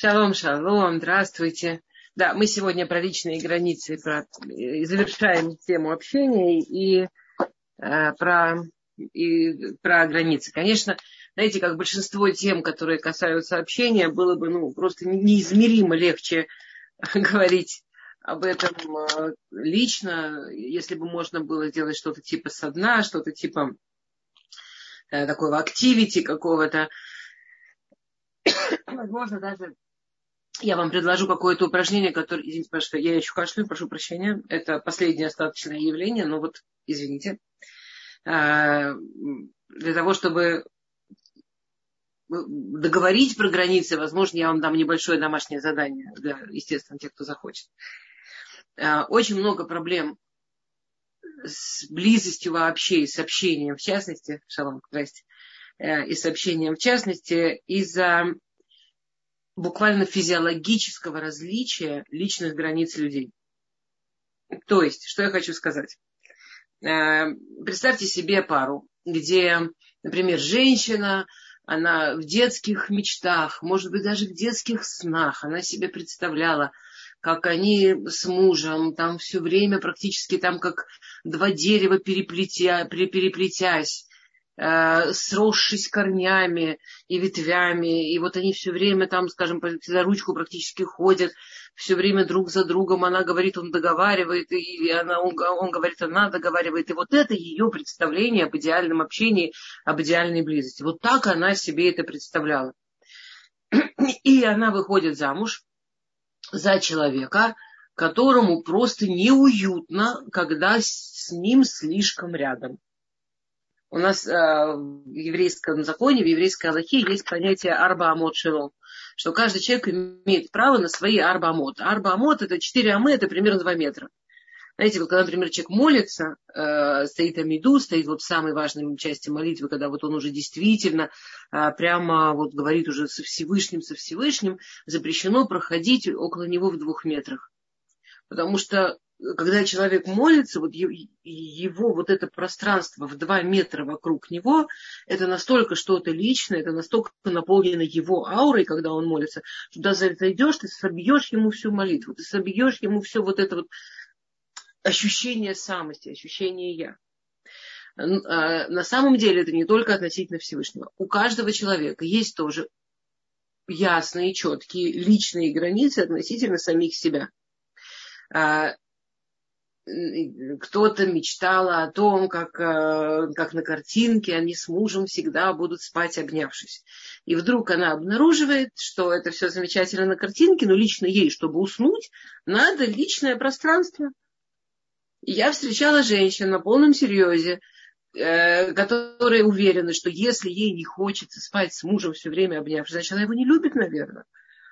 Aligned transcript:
Шалом, 0.00 0.32
шалом, 0.32 0.98
здравствуйте. 0.98 1.80
Да, 2.14 2.32
мы 2.32 2.46
сегодня 2.46 2.86
про 2.86 3.00
личные 3.00 3.42
границы, 3.42 3.98
про, 4.00 4.26
завершаем 4.38 5.56
тему 5.56 5.90
общения 5.90 6.60
и, 6.60 7.08
э, 7.82 8.12
про, 8.12 8.62
и 8.96 9.74
про 9.82 10.06
границы. 10.06 10.52
Конечно, 10.52 10.96
знаете, 11.34 11.58
как 11.58 11.76
большинство 11.76 12.30
тем, 12.30 12.62
которые 12.62 13.00
касаются 13.00 13.58
общения, 13.58 14.08
было 14.08 14.36
бы 14.36 14.50
ну, 14.50 14.72
просто 14.72 15.08
неизмеримо 15.08 15.96
легче 15.96 16.46
говорить 17.12 17.82
об 18.20 18.44
этом 18.44 18.76
э, 18.96 19.34
лично, 19.50 20.48
если 20.52 20.94
бы 20.94 21.10
можно 21.10 21.40
было 21.40 21.70
сделать 21.70 21.96
что-то 21.96 22.22
типа 22.22 22.50
со 22.50 22.70
дна, 22.70 23.02
что-то 23.02 23.32
типа 23.32 23.74
э, 25.10 25.26
такого 25.26 25.58
активити 25.58 26.22
какого-то. 26.22 26.88
Возможно, 28.86 29.40
даже 29.40 29.74
я 30.60 30.76
вам 30.76 30.90
предложу 30.90 31.26
какое-то 31.26 31.66
упражнение, 31.66 32.12
которое, 32.12 32.42
извините, 32.42 32.70
пожалуйста, 32.70 32.98
я 32.98 33.16
еще 33.16 33.32
кашлю, 33.34 33.66
прошу 33.66 33.88
прощения. 33.88 34.42
Это 34.48 34.78
последнее 34.78 35.28
остаточное 35.28 35.78
явление, 35.78 36.26
но 36.26 36.40
вот, 36.40 36.62
извините. 36.86 37.38
А, 38.24 38.94
для 39.68 39.94
того, 39.94 40.14
чтобы 40.14 40.64
договорить 42.28 43.36
про 43.36 43.50
границы, 43.50 43.96
возможно, 43.96 44.36
я 44.36 44.48
вам 44.48 44.60
дам 44.60 44.74
небольшое 44.74 45.18
домашнее 45.18 45.60
задание 45.60 46.12
для, 46.16 46.38
естественно, 46.50 46.98
тех, 46.98 47.12
кто 47.14 47.24
захочет. 47.24 47.68
А, 48.76 49.04
очень 49.08 49.36
много 49.36 49.64
проблем 49.64 50.18
с 51.44 51.90
близостью 51.90 52.52
вообще 52.52 53.02
и 53.02 53.06
с 53.06 53.18
общением, 53.18 53.76
в 53.76 53.80
частности, 53.80 54.42
шалом, 54.46 54.80
здрасте, 54.90 55.22
э, 55.78 56.06
и 56.06 56.14
с 56.14 56.26
общением, 56.26 56.74
в 56.74 56.78
частности, 56.78 57.62
из-за 57.66 58.34
буквально 59.58 60.04
физиологического 60.04 61.20
различия 61.20 62.04
личных 62.10 62.54
границ 62.54 62.96
людей. 62.96 63.32
То 64.66 64.82
есть, 64.82 65.04
что 65.06 65.24
я 65.24 65.30
хочу 65.30 65.52
сказать. 65.52 65.96
Э, 66.80 67.26
представьте 67.64 68.06
себе 68.06 68.42
пару, 68.42 68.86
где, 69.04 69.60
например, 70.02 70.38
женщина, 70.38 71.26
она 71.66 72.14
в 72.14 72.20
детских 72.20 72.88
мечтах, 72.88 73.60
может 73.62 73.90
быть, 73.90 74.04
даже 74.04 74.26
в 74.26 74.32
детских 74.32 74.84
снах, 74.84 75.44
она 75.44 75.60
себе 75.60 75.88
представляла, 75.88 76.70
как 77.20 77.46
они 77.46 77.94
с 78.06 78.24
мужем 78.26 78.94
там 78.94 79.18
все 79.18 79.40
время 79.40 79.80
практически 79.80 80.38
там 80.38 80.60
как 80.60 80.86
два 81.24 81.50
дерева 81.50 81.98
переплетя, 81.98 82.84
переплетясь, 82.84 84.07
э, 84.58 85.12
сросшись 85.12 85.88
корнями 85.88 86.78
и 87.06 87.18
ветвями, 87.18 88.12
и 88.12 88.18
вот 88.18 88.36
они 88.36 88.52
все 88.52 88.72
время 88.72 89.06
там, 89.06 89.28
скажем, 89.28 89.62
за 89.86 90.02
ручку 90.02 90.34
практически 90.34 90.82
ходят, 90.82 91.32
все 91.74 91.94
время 91.94 92.26
друг 92.26 92.50
за 92.50 92.64
другом, 92.64 93.04
она 93.04 93.22
говорит, 93.22 93.56
он 93.56 93.70
договаривает, 93.70 94.50
и 94.50 94.90
она, 94.90 95.20
он, 95.20 95.34
он 95.38 95.70
говорит, 95.70 96.02
она 96.02 96.28
договаривает, 96.28 96.90
и 96.90 96.94
вот 96.94 97.14
это 97.14 97.34
ее 97.34 97.70
представление 97.70 98.46
об 98.46 98.56
идеальном 98.56 99.00
общении, 99.00 99.52
об 99.84 100.00
идеальной 100.00 100.42
близости. 100.42 100.82
Вот 100.82 101.00
так 101.00 101.26
она 101.28 101.54
себе 101.54 101.90
это 101.90 102.02
представляла. 102.02 102.72
И 104.24 104.44
она 104.44 104.70
выходит 104.72 105.16
замуж 105.16 105.62
за 106.50 106.80
человека, 106.80 107.54
которому 107.94 108.62
просто 108.62 109.06
неуютно, 109.06 110.24
когда 110.32 110.78
с 110.80 111.30
ним 111.30 111.64
слишком 111.64 112.34
рядом. 112.34 112.78
У 113.90 113.98
нас 113.98 114.26
э, 114.26 114.32
в 114.32 115.10
еврейском 115.10 115.82
законе, 115.82 116.22
в 116.22 116.26
еврейской 116.26 116.66
Аллахе 116.66 117.00
есть 117.00 117.24
понятие 117.24 117.72
арба 117.72 118.10
амот 118.10 118.36
шило, 118.36 118.70
что 119.16 119.32
каждый 119.32 119.60
человек 119.60 119.88
имеет 119.88 120.50
право 120.50 120.76
на 120.76 120.88
свои 120.88 121.18
арба 121.18 121.50
амот. 121.50 121.80
Арба 121.80 122.12
амот 122.12 122.42
это 122.42 122.58
4 122.58 122.92
амы, 122.92 123.12
это 123.12 123.28
примерно 123.28 123.60
2 123.60 123.74
метра. 123.74 124.08
Знаете, 124.76 125.00
вот 125.00 125.08
когда, 125.08 125.24
например, 125.24 125.48
человек 125.48 125.70
молится, 125.70 126.36
э, 126.54 127.06
стоит 127.06 127.38
амиду, 127.38 127.80
стоит 127.80 128.06
вот 128.06 128.20
в 128.20 128.26
самой 128.26 128.52
важной 128.52 128.96
части 128.98 129.30
молитвы, 129.30 129.68
когда 129.68 129.88
вот 129.88 130.04
он 130.04 130.14
уже 130.14 130.30
действительно 130.30 131.10
э, 131.50 131.72
прямо 131.76 132.34
вот 132.34 132.52
говорит 132.52 132.88
уже 132.88 133.08
со 133.08 133.22
Всевышним, 133.22 133.80
со 133.80 133.94
Всевышним, 133.94 134.58
запрещено 134.86 135.46
проходить 135.48 136.06
около 136.06 136.46
него 136.46 136.70
в 136.70 136.78
двух 136.78 137.04
метрах. 137.06 137.50
Потому 138.28 138.58
что 138.58 138.98
когда 139.36 139.64
человек 139.64 140.06
молится, 140.06 140.60
вот 140.60 140.72
его 140.74 141.92
вот 141.92 142.08
это 142.08 142.28
пространство 142.28 143.06
в 143.06 143.16
два 143.16 143.42
метра 143.42 143.84
вокруг 143.84 144.30
него, 144.30 144.68
это 145.06 145.26
настолько 145.26 145.74
что-то 145.74 146.10
личное, 146.12 146.60
это 146.60 146.70
настолько 146.70 147.10
наполнено 147.24 147.82
его 147.82 148.28
аурой, 148.28 148.64
когда 148.64 148.92
он 148.92 149.06
молится, 149.06 149.42
туда 149.72 149.94
зайдешь, 149.94 150.58
ты 150.58 150.68
собьешь 150.68 151.32
ему 151.32 151.50
всю 151.50 151.72
молитву, 151.72 152.14
ты 152.14 152.22
собьешь 152.22 152.80
ему 152.80 153.00
все 153.00 153.22
вот 153.22 153.40
это 153.40 153.56
вот 153.56 153.66
ощущение 154.82 155.54
самости, 155.54 156.10
ощущение 156.10 156.76
я. 156.76 156.96
А, 157.96 158.68
на 158.68 158.84
самом 158.84 159.16
деле 159.16 159.42
это 159.42 159.50
не 159.50 159.64
только 159.64 159.94
относительно 159.94 160.38
Всевышнего. 160.38 160.92
У 160.96 161.06
каждого 161.06 161.50
человека 161.50 162.04
есть 162.04 162.36
тоже 162.36 162.68
ясные, 163.66 164.32
четкие 164.32 164.92
личные 164.92 165.52
границы 165.52 166.00
относительно 166.00 166.56
самих 166.56 166.94
себя 166.94 167.30
а, 168.32 168.76
кто-то 170.60 171.06
мечтал 171.06 171.70
о 171.70 171.90
том, 171.90 172.28
как, 172.28 172.58
э, 172.60 173.32
как 173.34 173.54
на 173.54 173.62
картинке 173.62 174.36
они 174.36 174.54
с 174.54 174.68
мужем 174.68 175.06
всегда 175.06 175.52
будут 175.52 175.80
спать, 175.80 176.18
обнявшись. 176.18 176.84
И 177.24 177.34
вдруг 177.34 177.70
она 177.70 177.92
обнаруживает, 177.92 178.70
что 178.76 179.12
это 179.12 179.30
все 179.30 179.48
замечательно 179.48 180.06
на 180.06 180.16
картинке, 180.16 180.66
но 180.66 180.74
лично 180.74 181.06
ей, 181.06 181.30
чтобы 181.30 181.60
уснуть, 181.60 182.10
надо 182.44 182.84
личное 182.84 183.36
пространство. 183.36 184.10
Я 185.22 185.52
встречала 185.52 186.02
женщин 186.02 186.50
на 186.50 186.60
полном 186.60 186.92
серьезе, 186.92 187.60
э, 188.14 188.72
которые 188.72 189.44
уверены, 189.44 189.92
что 189.92 190.10
если 190.10 190.50
ей 190.50 190.72
не 190.72 190.84
хочется 190.84 191.40
спать 191.40 191.74
с 191.74 191.82
мужем 191.82 192.12
все 192.12 192.30
время 192.30 192.58
обнявшись, 192.58 192.92
значит, 192.92 193.12
она 193.12 193.22
его 193.22 193.34
не 193.34 193.44
любит, 193.44 193.74
наверное. 193.74 194.24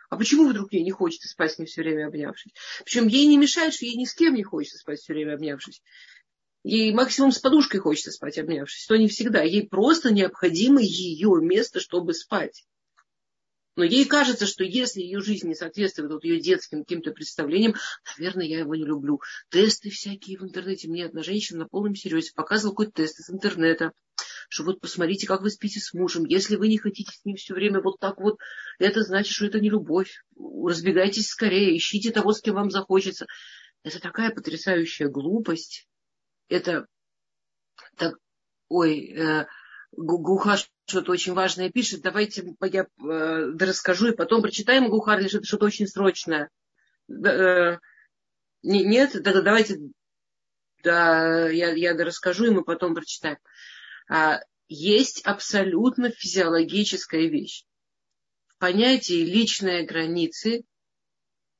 А 0.09 0.17
почему 0.17 0.49
вдруг 0.49 0.72
ей 0.72 0.83
не 0.83 0.91
хочется 0.91 1.28
спать 1.28 1.53
с 1.53 1.59
ним 1.59 1.67
все 1.67 1.83
время 1.83 2.06
обнявшись? 2.06 2.53
Причем 2.84 3.09
ей 3.09 3.27
не 3.27 3.39
мешает, 3.39 3.75
что 3.75 3.87
ей 3.87 3.97
ни 3.97 4.05
с 4.05 4.15
кем 4.15 4.34
не 4.34 4.43
хочется 4.43 4.78
спать 4.78 5.00
все 5.00 5.12
время 5.12 5.34
обнявшись. 5.34 5.83
Ей 6.65 6.93
максимум 6.93 7.33
с 7.33 7.39
подушкой 7.39 7.81
хочется 7.81 8.11
спать 8.11 8.39
обнявшись. 8.39 8.87
То 8.87 8.97
не 8.97 9.09
всегда. 9.09 9.43
Ей 9.43 9.69
просто 9.69 10.12
необходимо 10.12 10.81
ее 10.81 11.39
место, 11.41 11.81
чтобы 11.81 12.12
спать. 12.12 12.65
Но 13.77 13.84
ей 13.84 14.06
кажется, 14.06 14.47
что 14.47 14.65
если 14.65 15.00
ее 15.00 15.21
жизнь 15.21 15.47
не 15.47 15.55
соответствует 15.55 16.11
вот 16.11 16.25
ее 16.25 16.41
детским 16.41 16.83
каким-то 16.83 17.12
представлениям, 17.12 17.75
наверное, 18.19 18.47
я 18.47 18.61
его 18.61 18.75
не 18.75 18.84
люблю. 18.84 19.21
Тесты 19.50 19.91
всякие 19.91 20.39
в 20.39 20.45
интернете. 20.45 20.89
Мне 20.89 21.05
одна 21.05 21.22
женщина 21.22 21.61
на 21.61 21.69
полном 21.69 21.95
серьезе 21.95 22.33
показывала 22.34 22.72
какой-то 22.72 22.93
тест 22.93 23.21
из 23.21 23.31
интернета 23.31 23.93
что 24.49 24.65
вот 24.65 24.81
посмотрите, 24.81 25.27
как 25.27 25.43
вы 25.43 25.51
спите 25.51 25.81
с 25.81 25.93
мужем. 25.93 26.25
Если 26.25 26.57
вы 26.57 26.69
не 26.69 26.79
хотите 26.79 27.12
с 27.12 27.25
ним 27.25 27.37
все 27.37 27.55
время 27.55 27.81
вот 27.81 27.99
так 27.99 28.19
вот, 28.19 28.39
это 28.79 29.03
значит, 29.03 29.33
что 29.33 29.47
это 29.47 29.61
не 29.61 29.71
любовь. 29.71 30.23
Разбегайтесь 30.37 31.29
скорее, 31.29 31.77
ищите 31.77 32.12
того, 32.12 32.33
с 32.33 32.41
кем 32.41 32.55
вам 32.55 32.71
захочется. 32.71 33.27
Это 33.83 34.01
такая 34.01 34.31
потрясающая 34.31 35.09
глупость. 35.09 35.89
Это 36.49 36.87
так, 37.97 38.15
ой, 38.69 39.12
э, 39.12 39.47
Гухар 39.93 40.59
что-то 40.87 41.13
очень 41.13 41.33
важное 41.33 41.71
пишет. 41.71 42.03
Давайте 42.03 42.55
я 42.63 42.83
э, 42.83 43.57
расскажу 43.59 44.09
и 44.09 44.17
потом 44.17 44.43
прочитаем 44.43 44.89
Гухар, 44.89 45.21
или 45.21 45.28
что-то, 45.28 45.67
очень 45.67 45.87
срочное. 45.87 46.51
э, 47.09 47.78
нет, 48.63 49.13
тогда 49.13 49.43
давайте 49.43 49.78
да, 50.83 51.49
я, 51.49 51.73
я 51.73 51.95
расскажу, 51.95 52.47
и 52.47 52.51
мы 52.51 52.63
потом 52.63 52.95
прочитаем. 52.95 53.39
А, 54.09 54.41
есть 54.69 55.22
абсолютно 55.25 56.11
физиологическая 56.11 57.27
вещь. 57.28 57.65
В 58.49 58.59
понятии 58.59 59.25
личные 59.25 59.84
границы 59.84 60.65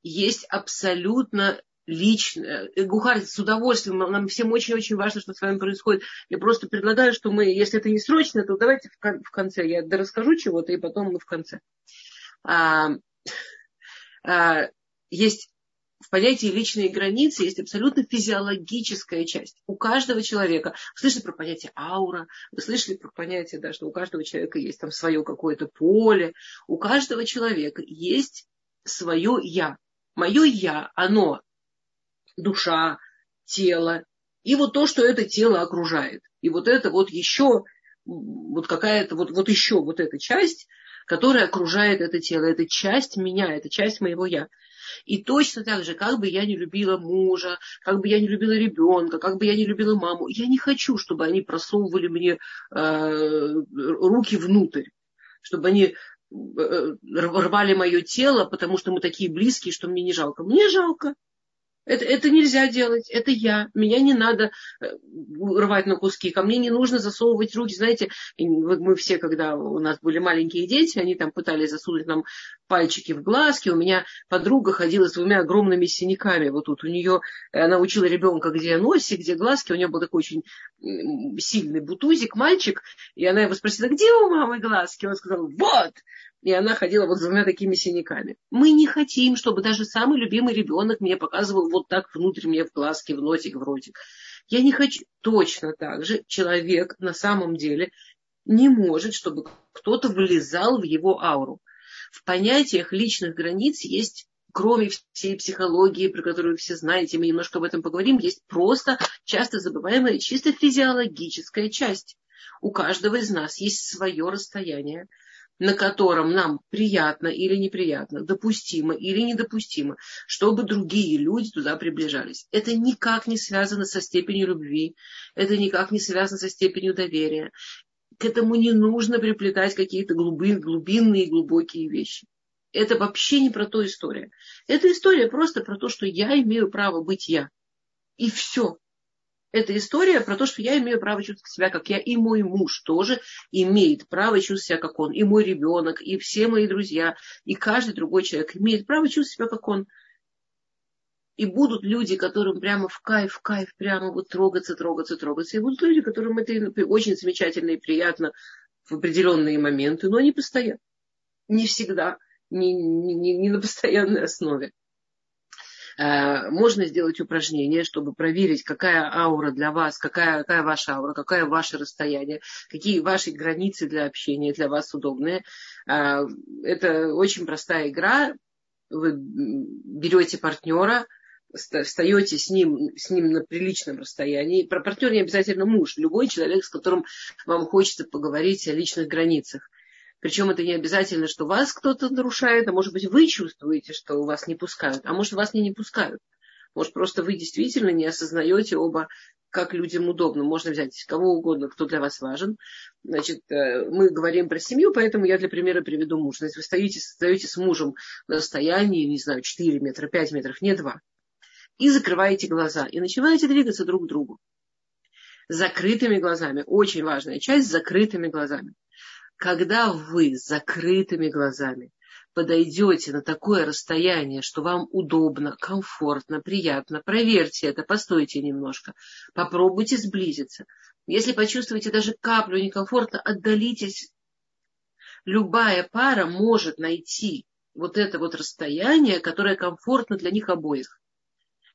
есть 0.01 0.45
абсолютно 0.45 1.61
лично. 1.85 2.67
Э, 2.75 2.83
Гухар, 2.83 3.21
с 3.21 3.39
удовольствием, 3.39 3.99
нам 3.99 4.27
всем 4.27 4.51
очень-очень 4.51 4.95
важно, 4.95 5.21
что 5.21 5.33
с 5.33 5.41
вами 5.41 5.57
происходит. 5.57 6.03
Я 6.29 6.37
просто 6.37 6.67
предлагаю, 6.67 7.13
что 7.13 7.31
мы, 7.31 7.45
если 7.45 7.79
это 7.79 7.89
не 7.89 7.99
срочно, 7.99 8.43
то 8.43 8.57
давайте 8.57 8.89
в 8.89 9.31
конце. 9.31 9.67
Я 9.67 9.81
расскажу 9.89 10.35
чего-то, 10.35 10.73
и 10.73 10.77
потом 10.77 11.13
мы 11.13 11.19
в 11.19 11.25
конце. 11.25 11.59
А, 12.43 12.89
а, 14.23 14.69
есть 15.09 15.49
в 15.99 16.09
понятии 16.09 16.47
личные 16.47 16.89
границы 16.89 17.43
есть 17.43 17.59
абсолютно 17.59 18.03
физиологическая 18.03 19.25
часть. 19.25 19.57
У 19.65 19.75
каждого 19.75 20.21
человека. 20.21 20.75
Вы 20.95 20.99
слышали 21.01 21.23
про 21.23 21.33
понятие 21.33 21.71
аура, 21.75 22.27
вы 22.51 22.61
слышали 22.61 22.95
про 22.95 23.09
понятие, 23.09 23.59
да, 23.59 23.73
что 23.73 23.87
у 23.87 23.91
каждого 23.91 24.23
человека 24.23 24.59
есть 24.59 24.79
там 24.79 24.91
свое 24.91 25.23
какое-то 25.23 25.67
поле. 25.67 26.33
У 26.67 26.77
каждого 26.77 27.25
человека 27.25 27.81
есть 27.85 28.47
свое 28.83 29.39
я. 29.41 29.77
Мое 30.15 30.43
я, 30.43 30.91
оно 30.95 31.41
душа, 32.37 32.99
тело, 33.45 34.03
и 34.47 34.55
вот 34.55 34.71
то, 34.71 34.87
что 34.87 35.03
это 35.03 35.25
тело 35.25 35.59
окружает. 35.59 36.21
И 36.39 36.49
вот 36.49 36.69
это 36.69 36.89
вот 36.89 37.09
еще, 37.09 37.65
вот 38.05 38.65
какая-то, 38.65 39.17
вот, 39.17 39.31
вот 39.31 39.49
еще 39.49 39.81
вот 39.81 39.99
эта 39.99 40.17
часть, 40.17 40.67
которая 41.05 41.45
окружает 41.45 41.99
это 41.99 42.19
тело. 42.19 42.45
Это 42.45 42.65
часть 42.65 43.17
меня, 43.17 43.53
это 43.53 43.69
часть 43.69 43.99
моего 43.99 44.25
я. 44.25 44.47
И 45.05 45.23
точно 45.23 45.63
так 45.63 45.83
же, 45.83 45.93
как 45.93 46.19
бы 46.19 46.27
я 46.27 46.45
не 46.45 46.55
любила 46.55 46.97
мужа, 46.97 47.59
как 47.81 47.99
бы 47.99 48.07
я 48.07 48.19
не 48.19 48.27
любила 48.27 48.51
ребенка, 48.51 49.19
как 49.19 49.37
бы 49.37 49.45
я 49.45 49.55
не 49.55 49.65
любила 49.65 49.95
маму, 49.95 50.27
я 50.27 50.47
не 50.47 50.57
хочу, 50.57 50.97
чтобы 50.97 51.25
они 51.25 51.41
просовывали 51.41 52.07
мне 52.07 52.37
э, 52.71 53.53
руки 53.75 54.37
внутрь, 54.37 54.85
чтобы 55.41 55.69
они 55.69 55.95
э, 56.31 56.93
рвали 57.15 57.73
мое 57.73 58.01
тело, 58.01 58.45
потому 58.45 58.77
что 58.77 58.91
мы 58.91 58.99
такие 58.99 59.31
близкие, 59.31 59.71
что 59.71 59.87
мне 59.87 60.03
не 60.03 60.13
жалко. 60.13 60.43
Мне 60.43 60.69
жалко. 60.69 61.13
Это, 61.87 62.03
это 62.03 62.29
нельзя 62.29 62.67
делать, 62.67 63.09
это 63.09 63.31
я. 63.31 63.69
Меня 63.73 63.99
не 63.99 64.13
надо 64.13 64.51
э, 64.81 64.87
рвать 65.39 65.85
на 65.85 65.95
куски, 65.95 66.31
ко 66.31 66.43
мне 66.43 66.57
не 66.57 66.69
нужно 66.69 66.99
засовывать 66.99 67.55
руки. 67.55 67.75
Знаете, 67.75 68.09
мы 68.37 68.95
все, 68.95 69.17
когда 69.17 69.55
у 69.55 69.79
нас 69.79 69.97
были 70.01 70.19
маленькие 70.19 70.67
дети, 70.67 70.99
они 70.99 71.15
там 71.15 71.31
пытались 71.31 71.71
засунуть 71.71 72.05
нам 72.05 72.25
пальчики 72.67 73.13
в 73.13 73.23
глазки. 73.23 73.69
У 73.69 73.77
меня 73.77 74.05
подруга 74.27 74.73
ходила 74.73 75.07
с 75.07 75.13
двумя 75.13 75.39
огромными 75.39 75.85
синяками. 75.85 76.49
Вот 76.49 76.65
тут 76.65 76.83
у 76.83 76.87
нее, 76.87 77.21
она 77.53 77.79
учила 77.79 78.03
ребенка, 78.03 78.49
где 78.49 78.77
носик, 78.77 79.21
где 79.21 79.35
глазки. 79.35 79.71
У 79.71 79.75
нее 79.75 79.87
был 79.87 80.01
такой 80.01 80.19
очень 80.19 80.43
сильный 81.39 81.79
бутузик, 81.79 82.35
мальчик. 82.35 82.83
И 83.15 83.25
она 83.25 83.43
его 83.43 83.53
спросила, 83.53 83.87
где 83.87 84.11
у 84.11 84.29
мамы 84.29 84.59
глазки? 84.59 85.05
Он 85.05 85.15
сказал, 85.15 85.47
вот 85.47 85.93
и 86.47 86.51
она 86.53 86.75
ходила 86.75 87.05
вот 87.05 87.17
с 87.17 87.23
двумя 87.23 87.43
такими 87.43 87.75
синяками. 87.75 88.37
Мы 88.51 88.71
не 88.71 88.87
хотим, 88.87 89.35
чтобы 89.35 89.61
даже 89.61 89.83
самый 89.83 90.17
любимый 90.17 90.53
ребенок 90.53 91.01
мне 91.01 91.17
показывал 91.17 91.69
вот 91.69 91.89
так 91.89 92.07
внутрь 92.15 92.47
мне 92.47 92.63
в 92.63 92.71
глазки, 92.71 93.11
в 93.11 93.21
носик, 93.21 93.57
в 93.57 93.63
ротик. 93.63 93.99
Я 94.47 94.61
не 94.61 94.71
хочу. 94.71 95.03
Точно 95.19 95.73
так 95.77 96.05
же 96.05 96.23
человек 96.25 96.95
на 96.99 97.13
самом 97.13 97.57
деле 97.57 97.91
не 98.45 98.69
может, 98.69 99.13
чтобы 99.13 99.43
кто-то 99.73 100.07
влезал 100.07 100.79
в 100.79 100.83
его 100.83 101.21
ауру. 101.21 101.59
В 102.13 102.23
понятиях 102.23 102.93
личных 102.93 103.35
границ 103.35 103.81
есть 103.81 104.29
кроме 104.53 104.89
всей 105.11 105.35
психологии, 105.35 106.07
про 106.07 106.21
которую 106.21 106.53
вы 106.53 106.57
все 106.57 106.77
знаете, 106.77 107.17
мы 107.17 107.27
немножко 107.27 107.59
об 107.59 107.65
этом 107.65 107.81
поговорим, 107.81 108.19
есть 108.19 108.41
просто 108.47 108.97
часто 109.25 109.59
забываемая 109.59 110.17
чисто 110.17 110.53
физиологическая 110.53 111.69
часть. 111.69 112.15
У 112.61 112.71
каждого 112.71 113.17
из 113.17 113.29
нас 113.29 113.57
есть 113.57 113.85
свое 113.85 114.29
расстояние, 114.29 115.09
на 115.59 115.73
котором 115.73 116.31
нам 116.31 116.59
приятно 116.69 117.27
или 117.27 117.55
неприятно, 117.55 118.23
допустимо 118.23 118.93
или 118.93 119.21
недопустимо, 119.21 119.97
чтобы 120.27 120.63
другие 120.63 121.17
люди 121.17 121.51
туда 121.51 121.75
приближались. 121.75 122.47
Это 122.51 122.75
никак 122.75 123.27
не 123.27 123.37
связано 123.37 123.85
со 123.85 124.01
степенью 124.01 124.47
любви, 124.47 124.95
это 125.35 125.57
никак 125.57 125.91
не 125.91 125.99
связано 125.99 126.37
со 126.37 126.49
степенью 126.49 126.93
доверия. 126.93 127.51
К 128.17 128.25
этому 128.25 128.55
не 128.55 128.71
нужно 128.71 129.19
приплетать 129.19 129.75
какие-то 129.75 130.13
глубинные 130.15 131.25
и 131.25 131.29
глубокие 131.29 131.89
вещи. 131.89 132.27
Это 132.73 132.97
вообще 132.97 133.39
не 133.39 133.49
про 133.49 133.65
ту 133.65 133.83
историю. 133.83 134.31
Это 134.67 134.91
история 134.91 135.27
просто 135.27 135.63
про 135.63 135.77
то, 135.77 135.89
что 135.89 136.05
я 136.05 136.39
имею 136.41 136.69
право 136.69 137.01
быть 137.03 137.27
я. 137.27 137.49
И 138.17 138.29
все 138.29 138.77
эта 139.51 139.75
история 139.77 140.21
про 140.21 140.35
то, 140.35 140.45
что 140.45 140.61
я 140.61 140.77
имею 140.77 140.99
право 140.99 141.23
чувствовать 141.23 141.51
себя, 141.51 141.69
как 141.69 141.89
я, 141.89 141.97
и 141.97 142.15
мой 142.17 142.43
муж 142.43 142.81
тоже 142.81 143.21
имеет 143.51 144.07
право 144.07 144.37
чувствовать 144.39 144.63
себя, 144.63 144.77
как 144.77 144.99
он, 144.99 145.13
и 145.13 145.23
мой 145.23 145.43
ребенок, 145.43 146.01
и 146.01 146.17
все 146.17 146.47
мои 146.47 146.67
друзья, 146.67 147.15
и 147.45 147.55
каждый 147.55 147.93
другой 147.93 148.23
человек 148.23 148.55
имеет 148.55 148.85
право 148.85 149.07
чувствовать 149.07 149.29
себя, 149.29 149.47
как 149.47 149.67
он. 149.67 149.87
И 151.37 151.45
будут 151.45 151.83
люди, 151.83 152.15
которым 152.15 152.59
прямо 152.59 152.89
в 152.89 152.99
кайф, 152.99 153.33
в 153.33 153.41
кайф, 153.41 153.73
прямо 153.77 154.11
вот 154.11 154.27
трогаться, 154.27 154.75
трогаться, 154.75 155.17
трогаться. 155.17 155.57
И 155.57 155.59
будут 155.59 155.81
люди, 155.83 156.01
которым 156.01 156.39
это 156.39 156.85
очень 156.85 157.15
замечательно 157.15 157.71
и 157.71 157.77
приятно 157.77 158.31
в 158.85 158.95
определенные 158.95 159.59
моменты, 159.59 160.09
но 160.09 160.19
не 160.19 160.31
постоянно. 160.31 160.79
Не 161.47 161.67
всегда, 161.67 162.17
не, 162.49 162.73
не, 162.73 163.37
не 163.37 163.49
на 163.49 163.61
постоянной 163.61 164.23
основе. 164.23 164.73
Э, 165.97 166.49
можно 166.49 166.85
сделать 166.85 167.19
упражнение, 167.19 167.83
чтобы 167.83 168.13
проверить, 168.13 168.63
какая 168.63 169.11
аура 169.11 169.51
для 169.51 169.71
вас, 169.71 169.97
какая, 169.97 170.39
какая 170.39 170.63
ваша 170.63 170.95
аура, 170.95 171.13
какое 171.13 171.45
ваше 171.45 171.77
расстояние, 171.77 172.39
какие 172.69 172.99
ваши 172.99 173.31
границы 173.31 173.87
для 173.87 174.05
общения 174.05 174.53
для 174.53 174.69
вас 174.69 174.93
удобные. 174.93 175.43
Э, 175.89 176.25
это 176.63 177.13
очень 177.13 177.45
простая 177.45 177.89
игра. 177.89 178.33
Вы 178.89 179.13
берете 179.17 180.37
партнера, 180.37 181.07
встаете 181.53 182.37
с 182.37 182.49
ним, 182.49 182.95
с 182.95 183.09
ним 183.09 183.31
на 183.31 183.43
приличном 183.43 183.97
расстоянии. 183.97 184.67
Про 184.67 184.81
партнер 184.81 185.11
не 185.11 185.21
обязательно 185.21 185.65
муж, 185.65 185.97
любой 185.97 186.27
человек, 186.27 186.63
с 186.63 186.69
которым 186.69 187.05
вам 187.45 187.65
хочется 187.65 188.05
поговорить 188.05 188.67
о 188.67 188.73
личных 188.73 189.07
границах. 189.07 189.67
Причем 190.19 190.49
это 190.49 190.63
не 190.63 190.73
обязательно, 190.73 191.27
что 191.27 191.45
вас 191.45 191.73
кто-то 191.73 192.09
нарушает, 192.09 192.67
а 192.67 192.71
может 192.71 192.93
быть 192.93 193.05
вы 193.05 193.27
чувствуете, 193.27 193.93
что 193.93 194.23
вас 194.23 194.47
не 194.47 194.55
пускают, 194.55 195.05
а 195.05 195.13
может 195.13 195.33
вас 195.33 195.53
не, 195.53 195.61
не 195.61 195.71
пускают. 195.71 196.19
Может 196.73 196.93
просто 196.93 197.23
вы 197.23 197.35
действительно 197.35 197.89
не 197.89 198.05
осознаете 198.05 198.77
оба, 198.77 199.07
как 199.49 199.73
людям 199.73 200.09
удобно. 200.09 200.43
Можно 200.43 200.71
взять 200.71 201.03
кого 201.07 201.33
угодно, 201.33 201.69
кто 201.69 201.85
для 201.85 201.99
вас 201.99 202.19
важен. 202.19 202.57
Значит, 203.03 203.41
э, 203.49 203.85
мы 203.89 204.09
говорим 204.09 204.49
про 204.49 204.59
семью, 204.59 204.91
поэтому 204.91 205.25
я 205.25 205.37
для 205.37 205.49
примера 205.49 205.81
приведу 205.81 206.17
мужа. 206.17 206.39
Значит, 206.39 206.57
вы 206.57 206.63
стоите, 206.63 206.99
стоите 206.99 207.47
с 207.47 207.57
мужем 207.57 207.95
на 208.27 208.37
расстоянии, 208.37 209.05
не 209.05 209.17
знаю, 209.17 209.41
4 209.41 209.79
метра, 209.79 210.07
5 210.07 210.31
метров, 210.33 210.61
не 210.61 210.75
2. 210.75 210.99
И 211.77 211.89
закрываете 211.89 212.47
глаза. 212.47 212.87
И 212.87 212.99
начинаете 212.99 213.47
двигаться 213.47 213.85
друг 213.85 214.05
к 214.05 214.07
другу. 214.07 214.39
Закрытыми 215.47 216.17
глазами. 216.17 216.63
Очень 216.65 217.03
важная 217.03 217.39
часть 217.39 217.67
с 217.67 217.71
закрытыми 217.71 218.27
глазами 218.27 218.73
когда 219.37 219.93
вы 219.93 220.35
с 220.35 220.47
закрытыми 220.47 221.29
глазами 221.29 221.91
подойдете 222.33 223.13
на 223.13 223.21
такое 223.21 223.65
расстояние, 223.65 224.41
что 224.41 224.61
вам 224.61 224.87
удобно, 224.91 225.55
комфортно, 225.59 226.41
приятно, 226.41 227.01
проверьте 227.03 227.67
это, 227.67 227.83
постойте 227.83 228.41
немножко, 228.41 228.93
попробуйте 229.33 229.97
сблизиться. 229.97 230.65
Если 231.07 231.31
почувствуете 231.31 231.91
даже 231.91 232.13
каплю 232.19 232.57
некомфортно, 232.57 233.19
отдалитесь. 233.19 234.11
Любая 235.25 235.87
пара 235.91 236.25
может 236.25 236.77
найти 236.77 237.45
вот 237.73 237.97
это 237.97 238.19
вот 238.19 238.35
расстояние, 238.35 239.19
которое 239.19 239.55
комфортно 239.55 240.17
для 240.17 240.31
них 240.31 240.49
обоих. 240.49 240.99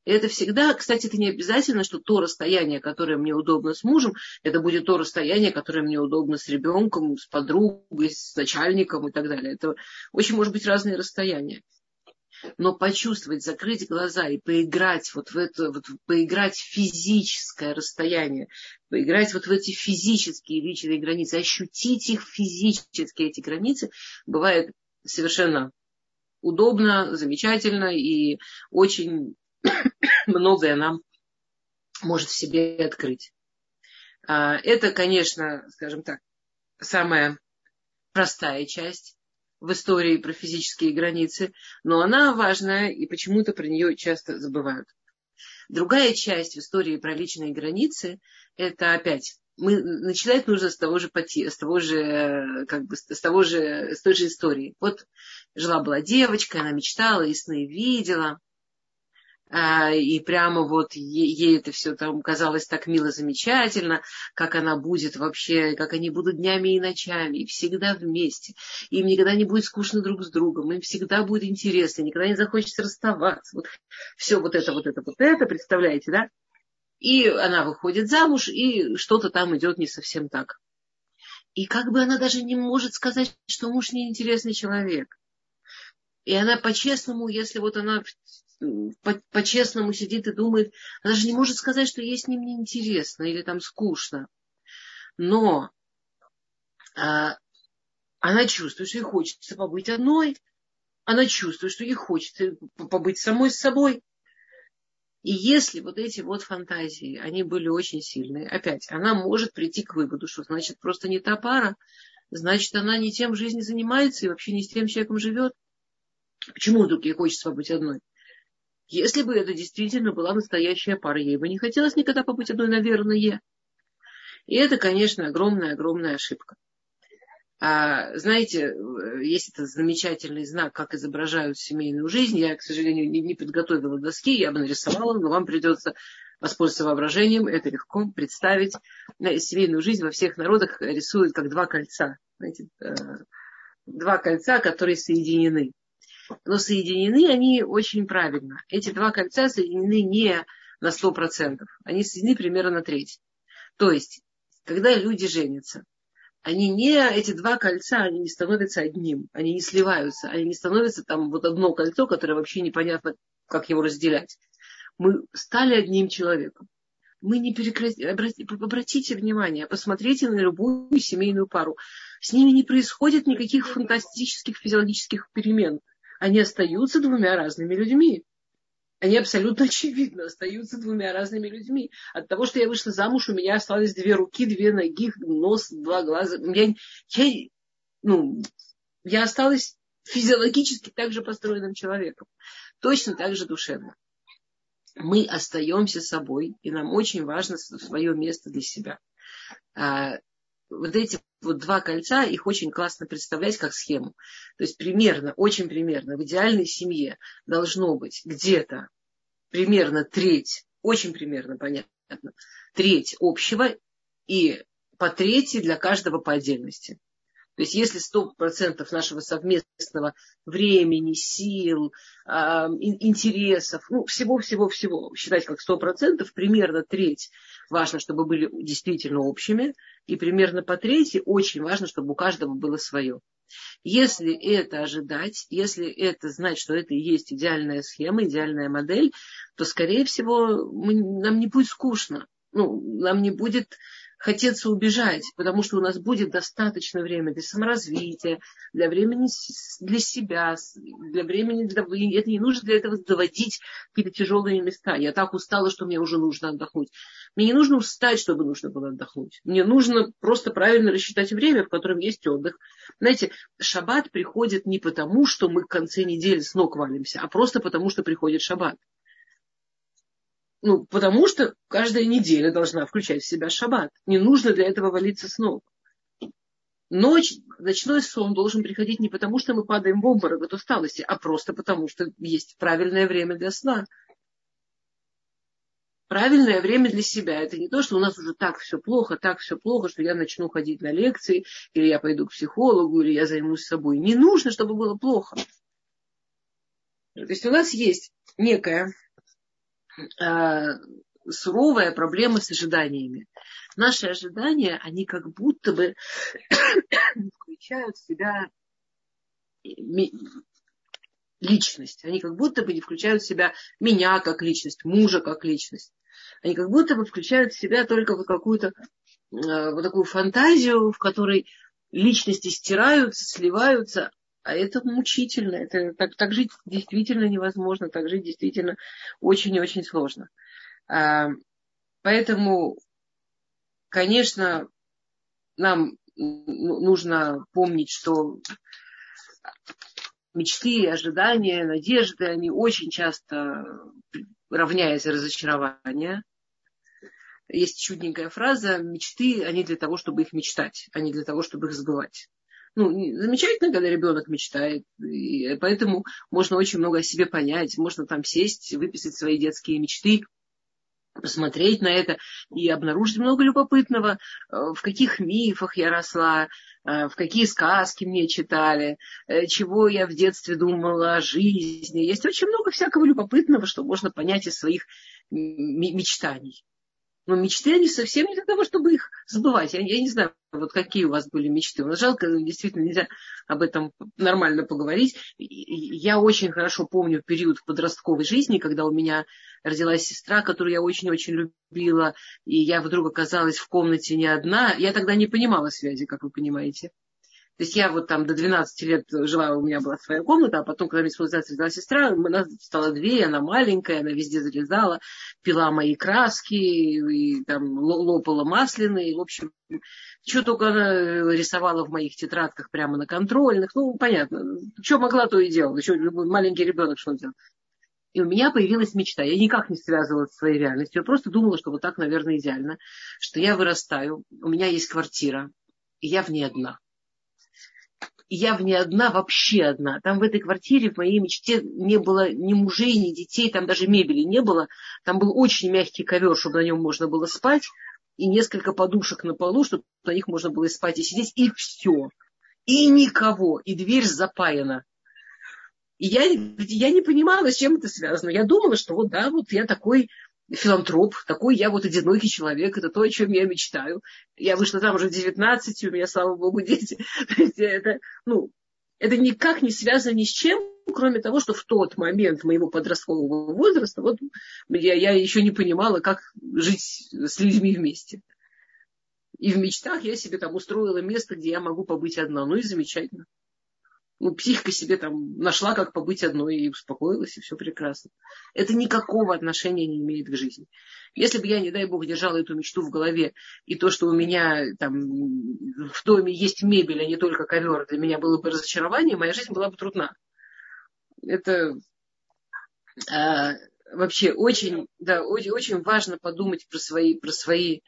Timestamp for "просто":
110.80-111.08, 260.20-260.52, 267.26-267.58, 281.18-281.52, 421.04-421.30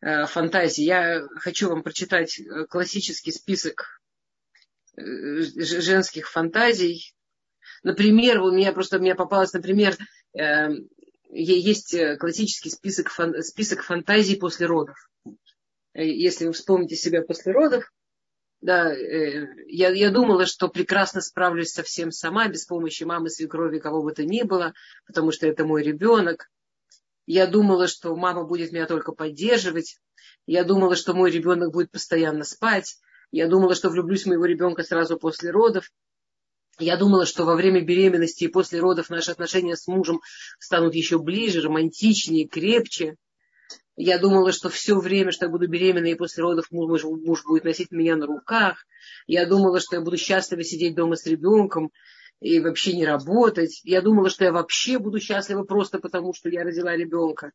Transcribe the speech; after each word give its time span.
а, 0.00 0.26
фантазии. 0.26 0.84
Я 0.84 1.26
хочу 1.40 1.68
вам 1.68 1.82
прочитать 1.82 2.38
э, 2.38 2.66
классический 2.66 3.32
список 3.32 3.96
женских 4.96 6.28
фантазий. 6.30 7.14
Например, 7.82 8.40
у 8.42 8.50
меня 8.50 8.72
просто 8.72 8.98
у 8.98 9.00
меня 9.00 9.14
попалось, 9.14 9.52
например, 9.52 9.96
э, 10.38 10.68
есть 11.30 11.96
классический 12.18 12.70
список, 12.70 13.10
фан, 13.10 13.42
список 13.42 13.82
фантазий 13.82 14.36
после 14.36 14.66
родов. 14.66 14.96
Э, 15.92 16.04
если 16.04 16.46
вы 16.46 16.52
вспомните 16.52 16.96
себя 16.96 17.22
после 17.22 17.52
родов, 17.52 17.92
да, 18.62 18.92
я, 18.92 19.90
я 19.90 20.10
думала, 20.10 20.46
что 20.46 20.68
прекрасно 20.68 21.20
справлюсь 21.20 21.72
совсем 21.72 22.10
сама, 22.10 22.48
без 22.48 22.64
помощи 22.64 23.04
мамы, 23.04 23.28
свекрови, 23.28 23.78
кого 23.78 24.02
бы 24.02 24.12
то 24.12 24.24
ни 24.24 24.42
было, 24.42 24.72
потому 25.06 25.30
что 25.30 25.46
это 25.46 25.64
мой 25.64 25.82
ребенок. 25.82 26.50
Я 27.26 27.46
думала, 27.46 27.86
что 27.86 28.16
мама 28.16 28.44
будет 28.44 28.72
меня 28.72 28.86
только 28.86 29.12
поддерживать. 29.12 29.98
Я 30.46 30.64
думала, 30.64 30.96
что 30.96 31.12
мой 31.12 31.30
ребенок 31.30 31.72
будет 31.72 31.90
постоянно 31.90 32.44
спать. 32.44 32.98
Я 33.32 33.48
думала, 33.48 33.74
что 33.74 33.90
влюблюсь 33.90 34.24
в 34.24 34.28
моего 34.28 34.44
ребенка 34.44 34.82
сразу 34.82 35.18
после 35.18 35.50
родов. 35.50 35.90
Я 36.78 36.96
думала, 36.96 37.26
что 37.26 37.44
во 37.44 37.56
время 37.56 37.82
беременности 37.82 38.44
и 38.44 38.48
после 38.48 38.80
родов 38.80 39.08
наши 39.08 39.30
отношения 39.30 39.76
с 39.76 39.86
мужем 39.86 40.20
станут 40.58 40.94
еще 40.94 41.18
ближе, 41.18 41.62
романтичнее, 41.62 42.46
крепче. 42.46 43.16
Я 43.96 44.18
думала, 44.18 44.52
что 44.52 44.68
все 44.68 44.98
время, 44.98 45.32
что 45.32 45.46
я 45.46 45.50
буду 45.50 45.68
беременна, 45.68 46.06
и 46.06 46.14
после 46.14 46.42
родов 46.42 46.70
муж, 46.70 47.02
муж 47.04 47.44
будет 47.44 47.64
носить 47.64 47.90
меня 47.90 48.16
на 48.16 48.26
руках. 48.26 48.84
Я 49.26 49.46
думала, 49.46 49.80
что 49.80 49.96
я 49.96 50.02
буду 50.02 50.18
счастлива 50.18 50.62
сидеть 50.62 50.94
дома 50.94 51.16
с 51.16 51.26
ребенком 51.26 51.90
и 52.40 52.60
вообще 52.60 52.92
не 52.92 53.06
работать. 53.06 53.80
Я 53.84 54.02
думала, 54.02 54.28
что 54.28 54.44
я 54.44 54.52
вообще 54.52 54.98
буду 54.98 55.18
счастлива 55.18 55.64
просто 55.64 55.98
потому, 55.98 56.34
что 56.34 56.50
я 56.50 56.62
родила 56.62 56.94
ребенка. 56.94 57.52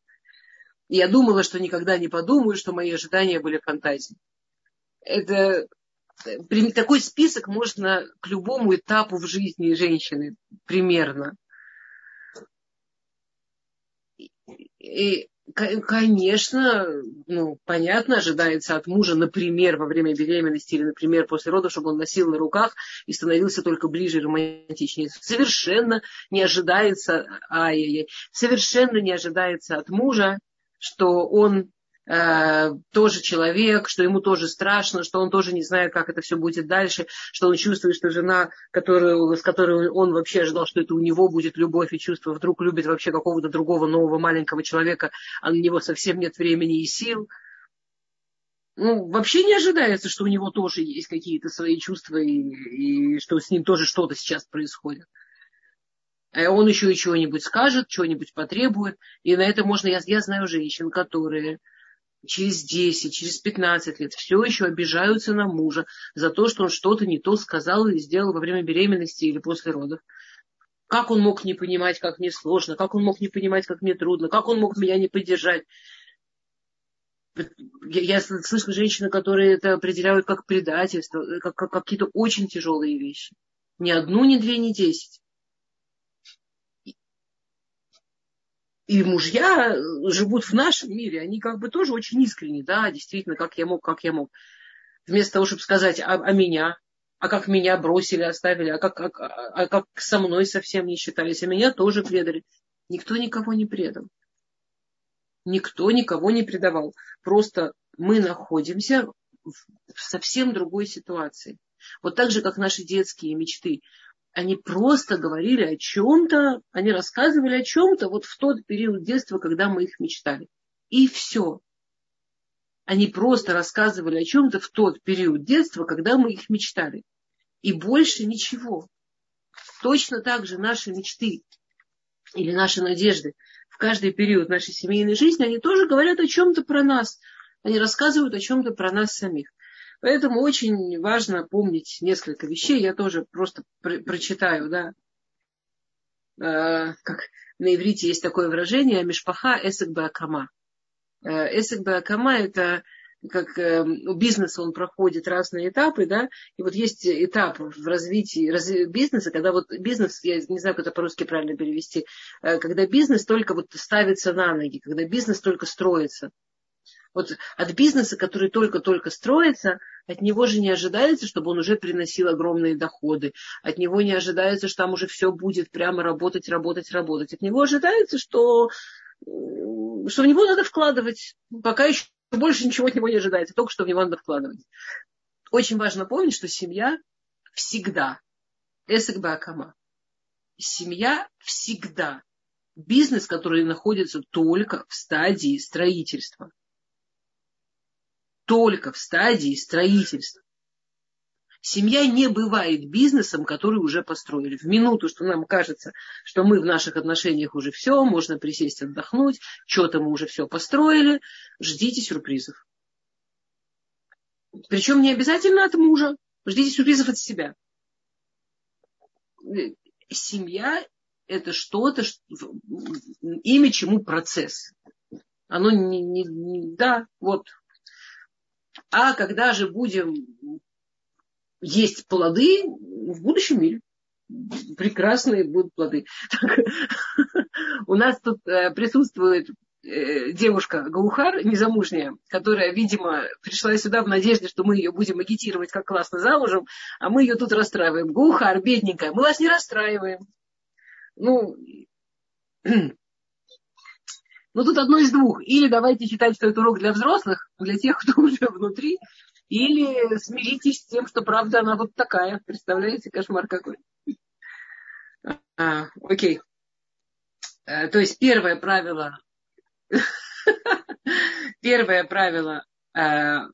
Я 0.88 1.06
думала, 1.06 1.44
что 1.44 1.60
никогда 1.60 1.96
не 1.96 2.08
подумаю, 2.08 2.56
что 2.56 2.72
мои 2.72 2.90
ожидания 2.90 3.38
были 3.38 3.60
фантазией 3.64 4.18
это 5.04 5.66
такой 6.74 7.00
список 7.00 7.48
можно 7.48 8.06
к 8.20 8.28
любому 8.28 8.74
этапу 8.74 9.16
в 9.16 9.26
жизни 9.26 9.74
женщины 9.74 10.36
примерно. 10.66 11.34
И, 14.78 15.28
конечно, 15.54 16.86
ну, 17.26 17.58
понятно, 17.64 18.18
ожидается 18.18 18.76
от 18.76 18.86
мужа, 18.86 19.14
например, 19.14 19.76
во 19.76 19.86
время 19.86 20.14
беременности 20.14 20.76
или, 20.76 20.84
например, 20.84 21.26
после 21.26 21.50
родов, 21.50 21.72
чтобы 21.72 21.90
он 21.90 21.98
носил 21.98 22.30
на 22.30 22.38
руках 22.38 22.74
и 23.06 23.12
становился 23.12 23.62
только 23.62 23.88
ближе 23.88 24.18
и 24.18 24.22
романтичнее. 24.22 25.08
Совершенно 25.08 26.02
не 26.30 26.42
ожидается, 26.42 27.26
ай-яй-яй, 27.50 28.08
совершенно 28.30 28.98
не 28.98 29.12
ожидается 29.12 29.76
от 29.76 29.88
мужа, 29.88 30.38
что 30.78 31.28
он 31.28 31.70
тоже 32.04 33.20
человек, 33.22 33.88
что 33.88 34.02
ему 34.02 34.20
тоже 34.20 34.48
страшно, 34.48 35.04
что 35.04 35.20
он 35.20 35.30
тоже 35.30 35.52
не 35.52 35.62
знает, 35.62 35.92
как 35.92 36.08
это 36.08 36.20
все 36.20 36.36
будет 36.36 36.66
дальше, 36.66 37.06
что 37.32 37.48
он 37.48 37.56
чувствует, 37.56 37.94
что 37.94 38.10
жена, 38.10 38.50
которую, 38.72 39.36
с 39.36 39.42
которой 39.42 39.88
он 39.88 40.12
вообще 40.12 40.42
ожидал, 40.42 40.66
что 40.66 40.80
это 40.80 40.94
у 40.94 40.98
него 40.98 41.28
будет 41.28 41.56
любовь 41.56 41.92
и 41.92 41.98
чувство, 41.98 42.34
вдруг 42.34 42.60
любит 42.60 42.86
вообще 42.86 43.12
какого-то 43.12 43.48
другого 43.48 43.86
нового 43.86 44.18
маленького 44.18 44.64
человека, 44.64 45.12
а 45.40 45.50
на 45.50 45.56
него 45.56 45.78
совсем 45.78 46.18
нет 46.18 46.36
времени 46.38 46.82
и 46.82 46.86
сил. 46.86 47.28
Ну, 48.74 49.08
вообще 49.08 49.44
не 49.44 49.54
ожидается, 49.54 50.08
что 50.08 50.24
у 50.24 50.28
него 50.28 50.50
тоже 50.50 50.80
есть 50.80 51.06
какие-то 51.06 51.50
свои 51.50 51.78
чувства 51.78 52.16
и, 52.16 53.16
и 53.16 53.18
что 53.20 53.38
с 53.38 53.50
ним 53.50 53.64
тоже 53.64 53.84
что-то 53.84 54.14
сейчас 54.14 54.44
происходит. 54.46 55.06
А 56.32 56.50
он 56.50 56.66
еще 56.66 56.90
и 56.90 56.96
чего-нибудь 56.96 57.44
скажет, 57.44 57.88
чего-нибудь 57.88 58.32
потребует. 58.32 58.98
И 59.22 59.36
на 59.36 59.42
это 59.42 59.64
можно, 59.64 59.88
я, 59.88 60.00
я 60.06 60.20
знаю 60.20 60.46
женщин, 60.48 60.90
которые 60.90 61.60
через 62.26 62.62
10, 62.64 63.12
через 63.12 63.38
15 63.38 64.00
лет 64.00 64.12
все 64.12 64.42
еще 64.42 64.66
обижаются 64.66 65.34
на 65.34 65.46
мужа 65.46 65.86
за 66.14 66.30
то, 66.30 66.48
что 66.48 66.64
он 66.64 66.68
что-то 66.68 67.06
не 67.06 67.18
то 67.18 67.36
сказал 67.36 67.86
или 67.86 67.98
сделал 67.98 68.32
во 68.32 68.40
время 68.40 68.62
беременности 68.62 69.24
или 69.24 69.38
после 69.38 69.72
родов. 69.72 70.00
Как 70.86 71.10
он 71.10 71.20
мог 71.20 71.44
не 71.44 71.54
понимать, 71.54 71.98
как 71.98 72.18
мне 72.18 72.30
сложно, 72.30 72.76
как 72.76 72.94
он 72.94 73.02
мог 73.02 73.20
не 73.20 73.28
понимать, 73.28 73.66
как 73.66 73.80
мне 73.82 73.94
трудно, 73.94 74.28
как 74.28 74.48
он 74.48 74.60
мог 74.60 74.76
меня 74.76 74.98
не 74.98 75.08
поддержать. 75.08 75.64
Я, 77.34 78.00
я 78.02 78.20
слышу 78.20 78.72
женщины, 78.72 79.08
которые 79.08 79.54
это 79.54 79.72
определяют 79.72 80.26
как 80.26 80.44
предательство, 80.44 81.24
как, 81.40 81.54
как 81.54 81.70
какие-то 81.70 82.10
очень 82.12 82.46
тяжелые 82.46 82.98
вещи. 82.98 83.34
Ни 83.78 83.90
одну, 83.90 84.24
ни 84.24 84.36
две, 84.36 84.58
ни 84.58 84.72
десять. 84.72 85.21
И 88.92 89.02
мужья 89.02 89.74
живут 90.10 90.44
в 90.44 90.52
нашем 90.52 90.90
мире, 90.90 91.22
они 91.22 91.40
как 91.40 91.58
бы 91.58 91.70
тоже 91.70 91.94
очень 91.94 92.20
искренне, 92.20 92.62
да, 92.62 92.90
действительно, 92.90 93.36
как 93.36 93.56
я 93.56 93.64
мог, 93.64 93.82
как 93.82 94.04
я 94.04 94.12
мог. 94.12 94.30
Вместо 95.06 95.34
того, 95.34 95.46
чтобы 95.46 95.62
сказать, 95.62 95.98
а, 95.98 96.12
а 96.12 96.32
меня, 96.32 96.76
а 97.18 97.28
как 97.28 97.48
меня 97.48 97.78
бросили, 97.78 98.22
оставили, 98.22 98.68
а 98.68 98.76
как, 98.76 98.94
как, 98.94 99.18
а 99.18 99.66
как 99.66 99.86
со 99.94 100.18
мной 100.18 100.44
совсем 100.44 100.84
не 100.84 100.96
считались, 100.96 101.42
а 101.42 101.46
меня 101.46 101.72
тоже 101.72 102.02
предали. 102.02 102.44
Никто 102.90 103.16
никого 103.16 103.54
не 103.54 103.64
предал. 103.64 104.08
Никто 105.46 105.90
никого 105.90 106.30
не 106.30 106.42
предавал. 106.42 106.92
Просто 107.22 107.72
мы 107.96 108.20
находимся 108.20 109.06
в 109.42 109.54
совсем 109.96 110.52
другой 110.52 110.86
ситуации. 110.86 111.56
Вот 112.02 112.14
так 112.14 112.30
же, 112.30 112.42
как 112.42 112.58
наши 112.58 112.84
детские 112.84 113.36
мечты 113.36 113.80
они 114.32 114.56
просто 114.56 115.18
говорили 115.18 115.62
о 115.62 115.76
чем-то, 115.76 116.62
они 116.72 116.90
рассказывали 116.90 117.60
о 117.60 117.64
чем-то 117.64 118.08
вот 118.08 118.24
в 118.24 118.38
тот 118.38 118.64
период 118.66 119.02
детства, 119.02 119.38
когда 119.38 119.68
мы 119.68 119.84
их 119.84 120.00
мечтали. 120.00 120.48
И 120.88 121.06
все. 121.06 121.60
Они 122.84 123.06
просто 123.06 123.52
рассказывали 123.52 124.20
о 124.20 124.24
чем-то 124.24 124.58
в 124.58 124.68
тот 124.70 125.02
период 125.02 125.44
детства, 125.44 125.84
когда 125.84 126.16
мы 126.16 126.32
их 126.32 126.48
мечтали. 126.48 127.02
И 127.60 127.72
больше 127.72 128.24
ничего. 128.24 128.88
Точно 129.82 130.20
так 130.22 130.46
же 130.46 130.58
наши 130.58 130.90
мечты 130.92 131.42
или 132.34 132.52
наши 132.52 132.82
надежды 132.82 133.34
в 133.68 133.76
каждый 133.76 134.12
период 134.12 134.48
нашей 134.48 134.72
семейной 134.72 135.14
жизни, 135.14 135.44
они 135.44 135.58
тоже 135.58 135.86
говорят 135.86 136.20
о 136.20 136.26
чем-то 136.26 136.62
про 136.62 136.82
нас. 136.82 137.20
Они 137.62 137.78
рассказывают 137.78 138.34
о 138.34 138.40
чем-то 138.40 138.72
про 138.72 138.90
нас 138.92 139.12
самих. 139.12 139.52
Поэтому 140.02 140.40
очень 140.40 141.00
важно 141.00 141.46
помнить 141.46 141.98
несколько 142.00 142.48
вещей. 142.48 142.80
Я 142.80 142.92
тоже 142.92 143.24
просто 143.30 143.62
про- 143.80 144.00
прочитаю, 144.00 144.68
да. 144.68 144.92
Э, 146.40 146.94
как 147.04 147.20
на 147.60 147.74
иврите 147.76 148.08
есть 148.08 148.20
такое 148.20 148.48
выражение 148.48 149.04
«мишпаха 149.04 149.60
эсек 149.62 149.90
бакама». 149.90 150.50
Э, 151.24 151.56
эсек 151.56 151.82
бакама– 151.82 152.36
это 152.38 152.82
как 153.30 153.56
э, 153.56 153.82
у 153.82 154.14
бизнеса 154.14 154.62
он 154.62 154.72
проходит 154.72 155.28
разные 155.28 155.68
этапы, 155.68 156.06
да, 156.06 156.28
и 156.56 156.62
вот 156.62 156.74
есть 156.74 157.06
этап 157.06 157.60
в 157.60 157.86
развитии 157.86 158.50
разви, 158.50 158.86
бизнеса, 158.86 159.30
когда 159.30 159.52
вот 159.52 159.70
бизнес, 159.70 160.18
я 160.24 160.40
не 160.40 160.58
знаю, 160.58 160.74
как 160.74 160.86
это 160.86 160.90
по-русски 160.90 161.22
правильно 161.22 161.56
перевести, 161.56 162.06
э, 162.42 162.58
когда 162.58 162.88
бизнес 162.88 163.24
только 163.24 163.54
вот 163.54 163.66
ставится 163.70 164.32
на 164.32 164.52
ноги, 164.56 164.80
когда 164.80 165.04
бизнес 165.04 165.40
только 165.40 165.66
строится. 165.66 166.32
Вот 167.14 167.36
от 167.56 167.72
бизнеса, 167.72 168.16
который 168.16 168.50
только-только 168.50 169.10
строится, 169.10 169.78
от 170.06 170.22
него 170.22 170.46
же 170.46 170.60
не 170.60 170.70
ожидается, 170.70 171.26
чтобы 171.26 171.50
он 171.50 171.58
уже 171.58 171.76
приносил 171.76 172.28
огромные 172.28 172.76
доходы. 172.76 173.32
От 173.62 173.78
него 173.78 174.00
не 174.00 174.12
ожидается, 174.12 174.68
что 174.68 174.84
там 174.84 174.94
уже 174.94 175.06
все 175.06 175.30
будет 175.30 175.70
прямо 175.70 176.02
работать, 176.02 176.48
работать, 176.48 176.90
работать. 176.90 177.34
От 177.34 177.42
него 177.42 177.60
ожидается, 177.60 178.18
что, 178.18 178.70
что 179.20 180.22
в 180.22 180.26
него 180.26 180.44
надо 180.46 180.64
вкладывать. 180.64 181.36
Пока 181.62 181.84
еще 181.84 182.06
больше 182.30 182.66
ничего 182.66 182.86
от 182.86 182.94
него 182.94 183.08
не 183.08 183.16
ожидается, 183.16 183.54
только 183.54 183.70
что 183.70 183.84
в 183.84 183.88
него 183.88 184.02
надо 184.02 184.16
вкладывать. 184.16 184.60
Очень 185.50 185.76
важно 185.76 186.06
помнить, 186.06 186.34
что 186.34 186.48
семья 186.48 186.96
всегда, 187.52 188.20
эсэк 188.86 189.18
бакама, 189.18 189.74
семья 190.56 191.28
всегда 191.38 192.22
бизнес, 192.74 193.26
который 193.26 193.64
находится 193.64 194.22
только 194.30 194.86
в 194.88 194.94
стадии 194.94 195.58
строительства. 195.58 196.50
Только 198.44 198.92
в 198.92 198.98
стадии 198.98 199.54
строительства. 199.54 200.42
Семья 201.64 202.04
не 202.06 202.28
бывает 202.28 202.90
бизнесом, 202.90 203.44
который 203.44 203.78
уже 203.78 204.02
построили. 204.02 204.56
В 204.56 204.64
минуту, 204.64 205.08
что 205.08 205.24
нам 205.24 205.44
кажется, 205.44 205.92
что 206.24 206.42
мы 206.42 206.60
в 206.60 206.64
наших 206.64 206.96
отношениях 206.96 207.54
уже 207.54 207.70
все, 207.70 208.04
можно 208.04 208.36
присесть 208.36 208.82
отдохнуть, 208.82 209.40
что-то 209.64 210.00
мы 210.00 210.10
уже 210.10 210.26
все 210.26 210.48
построили, 210.48 211.20
ждите 211.60 212.00
сюрпризов. 212.00 212.66
Причем 214.68 215.02
не 215.02 215.12
обязательно 215.12 215.64
от 215.64 215.74
мужа, 215.74 216.16
ждите 216.44 216.70
сюрпризов 216.70 217.10
от 217.10 217.18
себя. 217.18 217.54
Семья 220.08 220.84
это 221.28 221.52
что-то, 221.52 222.02
имя 223.20 223.70
чему 223.70 224.02
процесс. 224.02 224.72
Оно 225.46 225.70
не, 225.70 226.02
не, 226.02 226.24
не, 226.24 226.74
да, 226.76 227.06
вот. 227.20 227.46
А 228.90 229.14
когда 229.14 229.52
же 229.52 229.68
будем 229.68 230.14
есть 231.62 232.06
плоды 232.08 232.64
в 232.66 233.22
будущем 233.22 233.62
мире. 233.62 233.80
Прекрасные 234.76 235.44
будут 235.44 235.74
плоды. 235.74 236.04
У 237.86 237.94
нас 237.94 238.18
тут 238.20 238.40
э, 238.46 238.70
присутствует 238.70 239.48
э, 239.84 240.32
девушка 240.32 240.82
Гаухар, 240.88 241.44
незамужняя, 241.44 242.14
которая, 242.28 242.72
видимо, 242.72 243.24
пришла 243.42 243.76
сюда 243.76 244.02
в 244.02 244.08
надежде, 244.08 244.48
что 244.48 244.64
мы 244.64 244.76
ее 244.76 244.90
будем 244.90 245.20
агитировать, 245.20 245.70
как 245.70 245.84
классно 245.86 246.18
замужем, 246.18 246.66
а 246.98 247.10
мы 247.10 247.22
ее 247.22 247.34
тут 247.34 247.52
расстраиваем. 247.52 248.12
Гаухар, 248.12 248.60
бедненькая, 248.62 249.12
мы 249.12 249.22
вас 249.22 249.38
не 249.38 249.48
расстраиваем. 249.48 250.20
Ну, 251.16 251.56
ну, 254.54 254.64
тут 254.64 254.78
одно 254.78 254.98
из 254.98 255.10
двух. 255.10 255.42
Или 255.42 255.68
давайте 255.68 256.06
считать, 256.06 256.36
что 256.36 256.48
это 256.48 256.60
урок 256.60 256.78
для 256.78 256.92
взрослых, 256.92 257.48
для 257.58 257.76
тех, 257.76 257.98
кто 258.02 258.20
уже 258.20 258.46
внутри, 258.48 258.98
или 259.48 260.16
смиритесь 260.18 260.80
с 260.80 260.86
тем, 260.86 261.06
что 261.06 261.22
правда 261.22 261.60
она 261.60 261.76
вот 261.76 261.94
такая. 261.94 262.40
Представляете, 262.46 263.10
кошмар 263.10 263.46
какой. 263.46 263.76
А, 265.56 265.88
окей. 266.02 266.40
А, 267.66 267.88
то 267.88 267.98
есть 267.98 268.18
первое 268.18 268.56
правило, 268.56 269.18
первое 271.60 272.04
правило 272.04 272.64
а, 272.94 273.46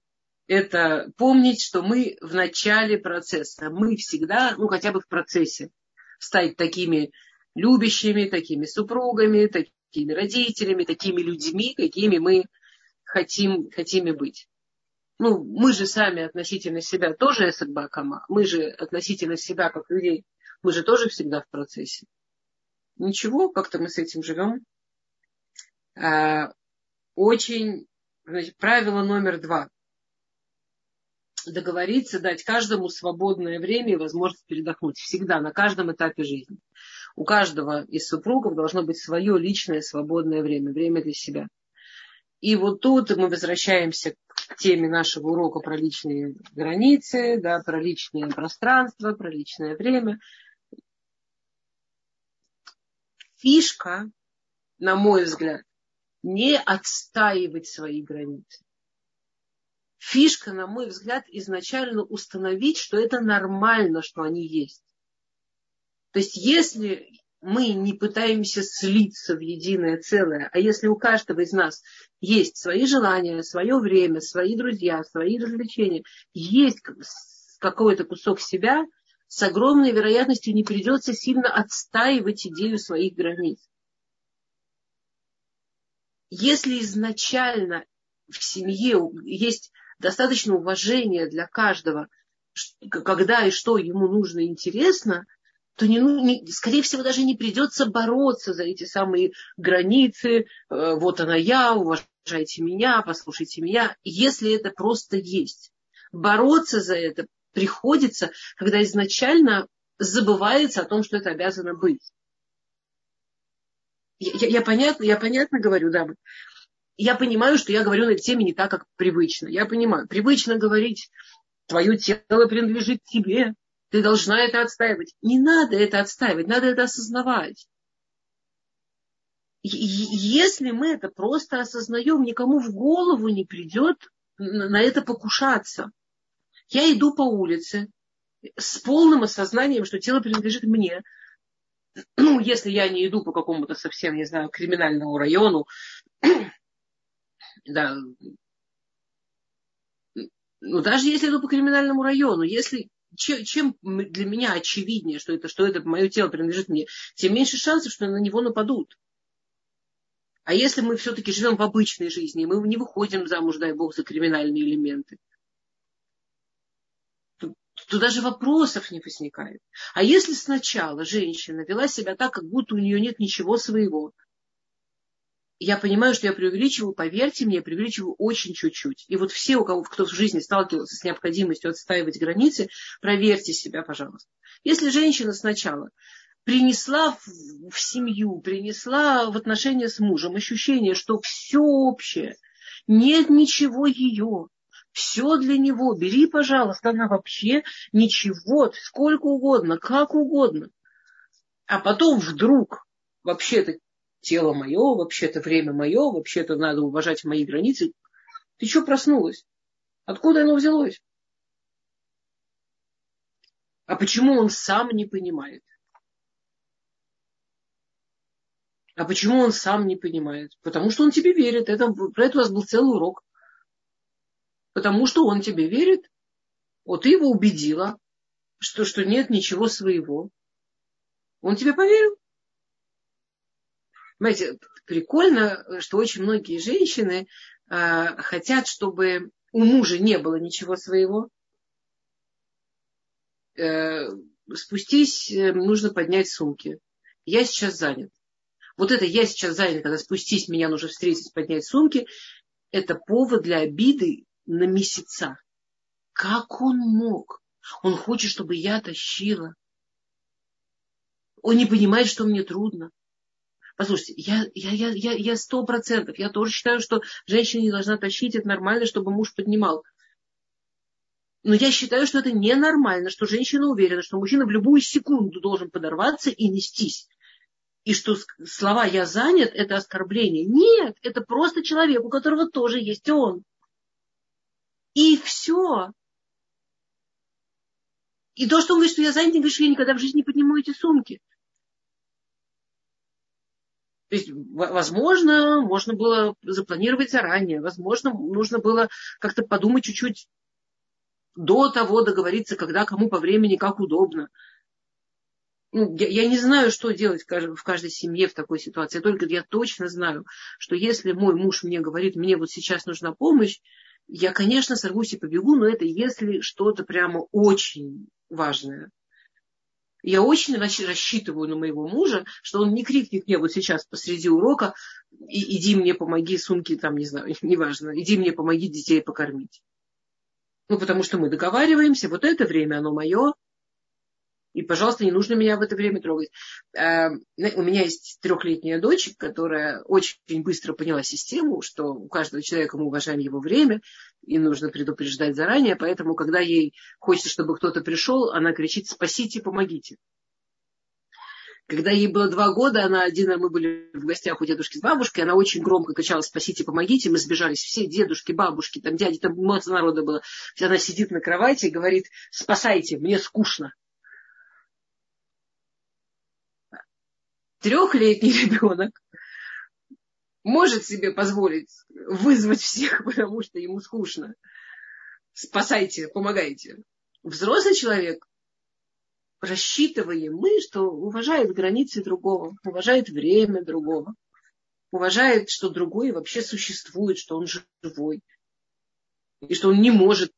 это 0.47 1.13
помнить, 1.17 1.63
что 1.63 1.83
мы 1.83 2.17
в 2.21 2.35
начале 2.35 2.99
процесса. 2.99 3.69
Мы 3.71 3.97
всегда, 3.97 4.55
ну 4.57 4.67
хотя 4.69 4.93
бы 4.93 5.01
в 5.01 5.09
процессе, 5.09 5.71
стать 6.19 6.57
такими 6.57 7.13
любящими, 7.55 8.25
такими 8.25 8.65
супругами, 8.65 9.47
такими 9.47 9.78
родителями, 9.95 10.85
такими 10.85 11.21
людьми, 11.21 11.75
какими 11.75 12.19
мы 12.19 12.45
хотим, 13.05 13.71
хотим 13.71 14.17
быть 14.17 14.49
ну, 15.19 15.43
мы 15.43 15.73
же 15.73 15.87
сами 15.87 16.23
относительно 16.23 16.81
себя 16.81 17.13
тоже 17.13 17.49
эсэкбакама, 17.51 18.25
мы 18.29 18.45
же 18.45 18.69
относительно 18.69 19.37
себя 19.37 19.69
как 19.69 19.91
людей, 19.91 20.25
мы 20.63 20.73
же 20.73 20.83
тоже 20.83 21.09
всегда 21.09 21.41
в 21.41 21.49
процессе. 21.49 22.07
Ничего, 22.97 23.51
как-то 23.51 23.79
мы 23.79 23.89
с 23.89 23.99
этим 23.99 24.23
живем. 24.23 24.65
А, 25.97 26.53
очень, 27.15 27.87
значит, 28.25 28.57
правило 28.57 29.03
номер 29.03 29.41
два. 29.41 29.69
Договориться, 31.47 32.21
дать 32.21 32.45
каждому 32.45 32.89
свободное 32.89 33.59
время 33.59 33.93
и 33.93 33.97
возможность 33.97 34.45
передохнуть. 34.47 34.99
Всегда, 34.99 35.41
на 35.41 35.53
каждом 35.53 35.93
этапе 35.93 36.23
жизни. 36.23 36.59
У 37.19 37.25
каждого 37.25 37.83
из 37.87 38.07
супругов 38.07 38.55
должно 38.55 38.85
быть 38.85 38.97
свое 38.97 39.37
личное 39.41 39.81
свободное 39.81 40.41
время, 40.41 40.73
время 40.73 41.03
для 41.03 41.13
себя. 41.13 41.49
И 42.41 42.55
вот 42.55 42.81
тут 42.81 43.11
мы 43.17 43.27
возвращаемся 43.29 44.15
к 44.29 44.57
теме 44.57 44.89
нашего 44.89 45.31
урока 45.31 45.59
про 45.59 45.77
личные 45.77 46.37
границы, 46.53 47.41
да, 47.41 47.59
про 47.59 47.83
личное 47.83 48.29
пространство, 48.29 49.15
про 49.15 49.31
личное 49.31 49.77
время. 49.77 50.21
Фишка, 53.39 54.09
на 54.79 54.95
мой 54.95 55.25
взгляд, 55.25 55.63
не 56.23 56.57
отстаивать 56.57 57.67
свои 57.67 58.01
границы. 58.01 58.65
Фишка, 59.97 60.53
на 60.53 60.69
мой 60.69 60.87
взгляд, 60.87 61.25
изначально 61.27 62.05
установить, 62.05 62.79
что 62.79 62.97
это 62.97 63.19
нормально, 63.19 64.03
что 64.03 64.23
они 64.23 64.47
есть. 64.47 64.85
То 66.19 66.23
есть, 66.23 66.35
если 66.35 67.13
мы 67.41 67.69
не 67.69 67.93
пытаемся 67.93 68.65
слиться 68.65 69.37
в 69.37 69.39
единое 69.39 69.99
целое, 69.99 70.51
а 70.53 70.59
если 70.59 70.89
у 70.89 70.97
каждого 70.97 71.43
из 71.43 71.53
нас 71.53 71.81
есть 72.21 72.57
свои 72.57 72.87
желания, 72.87 73.41
свое 73.45 73.79
время, 73.79 74.21
свои 74.21 74.57
друзья, 74.57 75.05
свои 75.05 75.39
развлечения, 75.39 76.03
есть 76.35 76.81
какой-то 77.61 78.03
кусок 78.03 78.41
себя, 78.41 78.85
с 79.29 79.41
огромной 79.45 79.93
вероятностью 79.93 80.55
не 80.55 80.65
придется 80.65 81.13
сильно 81.13 81.55
отстаивать 81.55 82.45
идею 82.49 82.79
своих 82.79 83.15
границ. 83.15 83.61
Если 86.31 86.81
изначально 86.81 87.85
в 88.29 88.43
семье 88.43 89.09
есть 89.25 89.71
достаточно 90.01 90.57
уважения 90.57 91.29
для 91.29 91.47
каждого, 91.47 92.09
когда 92.91 93.47
и 93.47 93.53
что 93.53 93.79
ему 93.79 94.09
нужно 94.09 94.41
и 94.41 94.49
интересно– 94.49 95.25
то, 95.79 95.87
не, 95.87 96.01
ну, 96.01 96.19
не, 96.25 96.45
скорее 96.49 96.83
всего, 96.83 97.05
даже 97.05 97.23
не 97.23 97.37
придется 97.37 97.87
бороться 97.87 98.53
за 98.53 98.65
эти 98.65 98.85
самые 98.85 99.33
границы. 99.57 100.47
Э, 100.71 100.95
вот 100.97 101.21
она 101.21 101.37
я, 101.37 101.73
уважайте 101.73 102.63
меня, 102.63 103.01
послушайте 103.03 103.63
меня. 103.63 103.97
Если 104.03 104.55
это 104.55 104.71
просто 104.71 105.17
есть. 105.17 105.71
Бороться 106.11 106.81
за 106.81 106.97
это 106.97 107.27
приходится, 107.53 108.33
когда 108.57 108.83
изначально 108.83 109.69
забывается 109.99 110.83
о 110.83 110.85
том, 110.85 111.05
что 111.05 111.17
это 111.17 111.31
обязано 111.31 111.75
быть. 111.75 112.11
Я, 114.19 114.33
я, 114.35 114.49
я, 114.49 114.63
понятно, 114.63 115.05
я 115.05 115.17
понятно 115.17 115.61
говорю, 115.61 115.93
да. 115.93 116.09
Я 116.97 117.15
понимаю, 117.15 117.57
что 117.57 117.71
я 117.71 117.85
говорю 117.85 118.07
на 118.07 118.17
теме 118.17 118.45
не 118.45 118.53
так, 118.53 118.73
как 118.73 118.85
привычно. 118.97 119.47
Я 119.47 119.65
понимаю, 119.65 120.09
привычно 120.09 120.57
говорить, 120.57 121.09
твое 121.67 121.97
тело 121.97 122.47
принадлежит 122.47 123.05
тебе, 123.05 123.55
ты 123.91 124.03
должна 124.03 124.41
это 124.41 124.63
отстаивать. 124.63 125.15
Не 125.23 125.39
надо 125.39 125.77
это 125.77 126.01
отстаивать, 126.01 126.47
надо 126.47 126.67
это 126.67 126.85
осознавать. 126.85 127.67
Если 129.63 130.71
мы 130.71 130.93
это 130.95 131.09
просто 131.09 131.61
осознаем, 131.61 132.23
никому 132.23 132.61
в 132.61 132.73
голову 132.73 133.29
не 133.29 133.45
придет 133.45 133.97
на 134.39 134.81
это 134.81 135.03
покушаться. 135.03 135.91
Я 136.69 136.93
иду 136.93 137.15
по 137.15 137.23
улице 137.23 137.89
с 138.57 138.79
полным 138.79 139.25
осознанием, 139.25 139.85
что 139.85 139.99
тело 139.99 140.21
принадлежит 140.21 140.63
мне. 140.63 141.03
Ну, 142.17 142.39
если 142.39 142.71
я 142.71 142.89
не 142.89 143.07
иду 143.07 143.25
по 143.25 143.33
какому-то 143.33 143.75
совсем, 143.75 144.15
не 144.15 144.25
знаю, 144.25 144.49
криминальному 144.49 145.19
району, 145.19 145.67
да, 147.65 147.97
ну, 150.61 150.83
даже 150.83 151.09
если 151.09 151.29
иду 151.29 151.41
по 151.41 151.49
криминальному 151.49 152.03
району, 152.03 152.43
если 152.43 152.89
чем, 153.17 153.77
для 153.83 154.25
меня 154.25 154.53
очевиднее, 154.53 155.19
что 155.19 155.33
это, 155.33 155.49
что 155.49 155.67
это 155.67 155.83
мое 155.83 156.09
тело 156.09 156.29
принадлежит 156.29 156.69
мне, 156.69 156.87
тем 157.15 157.35
меньше 157.35 157.57
шансов, 157.57 157.93
что 157.93 158.07
на 158.07 158.21
него 158.21 158.41
нападут. 158.41 158.97
А 160.45 160.55
если 160.55 160.81
мы 160.81 160.97
все-таки 160.97 161.31
живем 161.33 161.57
в 161.57 161.63
обычной 161.63 162.09
жизни, 162.09 162.47
мы 162.47 162.67
не 162.67 162.77
выходим 162.77 163.27
замуж, 163.27 163.59
дай 163.59 163.73
бог, 163.73 163.95
за 163.95 164.03
криминальные 164.03 164.63
элементы, 164.63 165.19
то 167.89 167.99
даже 167.99 168.21
вопросов 168.21 168.91
не 168.91 169.01
возникает. 169.01 169.61
А 169.95 170.03
если 170.03 170.33
сначала 170.33 171.05
женщина 171.05 171.65
вела 171.67 171.89
себя 171.89 172.17
так, 172.17 172.33
как 172.33 172.45
будто 172.45 172.75
у 172.75 172.79
нее 172.79 173.01
нет 173.01 173.19
ничего 173.19 173.57
своего, 173.57 174.13
я 175.59 175.77
понимаю, 175.77 176.15
что 176.15 176.27
я 176.27 176.33
преувеличиваю, 176.33 176.93
поверьте 176.93 177.45
мне, 177.45 177.57
я 177.57 177.63
преувеличиваю 177.63 178.15
очень 178.19 178.55
чуть-чуть. 178.55 179.05
И 179.09 179.17
вот 179.17 179.33
все, 179.33 179.57
у 179.57 179.65
кого 179.65 179.83
кто 179.83 180.05
в 180.05 180.13
жизни 180.13 180.41
сталкивался 180.41 180.97
с 180.97 181.05
необходимостью 181.05 181.71
отстаивать 181.71 182.19
границы, 182.19 182.69
проверьте 183.01 183.53
себя, 183.53 183.83
пожалуйста. 183.83 184.31
Если 184.63 184.91
женщина 184.91 185.33
сначала 185.33 185.91
принесла 186.45 187.17
в, 187.71 187.79
семью, 187.79 188.41
принесла 188.41 189.31
в 189.31 189.37
отношения 189.37 189.89
с 189.89 189.99
мужем 189.99 190.37
ощущение, 190.37 190.95
что 190.95 191.21
все 191.23 191.61
общее, 191.61 192.37
нет 192.87 193.29
ничего 193.29 193.87
ее, 193.87 194.47
все 194.93 195.37
для 195.37 195.59
него, 195.59 195.95
бери, 195.95 196.27
пожалуйста, 196.27 196.91
она 196.91 197.09
вообще 197.09 197.65
ничего, 197.93 198.73
сколько 198.73 199.27
угодно, 199.27 199.77
как 199.77 200.15
угодно. 200.15 200.69
А 201.67 201.81
потом 201.81 202.19
вдруг 202.19 202.87
вообще-то 203.25 203.75
тело 204.21 204.53
мое, 204.53 204.79
вообще-то 204.79 205.41
время 205.41 205.73
мое, 205.73 206.01
вообще-то 206.01 206.57
надо 206.57 206.83
уважать 206.83 207.25
мои 207.25 207.45
границы. 207.45 207.93
Ты 208.57 208.67
что 208.67 208.83
проснулась? 208.83 209.45
Откуда 210.05 210.43
оно 210.43 210.57
взялось? 210.57 211.01
А 213.87 213.97
почему 213.97 214.35
он 214.39 214.51
сам 214.51 214.91
не 214.91 215.07
понимает? 215.07 215.63
А 218.99 219.05
почему 219.05 219.39
он 219.39 219.53
сам 219.53 219.87
не 219.87 219.97
понимает? 219.97 220.53
Потому 220.61 220.91
что 220.91 221.05
он 221.05 221.11
тебе 221.11 221.33
верит. 221.33 221.69
Это, 221.69 221.91
про 221.93 222.25
это 222.27 222.39
у 222.39 222.41
вас 222.43 222.51
был 222.51 222.65
целый 222.65 222.97
урок. 222.97 223.23
Потому 224.73 225.07
что 225.07 225.25
он 225.25 225.41
тебе 225.41 225.69
верит. 225.69 226.11
Вот 226.85 227.03
ты 227.03 227.11
его 227.11 227.31
убедила, 227.31 227.97
что, 228.59 228.85
что 228.85 229.05
нет 229.05 229.31
ничего 229.31 229.69
своего. 229.69 230.31
Он 231.41 231.55
тебе 231.55 231.75
поверил. 231.75 232.18
Понимаете, 234.19 234.59
прикольно, 234.85 235.81
что 235.81 235.97
очень 235.99 236.23
многие 236.23 236.59
женщины 236.59 237.29
э, 237.71 238.07
хотят, 238.19 238.67
чтобы 238.67 239.31
у 239.53 239.65
мужа 239.65 239.99
не 239.99 240.19
было 240.19 240.41
ничего 240.41 240.77
своего. 240.77 241.29
Э, 243.57 244.09
спустись, 244.55 245.31
э, 245.31 245.53
нужно 245.53 245.93
поднять 245.93 246.29
сумки. 246.29 246.81
Я 247.25 247.45
сейчас 247.45 247.77
занят. 247.77 248.11
Вот 248.77 248.91
это 248.91 249.05
я 249.05 249.25
сейчас 249.25 249.57
занят, 249.57 249.83
когда 249.83 249.99
спустись, 249.99 250.49
меня 250.49 250.69
нужно 250.69 250.89
встретить, 250.89 251.33
поднять 251.33 251.65
сумки. 251.65 252.07
Это 252.71 252.97
повод 252.97 253.43
для 253.43 253.59
обиды 253.59 254.25
на 254.47 254.67
месяца. 254.67 255.37
Как 256.13 256.61
он 256.61 256.79
мог? 256.79 257.41
Он 257.83 257.97
хочет, 257.97 258.31
чтобы 258.31 258.57
я 258.57 258.81
тащила. 258.81 259.55
Он 261.43 261.57
не 261.57 261.67
понимает, 261.67 262.09
что 262.09 262.25
мне 262.25 262.43
трудно. 262.43 262.91
Послушайте, 263.79 264.15
я, 264.17 264.45
я, 264.57 264.71
я, 264.73 264.89
я, 264.89 265.13
я 265.13 265.37
сто 265.37 265.65
процентов, 265.65 266.19
я 266.19 266.31
тоже 266.31 266.51
считаю, 266.51 266.81
что 266.81 267.01
женщина 267.27 267.61
не 267.63 267.71
должна 267.71 267.97
тащить, 267.97 268.35
это 268.35 268.49
нормально, 268.49 268.87
чтобы 268.87 269.13
муж 269.13 269.33
поднимал. 269.33 269.85
Но 271.45 271.55
я 271.55 271.71
считаю, 271.71 272.05
что 272.09 272.19
это 272.19 272.33
ненормально, 272.33 273.09
что 273.09 273.25
женщина 273.25 273.69
уверена, 273.69 274.03
что 274.03 274.19
мужчина 274.19 274.47
в 274.47 274.51
любую 274.51 274.81
секунду 274.81 275.41
должен 275.41 275.71
подорваться 275.71 276.29
и 276.29 276.49
нестись. 276.49 277.07
И 277.85 277.95
что 277.95 278.17
слова 278.45 278.85
«я 278.85 279.07
занят»– 279.07 279.53
это 279.55 279.77
оскорбление. 279.77 280.45
Нет, 280.45 280.97
это 281.03 281.21
просто 281.21 281.63
человек, 281.63 282.05
у 282.05 282.09
которого 282.09 282.51
тоже 282.51 282.81
есть 282.81 283.09
он. 283.09 283.45
И 284.95 285.17
все. 285.19 285.93
И 288.35 288.49
то, 288.49 288.61
что 288.61 288.75
он 288.75 288.81
говорит, 288.81 288.93
что 288.95 289.03
я 289.03 289.13
занят, 289.13 289.35
не 289.35 289.39
говорит, 289.39 289.55
что 289.55 289.63
я 289.63 289.71
никогда 289.71 289.95
в 289.95 290.01
жизни 290.01 290.19
не 290.19 290.25
подниму 290.25 290.57
эти 290.57 290.73
сумки. 290.73 291.21
То 294.09 294.17
есть, 294.17 294.31
возможно, 294.31 295.61
можно 295.61 295.95
было 295.95 296.35
запланировать 296.43 297.11
заранее, 297.11 297.61
возможно, 297.61 298.11
нужно 298.13 298.59
было 298.59 298.89
как-то 299.21 299.43
подумать 299.43 299.85
чуть-чуть 299.85 300.29
до 301.37 301.71
того, 301.71 302.03
договориться, 302.03 302.57
когда 302.57 302.85
кому 302.85 303.09
по 303.09 303.21
времени, 303.21 303.57
как 303.57 303.81
удобно. 303.81 304.29
Ну, 305.73 305.95
я, 305.97 306.09
я 306.09 306.27
не 306.27 306.39
знаю, 306.39 306.71
что 306.71 306.91
делать 306.91 307.23
в 307.25 307.63
каждой 307.63 307.91
семье 307.91 308.29
в 308.29 308.35
такой 308.35 308.59
ситуации. 308.59 309.01
Только 309.01 309.27
я 309.27 309.45
точно 309.45 309.89
знаю, 309.89 310.25
что 310.59 310.75
если 310.75 311.13
мой 311.13 311.35
муж 311.35 311.63
мне 311.63 311.81
говорит, 311.81 312.17
мне 312.17 312.39
вот 312.39 312.51
сейчас 312.51 312.87
нужна 312.87 313.13
помощь, 313.13 313.61
я, 314.07 314.33
конечно, 314.33 314.75
сорвусь 314.77 315.13
и 315.13 315.19
побегу, 315.19 315.55
но 315.55 315.69
это 315.69 315.85
если 315.85 316.41
что-то 316.41 316.85
прямо 316.85 317.27
очень 317.31 318.09
важное. 318.31 318.91
Я 320.03 320.23
очень 320.23 320.57
рассчитываю 320.57 321.49
на 321.49 321.57
моего 321.57 321.89
мужа, 321.89 322.25
что 322.43 322.61
он 322.61 322.73
не 322.73 322.85
крикнет 322.85 323.27
мне 323.27 323.39
вот 323.39 323.53
сейчас 323.53 323.85
посреди 323.85 324.29
урока, 324.29 324.75
иди 325.29 325.75
мне 325.75 325.95
помоги 325.95 326.39
сумки, 326.39 326.77
там, 326.77 326.97
не 326.97 327.05
знаю, 327.05 327.35
неважно, 327.43 327.93
иди 328.01 328.17
мне 328.17 328.33
помоги 328.33 328.69
детей 328.69 329.03
покормить. 329.03 329.63
Ну, 330.69 330.79
потому 330.79 331.03
что 331.03 331.19
мы 331.19 331.31
договариваемся, 331.31 332.09
вот 332.09 332.25
это 332.25 332.45
время, 332.45 332.79
оно 332.79 332.93
мое, 332.93 333.33
и, 334.55 334.63
пожалуйста, 334.63 335.05
не 335.05 335.13
нужно 335.13 335.35
меня 335.35 335.57
в 335.57 335.61
это 335.61 335.77
время 335.77 336.01
трогать. 336.01 336.31
Э, 336.77 337.11
у 337.11 337.63
меня 337.63 337.83
есть 337.83 338.19
трехлетняя 338.21 338.81
дочь, 338.81 339.11
которая 339.17 339.83
очень 339.83 340.43
быстро 340.43 340.73
поняла 340.73 341.03
систему, 341.03 341.61
что 341.61 341.95
у 341.95 342.09
каждого 342.09 342.43
человека 342.43 342.77
мы 342.77 342.87
уважаем 342.87 343.21
его 343.21 343.41
время, 343.41 343.83
и 344.23 344.39
нужно 344.39 344.69
предупреждать 344.69 345.37
заранее. 345.37 345.77
Поэтому, 345.77 346.15
когда 346.15 346.41
ей 346.41 346.75
хочется, 346.99 347.29
чтобы 347.29 347.57
кто-то 347.57 347.81
пришел, 347.81 348.31
она 348.31 348.53
кричит 348.53 348.89
«спасите, 348.89 349.41
помогите». 349.41 349.97
Когда 351.67 351.91
ей 351.91 352.07
было 352.07 352.29
два 352.29 352.55
года, 352.55 352.85
она 352.85 353.03
один, 353.03 353.39
мы 353.39 353.51
были 353.51 353.91
в 353.93 354.07
гостях 354.07 354.41
у 354.41 354.47
дедушки 354.47 354.79
с 354.79 354.81
бабушкой, 354.81 355.25
она 355.25 355.35
очень 355.35 355.63
громко 355.63 355.93
кричала 355.93 356.23
«спасите, 356.23 356.65
помогите». 356.65 357.11
Мы 357.11 357.19
сбежались 357.19 357.63
все, 357.63 357.87
дедушки, 357.87 358.33
бабушки, 358.33 358.81
там 358.81 358.97
дяди, 358.97 359.19
там 359.19 359.33
много 359.33 359.71
народа 359.71 360.03
было. 360.03 360.23
Она 360.59 360.79
сидит 360.79 361.11
на 361.11 361.21
кровати 361.21 361.67
и 361.67 361.71
говорит 361.71 362.07
«спасайте, 362.31 362.97
мне 362.97 363.19
скучно». 363.19 363.75
трехлетний 367.61 368.47
ребенок 368.47 368.93
может 370.45 370.85
себе 370.85 371.13
позволить 371.13 371.71
вызвать 371.89 372.61
всех, 372.61 373.03
потому 373.05 373.43
что 373.43 373.59
ему 373.59 373.81
скучно. 373.81 374.35
Спасайте, 375.33 376.09
помогайте. 376.09 376.79
Взрослый 377.23 377.75
человек, 377.75 378.27
рассчитываем 379.41 380.35
мы, 380.35 380.61
что 380.61 380.91
уважает 380.91 381.53
границы 381.53 382.03
другого, 382.03 382.57
уважает 382.65 383.09
время 383.09 383.65
другого, 383.65 384.15
уважает, 384.91 385.51
что 385.51 385.69
другой 385.69 386.13
вообще 386.13 386.43
существует, 386.43 387.19
что 387.19 387.37
он 387.37 387.47
живой, 387.83 388.21
и 389.47 389.55
что 389.55 389.69
он 389.69 389.81
не 389.81 389.91
может 389.91 390.33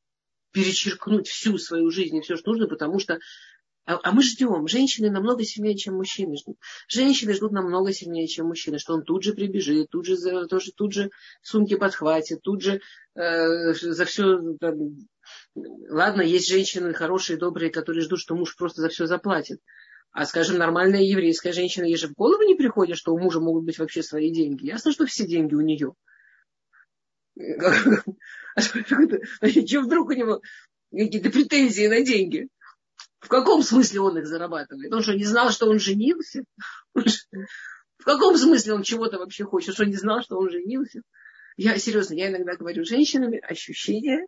перечеркнуть 0.53 1.29
всю 1.29 1.59
свою 1.59 1.91
жизнь 1.91 2.17
и 2.17 2.21
все, 2.21 2.37
что 2.37 2.51
нужно, 2.51 2.69
потому 2.69 2.99
что 2.99 3.19
а, 3.87 3.99
а 4.03 4.13
мы 4.13 4.23
ждем. 4.23 4.69
Женщины 4.69 5.11
намного 5.11 5.45
сильнее, 5.45 5.77
чем 5.77 5.95
мужчины. 5.95 6.37
Женщины 6.89 7.35
ждут 7.35 7.53
намного 7.53 7.93
сильнее, 7.93 8.29
чем 8.29 8.47
мужчины, 8.47 8.79
что 8.79 8.95
он 8.95 9.03
тут 9.03 9.23
же 9.25 9.33
прибежит, 9.35 9.91
тут 9.91 10.07
же, 10.07 10.17
тоже, 10.47 10.73
тут 10.73 10.93
же 10.93 11.11
сумки 11.43 11.77
подхватит, 11.77 12.43
тут 12.43 12.63
же 12.63 12.81
э, 13.15 13.75
за 13.75 14.05
все... 14.05 14.39
Там, 14.61 14.77
ладно, 15.55 16.23
есть 16.23 16.49
женщины 16.49 16.93
хорошие, 16.93 17.39
добрые, 17.39 17.71
которые 17.71 18.03
ждут, 18.03 18.21
что 18.21 18.35
муж 18.35 18.57
просто 18.57 18.83
за 18.83 18.89
все 18.89 19.07
заплатит. 19.07 19.61
А, 20.13 20.27
скажем, 20.27 20.59
нормальная 20.59 21.03
еврейская 21.03 21.53
женщина, 21.53 21.85
ей 21.85 21.97
же 21.97 22.09
в 22.09 22.15
голову 22.15 22.43
не 22.43 22.57
приходит, 22.57 22.97
что 22.97 23.15
у 23.15 23.19
мужа 23.19 23.41
могут 23.41 23.65
быть 23.65 23.79
вообще 23.79 24.03
свои 24.03 24.33
деньги. 24.33 24.67
Ясно, 24.67 24.93
что 24.93 25.07
все 25.07 25.27
деньги 25.27 25.55
у 25.55 25.61
нее. 25.61 25.95
А 28.57 28.61
что 28.61 29.81
вдруг 29.81 30.09
у 30.09 30.13
него 30.13 30.43
какие-то 30.93 31.31
претензии 31.31 31.87
на 31.87 32.01
деньги? 32.03 32.49
В 33.21 33.29
каком 33.29 33.63
смысле 33.63 34.01
он 34.01 34.19
их 34.19 34.27
зарабатывает? 34.27 34.93
Он 34.93 35.03
что, 35.03 35.15
не 35.15 35.25
знал, 35.25 35.51
что 35.51 35.67
он 35.69 35.79
женился? 35.79 36.45
В 36.95 38.05
каком 38.05 38.37
смысле 38.37 38.75
он 38.75 38.83
чего-то 38.83 39.19
вообще 39.19 39.45
хочет? 39.45 39.75
Что 39.75 39.85
не 39.85 39.97
знал, 39.97 40.23
что 40.23 40.39
он 40.39 40.51
женился? 40.51 41.03
Я 41.57 41.77
серьезно, 41.77 42.15
я 42.15 42.31
иногда 42.31 42.57
говорю 42.57 42.85
с 42.85 42.89
женщинами, 42.89 43.39
ощущение, 43.39 44.27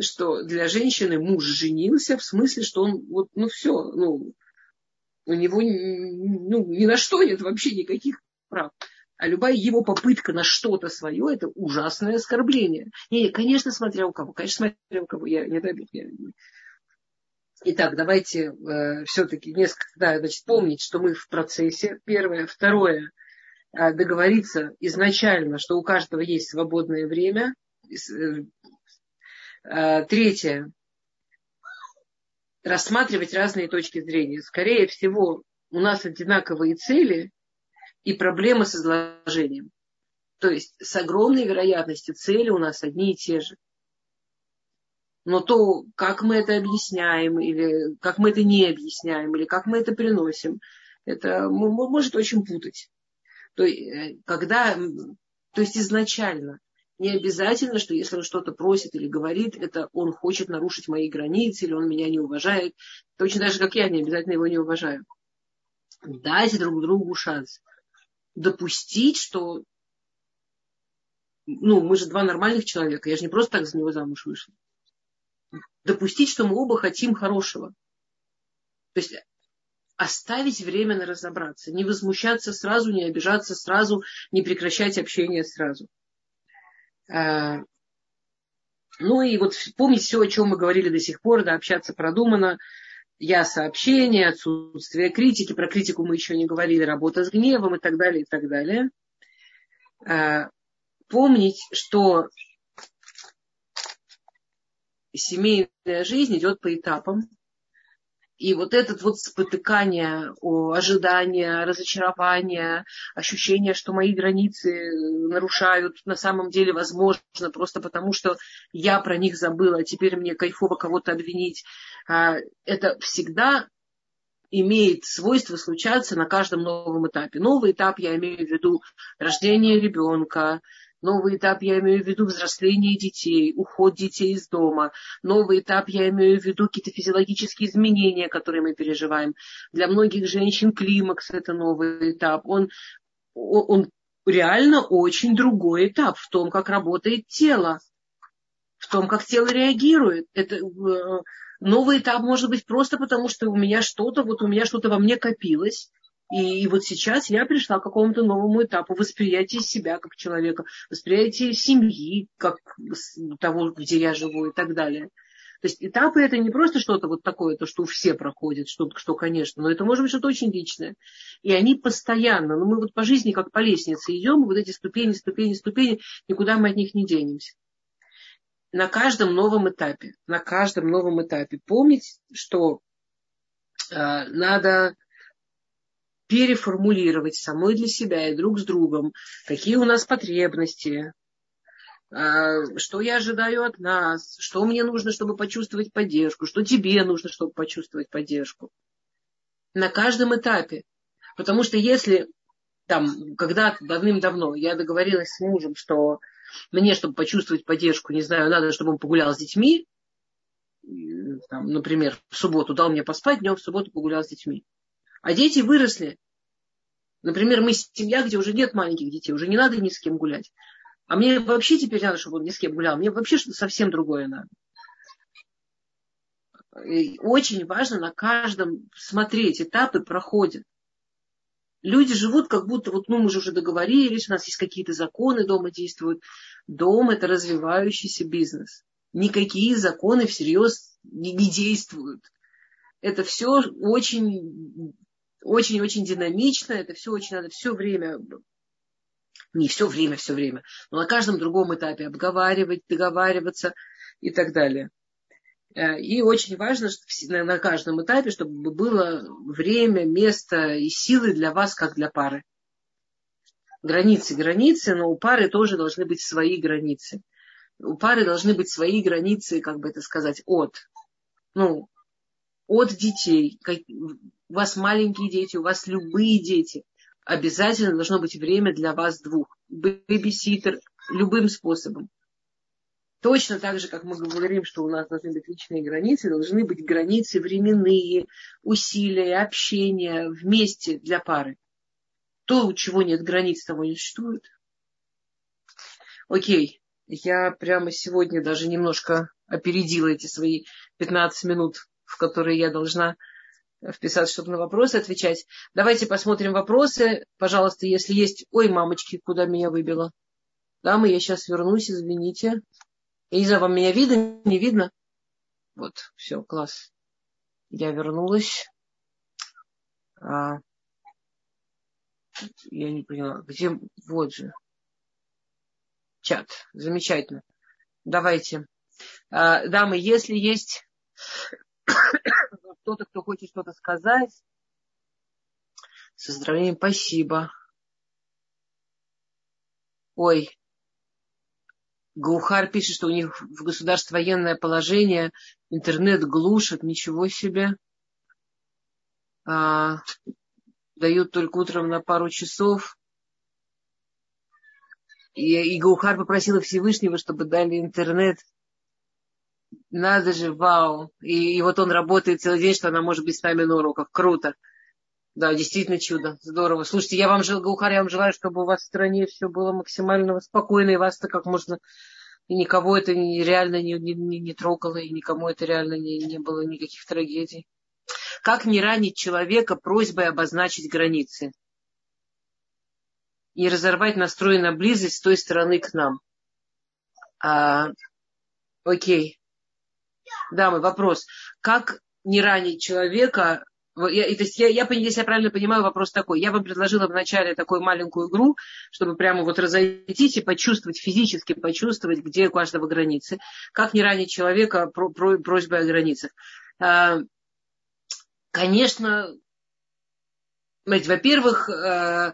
что 0.00 0.42
для 0.42 0.66
женщины 0.68 1.18
муж 1.18 1.44
женился 1.44 2.16
в 2.16 2.24
смысле, 2.24 2.64
что 2.64 2.82
он 2.82 3.06
вот, 3.08 3.28
ну 3.34 3.48
все, 3.48 3.72
ну, 3.72 4.34
у 5.26 5.34
него 5.34 5.60
ну, 5.60 6.66
ни 6.66 6.86
на 6.86 6.96
что 6.96 7.22
нет 7.22 7.40
вообще 7.40 7.74
никаких 7.74 8.20
прав. 8.48 8.72
А 9.16 9.28
любая 9.28 9.54
его 9.54 9.84
попытка 9.84 10.32
на 10.32 10.42
что-то 10.42 10.88
свое, 10.88 11.32
это 11.32 11.46
ужасное 11.54 12.16
оскорбление. 12.16 12.90
Не, 13.08 13.30
конечно, 13.30 13.70
смотря 13.70 14.06
у 14.08 14.12
кого. 14.12 14.32
Конечно, 14.32 14.74
смотря 14.90 15.02
у 15.04 15.06
кого. 15.06 15.26
Я 15.26 15.46
не 15.46 15.60
дай 15.60 15.74
я, 15.92 16.06
Итак, 17.64 17.94
давайте 17.96 18.46
э, 18.46 19.04
все-таки 19.04 19.52
несколько, 19.52 19.86
да, 19.96 20.18
значит, 20.18 20.44
помнить, 20.44 20.82
что 20.82 20.98
мы 20.98 21.14
в 21.14 21.28
процессе. 21.28 22.00
Первое. 22.04 22.46
Второе. 22.46 23.10
Э, 23.72 23.92
договориться 23.92 24.72
изначально, 24.80 25.58
что 25.58 25.76
у 25.76 25.82
каждого 25.82 26.20
есть 26.20 26.50
свободное 26.50 27.06
время. 27.06 27.54
Э, 27.88 28.42
э, 29.64 30.04
третье. 30.06 30.72
рассматривать 32.64 33.34
разные 33.34 33.68
точки 33.68 34.00
зрения. 34.00 34.40
Скорее 34.40 34.88
всего, 34.88 35.42
у 35.70 35.80
нас 35.80 36.04
одинаковые 36.04 36.74
цели 36.74 37.30
и 38.02 38.12
проблемы 38.12 38.66
с 38.66 38.74
изложением. 38.74 39.70
То 40.38 40.50
есть 40.50 40.74
с 40.82 40.96
огромной 40.96 41.44
вероятностью 41.44 42.16
цели 42.16 42.50
у 42.50 42.58
нас 42.58 42.82
одни 42.82 43.12
и 43.12 43.16
те 43.16 43.40
же. 43.40 43.56
Но 45.24 45.40
то, 45.40 45.84
как 45.94 46.22
мы 46.22 46.36
это 46.36 46.56
объясняем, 46.56 47.38
или 47.38 47.96
как 48.00 48.18
мы 48.18 48.30
это 48.30 48.42
не 48.42 48.66
объясняем, 48.66 49.34
или 49.36 49.44
как 49.44 49.66
мы 49.66 49.78
это 49.78 49.92
приносим, 49.92 50.60
это 51.04 51.48
может 51.48 52.16
очень 52.16 52.44
путать. 52.44 52.90
То, 53.54 53.64
э, 53.64 54.16
когда, 54.24 54.74
то 54.74 55.60
есть 55.60 55.76
изначально 55.76 56.58
не 56.98 57.10
обязательно, 57.10 57.78
что 57.78 57.94
если 57.94 58.16
он 58.16 58.22
что-то 58.22 58.52
просит 58.52 58.94
или 58.94 59.08
говорит, 59.08 59.56
это 59.56 59.88
он 59.92 60.12
хочет 60.12 60.48
нарушить 60.48 60.88
мои 60.88 61.08
границы, 61.08 61.64
или 61.64 61.72
он 61.72 61.88
меня 61.88 62.08
не 62.08 62.18
уважает. 62.18 62.74
Точно 63.16 63.40
так 63.40 63.52
же, 63.52 63.58
как 63.58 63.74
я 63.74 63.88
не 63.88 64.02
обязательно 64.02 64.34
его 64.34 64.46
не 64.46 64.58
уважаю. 64.58 65.04
Дайте 66.04 66.58
друг 66.58 66.80
другу 66.80 67.14
шанс. 67.14 67.60
Допустить, 68.34 69.18
что 69.18 69.62
ну, 71.46 71.80
мы 71.80 71.96
же 71.96 72.06
два 72.06 72.22
нормальных 72.22 72.64
человека, 72.64 73.10
я 73.10 73.16
же 73.16 73.22
не 73.22 73.28
просто 73.28 73.58
так 73.58 73.66
за 73.66 73.78
него 73.78 73.92
замуж 73.92 74.24
вышла. 74.26 74.54
Допустить, 75.84 76.28
что 76.28 76.46
мы 76.46 76.56
оба 76.56 76.78
хотим 76.78 77.14
хорошего. 77.14 77.74
То 78.92 79.00
есть 79.00 79.14
оставить 79.96 80.60
время 80.60 80.96
на 80.96 81.06
разобраться, 81.06 81.72
не 81.72 81.84
возмущаться 81.84 82.52
сразу, 82.52 82.92
не 82.92 83.04
обижаться 83.04 83.54
сразу, 83.54 84.02
не 84.30 84.42
прекращать 84.42 84.98
общение 84.98 85.44
сразу. 85.44 85.86
А, 87.10 87.60
ну 88.98 89.22
и 89.22 89.36
вот 89.38 89.54
помнить 89.76 90.02
все, 90.02 90.20
о 90.20 90.26
чем 90.26 90.48
мы 90.48 90.56
говорили 90.56 90.88
до 90.88 90.98
сих 90.98 91.20
пор, 91.20 91.44
да, 91.44 91.54
общаться 91.54 91.94
продуманно, 91.94 92.58
я 93.18 93.44
сообщение, 93.44 94.28
отсутствие 94.28 95.10
критики, 95.10 95.52
про 95.52 95.68
критику 95.68 96.04
мы 96.04 96.16
еще 96.16 96.36
не 96.36 96.46
говорили, 96.46 96.82
работа 96.82 97.24
с 97.24 97.30
гневом 97.30 97.76
и 97.76 97.78
так 97.78 97.96
далее, 97.96 98.22
и 98.22 98.26
так 98.28 98.48
далее. 98.48 98.90
А, 100.04 100.48
помнить, 101.08 101.60
что 101.72 102.28
семейная 105.14 106.04
жизнь 106.04 106.36
идет 106.36 106.60
по 106.60 106.74
этапам, 106.74 107.28
и 108.42 108.54
вот 108.54 108.74
этот 108.74 109.02
вот 109.02 109.18
спотыкание, 109.18 110.32
ожидание, 110.42 111.64
разочарование, 111.64 112.84
ощущение, 113.14 113.72
что 113.72 113.92
мои 113.92 114.12
границы 114.12 114.90
нарушают, 115.28 115.98
на 116.06 116.16
самом 116.16 116.50
деле 116.50 116.72
возможно, 116.72 117.22
просто 117.52 117.80
потому 117.80 118.12
что 118.12 118.36
я 118.72 118.98
про 118.98 119.16
них 119.16 119.36
забыла, 119.36 119.78
а 119.78 119.84
теперь 119.84 120.16
мне 120.16 120.34
кайфово 120.34 120.74
кого-то 120.74 121.12
обвинить. 121.12 121.62
А, 122.08 122.38
это 122.64 122.98
всегда 122.98 123.68
имеет 124.50 125.04
свойство 125.04 125.56
случаться 125.56 126.16
на 126.16 126.26
каждом 126.26 126.62
новом 126.62 127.06
этапе. 127.06 127.38
Новый 127.38 127.70
этап 127.70 128.00
я 128.00 128.16
имею 128.16 128.44
в 128.44 128.50
виду 128.50 128.82
рождение 129.18 129.78
ребенка, 129.78 130.60
Новый 131.02 131.36
этап 131.36 131.62
я 131.62 131.80
имею 131.80 132.02
в 132.02 132.06
виду 132.06 132.26
взросление 132.26 132.96
детей, 132.96 133.52
уход 133.56 133.96
детей 133.96 134.34
из 134.34 134.48
дома. 134.48 134.92
Новый 135.22 135.60
этап 135.60 135.88
я 135.88 136.08
имею 136.08 136.40
в 136.40 136.44
виду 136.44 136.68
какие-то 136.68 136.92
физиологические 136.92 137.68
изменения, 137.68 138.28
которые 138.28 138.62
мы 138.62 138.74
переживаем. 138.74 139.34
Для 139.72 139.88
многих 139.88 140.28
женщин 140.28 140.72
климакс– 140.72 141.30
это 141.32 141.52
новый 141.52 142.12
этап. 142.12 142.46
Он, 142.46 142.68
он 143.34 143.90
реально 144.24 144.82
очень 144.82 145.34
другой 145.34 145.88
этап 145.88 146.16
в 146.16 146.28
том, 146.28 146.50
как 146.50 146.68
работает 146.68 147.26
тело, 147.26 147.80
в 148.78 148.90
том, 148.90 149.08
как 149.08 149.24
тело 149.24 149.48
реагирует. 149.48 150.26
Это 150.34 150.56
э, 150.56 151.22
новый 151.58 151.98
этап 151.98 152.22
может 152.22 152.48
быть 152.48 152.64
просто 152.64 152.96
потому, 152.96 153.28
что 153.28 153.50
у 153.50 153.56
меня 153.56 153.82
что-то, 153.82 154.22
вот 154.22 154.40
у 154.42 154.46
меня 154.46 154.66
что-то 154.66 154.88
во 154.88 155.00
мне 155.00 155.16
копилось, 155.16 155.90
и, 156.32 156.62
и 156.62 156.66
вот 156.66 156.82
сейчас 156.82 157.28
я 157.28 157.44
пришла 157.44 157.78
к 157.78 157.82
какому-то 157.82 158.22
новому 158.22 158.62
этапу 158.62 158.94
восприятия 158.94 159.60
себя 159.60 159.98
как 159.98 160.16
человека, 160.16 160.64
восприятия 160.88 161.52
семьи 161.52 162.28
как 162.38 162.56
того, 163.38 163.70
где 163.70 163.98
я 163.98 164.14
живу 164.14 164.46
и 164.46 164.52
так 164.52 164.74
далее. 164.74 165.10
То 165.60 165.68
есть 165.68 165.76
этапы 165.80 166.22
это 166.22 166.38
не 166.38 166.50
просто 166.50 166.80
что-то 166.80 167.06
вот 167.06 167.22
такое, 167.22 167.56
то, 167.56 167.66
что 167.66 167.84
все 167.84 168.14
проходят, 168.14 168.68
что, 168.68 168.88
что, 168.96 169.14
конечно, 169.14 169.62
но 169.62 169.70
это 169.70 169.84
может 169.84 170.04
быть 170.04 170.10
что-то 170.10 170.28
очень 170.28 170.50
личное. 170.50 170.94
И 171.42 171.52
они 171.52 171.74
постоянно, 171.74 172.56
ну 172.56 172.64
мы 172.64 172.76
вот 172.76 172.94
по 172.94 173.02
жизни 173.02 173.32
как 173.32 173.52
по 173.52 173.58
лестнице 173.58 174.16
идем, 174.16 174.44
вот 174.46 174.56
эти 174.56 174.70
ступени, 174.70 175.12
ступени, 175.12 175.52
ступени, 175.52 176.00
никуда 176.28 176.56
мы 176.56 176.70
от 176.70 176.76
них 176.76 176.94
не 176.94 177.04
денемся. 177.04 177.52
На 178.72 178.88
каждом 178.88 179.34
новом 179.34 179.68
этапе, 179.68 180.14
на 180.26 180.38
каждом 180.38 180.88
новом 180.88 181.22
этапе 181.22 181.60
помнить, 181.66 182.20
что 182.32 182.80
э, 183.90 184.28
надо 184.28 184.96
переформулировать 186.32 187.34
самой 187.34 187.74
для 187.74 187.88
себя 187.88 188.30
и 188.30 188.34
друг 188.34 188.58
с 188.58 188.64
другом, 188.64 189.12
какие 189.46 189.76
у 189.76 189.84
нас 189.84 190.06
потребности, 190.06 191.12
а, 192.10 192.78
что 192.78 193.02
я 193.02 193.16
ожидаю 193.16 193.64
от 193.64 193.78
нас, 193.78 194.36
что 194.38 194.64
мне 194.64 194.82
нужно, 194.82 195.12
чтобы 195.12 195.36
почувствовать 195.36 195.92
поддержку, 195.92 196.46
что 196.46 196.64
тебе 196.64 197.04
нужно, 197.04 197.28
чтобы 197.28 197.52
почувствовать 197.52 198.08
поддержку. 198.08 198.70
На 199.74 199.90
каждом 199.90 200.34
этапе. 200.34 200.84
Потому 201.36 201.64
что 201.64 201.76
если 201.76 202.28
там, 202.86 203.36
когда-то 203.36 203.84
давным-давно 203.84 204.54
я 204.54 204.74
договорилась 204.74 205.34
с 205.36 205.40
мужем, 205.40 205.74
что 205.74 206.18
мне, 206.70 206.94
чтобы 206.94 207.12
почувствовать 207.12 207.66
поддержку, 207.66 208.14
не 208.14 208.22
знаю, 208.22 208.48
надо, 208.48 208.72
чтобы 208.72 208.92
он 208.92 208.98
погулял 208.98 209.34
с 209.34 209.38
детьми, 209.38 209.86
там, 211.50 211.66
например, 211.66 212.16
в 212.30 212.36
субботу 212.38 212.72
дал 212.72 212.88
мне 212.88 213.02
поспать, 213.02 213.40
днем 213.40 213.56
в 213.56 213.60
субботу 213.60 213.90
погулял 213.90 214.24
с 214.24 214.28
детьми. 214.28 214.64
А 215.22 215.34
дети 215.34 215.60
выросли. 215.60 216.18
Например, 217.22 217.60
мы 217.60 217.72
семья, 217.72 218.22
где 218.22 218.36
уже 218.36 218.52
нет 218.52 218.74
маленьких 218.74 219.10
детей, 219.10 219.32
уже 219.32 219.46
не 219.46 219.56
надо 219.56 219.80
ни 219.80 219.88
с 219.88 220.00
кем 220.00 220.16
гулять. 220.16 220.52
А 221.06 221.16
мне 221.16 221.38
вообще 221.40 221.78
теперь 221.78 222.02
надо, 222.02 222.18
чтобы 222.18 222.38
он 222.38 222.44
ни 222.44 222.50
с 222.50 222.58
кем 222.58 222.74
гулял. 222.74 222.96
Мне 222.96 223.10
вообще 223.10 223.38
что-то 223.38 223.56
совсем 223.56 223.90
другое 223.90 224.28
надо. 224.28 224.48
И 226.86 227.18
очень 227.20 227.66
важно 227.66 228.00
на 228.00 228.12
каждом 228.12 228.88
смотреть, 228.94 229.60
этапы 229.60 230.00
проходят. 230.00 230.64
Люди 231.82 232.14
живут 232.14 232.48
как 232.48 232.66
будто, 232.66 232.92
вот 232.92 233.08
ну, 233.08 233.18
мы 233.18 233.28
же 233.28 233.38
уже 233.38 233.52
договорились, 233.52 234.28
у 234.28 234.32
нас 234.32 234.46
есть 234.46 234.56
какие-то 234.56 234.92
законы, 234.92 235.46
дома 235.46 235.70
действуют. 235.70 236.22
Дом– 236.66 237.10
это 237.10 237.26
развивающийся 237.26 238.24
бизнес. 238.24 238.84
Никакие 239.12 239.76
законы 239.76 240.26
всерьез 240.26 240.96
не, 241.02 241.32
не 241.32 241.50
действуют. 241.50 242.22
Это 243.00 243.24
все 243.24 243.60
очень 243.80 244.94
очень-очень 245.42 246.04
динамично, 246.04 246.74
это 246.74 246.94
все 246.94 247.10
очень 247.10 247.36
надо 247.36 247.48
все 247.50 247.74
время, 247.74 248.18
не 249.52 249.68
все 249.68 249.86
время, 249.86 250.16
все 250.16 250.34
время, 250.34 250.62
но 250.90 250.98
на 250.98 251.06
каждом 251.06 251.38
другом 251.38 251.74
этапе 251.74 252.06
обговаривать, 252.06 252.82
договариваться 252.88 253.74
и 254.20 254.30
так 254.30 254.52
далее. 254.52 254.90
Э, 255.74 255.98
и 256.00 256.22
очень 256.22 256.56
важно 256.56 256.90
что 256.90 257.44
на 257.44 257.58
каждом 257.58 258.02
этапе, 258.02 258.30
чтобы 258.30 258.72
было 258.72 259.24
время, 259.46 260.04
место 260.04 260.74
и 260.74 260.88
силы 260.88 261.32
для 261.32 261.52
вас, 261.52 261.74
как 261.74 261.94
для 261.94 262.10
пары. 262.10 262.42
Границы, 263.82 264.36
границы, 264.36 264.94
но 264.94 265.08
у 265.10 265.16
пары 265.16 265.48
тоже 265.48 265.76
должны 265.76 266.06
быть 266.06 266.22
свои 266.22 266.60
границы. 266.60 267.20
У 267.78 267.96
пары 267.96 268.24
должны 268.24 268.54
быть 268.54 268.70
свои 268.70 269.02
границы, 269.02 269.60
как 269.60 269.80
бы 269.80 269.88
это 269.88 270.00
сказать, 270.02 270.42
от. 270.46 270.76
Ну, 271.54 271.88
от 272.68 272.90
детей 272.94 273.58
у 274.52 274.54
вас 274.54 274.76
маленькие 274.76 275.30
дети, 275.30 275.56
у 275.56 275.62
вас 275.62 275.86
любые 275.86 276.38
дети, 276.38 276.84
обязательно 277.24 277.94
должно 277.94 278.20
быть 278.20 278.36
время 278.36 278.74
для 278.74 278.92
вас 278.92 279.18
двух. 279.22 279.56
Бэбиситер 279.70 280.78
любым 281.10 281.48
способом. 281.48 282.10
Точно 283.22 283.58
так 283.58 283.80
же, 283.80 283.88
как 283.88 284.04
мы 284.04 284.14
говорим, 284.14 284.64
что 284.64 284.82
у 284.82 284.90
нас 284.90 285.08
должны 285.08 285.32
быть 285.32 285.48
личные 285.48 285.82
границы, 285.82 286.28
должны 286.28 286.66
быть 286.66 286.84
границы 286.84 287.40
временные, 287.40 288.26
усилия, 288.62 289.38
общения 289.38 290.28
вместе 290.28 290.98
для 290.98 291.18
пары. 291.18 291.56
То, 292.44 292.66
у 292.66 292.74
чего 292.74 293.00
нет 293.00 293.22
границ, 293.22 293.64
того 293.64 293.84
не 293.84 293.94
существует. 293.94 294.44
Окей, 296.28 296.82
я 297.06 297.52
прямо 297.52 297.90
сегодня 297.90 298.44
даже 298.44 298.68
немножко 298.68 299.30
опередила 299.46 300.08
эти 300.08 300.26
свои 300.26 300.64
15 300.98 301.44
минут, 301.44 301.76
в 302.04 302.18
которые 302.18 302.58
я 302.58 302.70
должна 302.70 303.16
вписаться, 303.90 304.32
чтобы 304.32 304.52
на 304.52 304.58
вопросы 304.58 304.96
отвечать. 304.96 305.46
Давайте 305.74 306.06
посмотрим 306.06 306.52
вопросы. 306.52 307.24
Пожалуйста, 307.38 307.86
если 307.86 308.12
есть... 308.12 308.46
Ой, 308.50 308.68
мамочки, 308.68 309.20
куда 309.24 309.46
меня 309.46 309.70
выбило? 309.70 310.12
Дамы, 310.82 311.08
я 311.08 311.18
сейчас 311.20 311.48
вернусь, 311.48 311.90
извините. 311.90 312.60
Я 313.30 313.38
не 313.38 313.46
знаю, 313.46 313.62
вам 313.62 313.74
меня 313.74 313.92
видно, 313.92 314.40
не 314.44 314.58
видно? 314.58 314.90
Вот, 315.74 315.94
все, 316.16 316.42
класс. 316.42 316.92
Я 317.70 317.90
вернулась. 317.90 318.66
А, 320.20 320.58
я 322.70 322.90
не 322.90 323.02
поняла, 323.02 323.42
где... 323.46 323.78
Вот 324.06 324.32
же. 324.32 324.52
Чат. 326.20 326.48
Замечательно. 326.72 327.42
Давайте. 328.04 328.66
А, 329.30 329.66
дамы, 329.66 329.96
если 329.98 330.34
есть 330.34 330.86
кто-то, 332.82 333.04
кто 333.04 333.22
хочет 333.22 333.48
что-то 333.48 333.72
сказать. 333.72 334.42
С 336.16 336.26
поздравлением, 336.26 336.76
спасибо. 336.76 337.50
Ой, 340.14 340.50
Гаухар 342.14 342.70
пишет, 342.70 342.96
что 342.96 343.06
у 343.06 343.10
них 343.10 343.40
в 343.40 343.64
государстве 343.64 344.14
военное 344.14 344.56
положение, 344.56 345.32
интернет 345.70 346.24
глушат, 346.24 346.82
ничего 346.82 347.28
себе. 347.28 347.76
А, 349.44 349.98
дают 350.96 351.32
только 351.32 351.56
утром 351.56 351.88
на 351.88 352.00
пару 352.00 352.28
часов. 352.28 352.96
И, 355.34 355.74
и 355.74 355.80
Гаухар 355.80 356.18
попросила 356.18 356.60
Всевышнего, 356.60 357.16
чтобы 357.16 357.46
дали 357.46 357.80
интернет. 357.80 358.38
Надо 359.90 360.32
же, 360.32 360.52
вау. 360.52 361.10
И, 361.20 361.56
и 361.56 361.62
вот 361.62 361.78
он 361.78 361.90
работает 361.90 362.40
целый 362.40 362.60
день, 362.60 362.74
что 362.74 362.88
она 362.88 363.02
может 363.02 363.24
быть 363.24 363.38
с 363.38 363.42
нами 363.42 363.64
на 363.64 363.76
уроках. 363.76 364.10
Круто. 364.10 364.54
Да, 365.34 365.54
действительно 365.54 365.98
чудо. 365.98 366.36
Здорово. 366.42 366.84
Слушайте, 366.84 367.16
я 367.16 367.28
вам, 367.28 367.42
Гаухар, 367.42 367.92
я 367.92 367.98
вам 368.00 368.10
желаю, 368.10 368.32
чтобы 368.32 368.62
у 368.62 368.66
вас 368.66 368.80
в 368.80 368.86
стране 368.86 369.26
все 369.26 369.48
было 369.48 369.72
максимально 369.72 370.38
спокойно, 370.40 370.90
и 370.90 370.96
вас-то 370.96 371.28
как 371.28 371.46
можно 371.46 371.78
и 372.48 372.54
никого 372.54 372.98
это 372.98 373.12
реально 373.12 373.80
не, 373.82 373.94
не, 373.94 374.40
не 374.40 374.54
трогало, 374.54 374.96
и 374.96 375.10
никому 375.10 375.48
это 375.48 375.64
реально 375.64 375.94
не, 375.94 376.18
не 376.18 376.38
было 376.38 376.66
никаких 376.66 377.04
трагедий. 377.06 377.66
Как 378.42 378.64
не 378.64 378.80
ранить 378.80 379.16
человека 379.16 379.76
просьбой 379.76 380.26
обозначить 380.26 380.90
границы? 380.90 381.52
Не 383.54 383.68
разорвать 383.68 384.16
настрой 384.16 384.58
на 384.58 384.72
близость 384.72 385.16
с 385.16 385.20
той 385.20 385.36
стороны 385.36 385.78
к 385.78 385.94
нам. 385.94 386.20
А, 387.38 387.88
окей. 388.84 389.38
Да, 390.52 390.70
мой 390.70 390.80
вопрос. 390.80 391.26
Как 391.60 391.98
не 392.24 392.40
ранить 392.40 392.80
человека 392.80 393.64
я, 393.94 394.24
то 394.24 394.42
есть 394.42 394.58
я, 394.58 394.68
я, 394.68 394.86
если 394.90 395.20
я 395.20 395.24
правильно 395.24 395.50
понимаю, 395.50 395.82
вопрос 395.82 396.12
такой. 396.12 396.40
Я 396.40 396.50
вам 396.50 396.64
предложила 396.64 397.06
вначале 397.06 397.54
такую 397.54 397.82
маленькую 397.82 398.30
игру, 398.30 398.56
чтобы 398.90 399.16
прямо 399.16 399.42
вот 399.42 399.58
разойтись 399.58 400.38
и 400.38 400.40
почувствовать, 400.40 400.98
физически 400.98 401.52
почувствовать, 401.52 402.20
где 402.20 402.48
у 402.48 402.50
каждого 402.50 402.86
границы. 402.86 403.38
Как 403.72 403.92
не 403.92 404.02
ранить 404.02 404.30
человека 404.30 404.86
про, 404.86 405.10
про, 405.10 405.38
просьбой 405.38 405.80
о 405.80 405.84
границах. 405.84 406.30
А, 406.78 407.18
конечно, 408.50 409.34
во-первых, 410.86 411.68
э, 411.68 412.32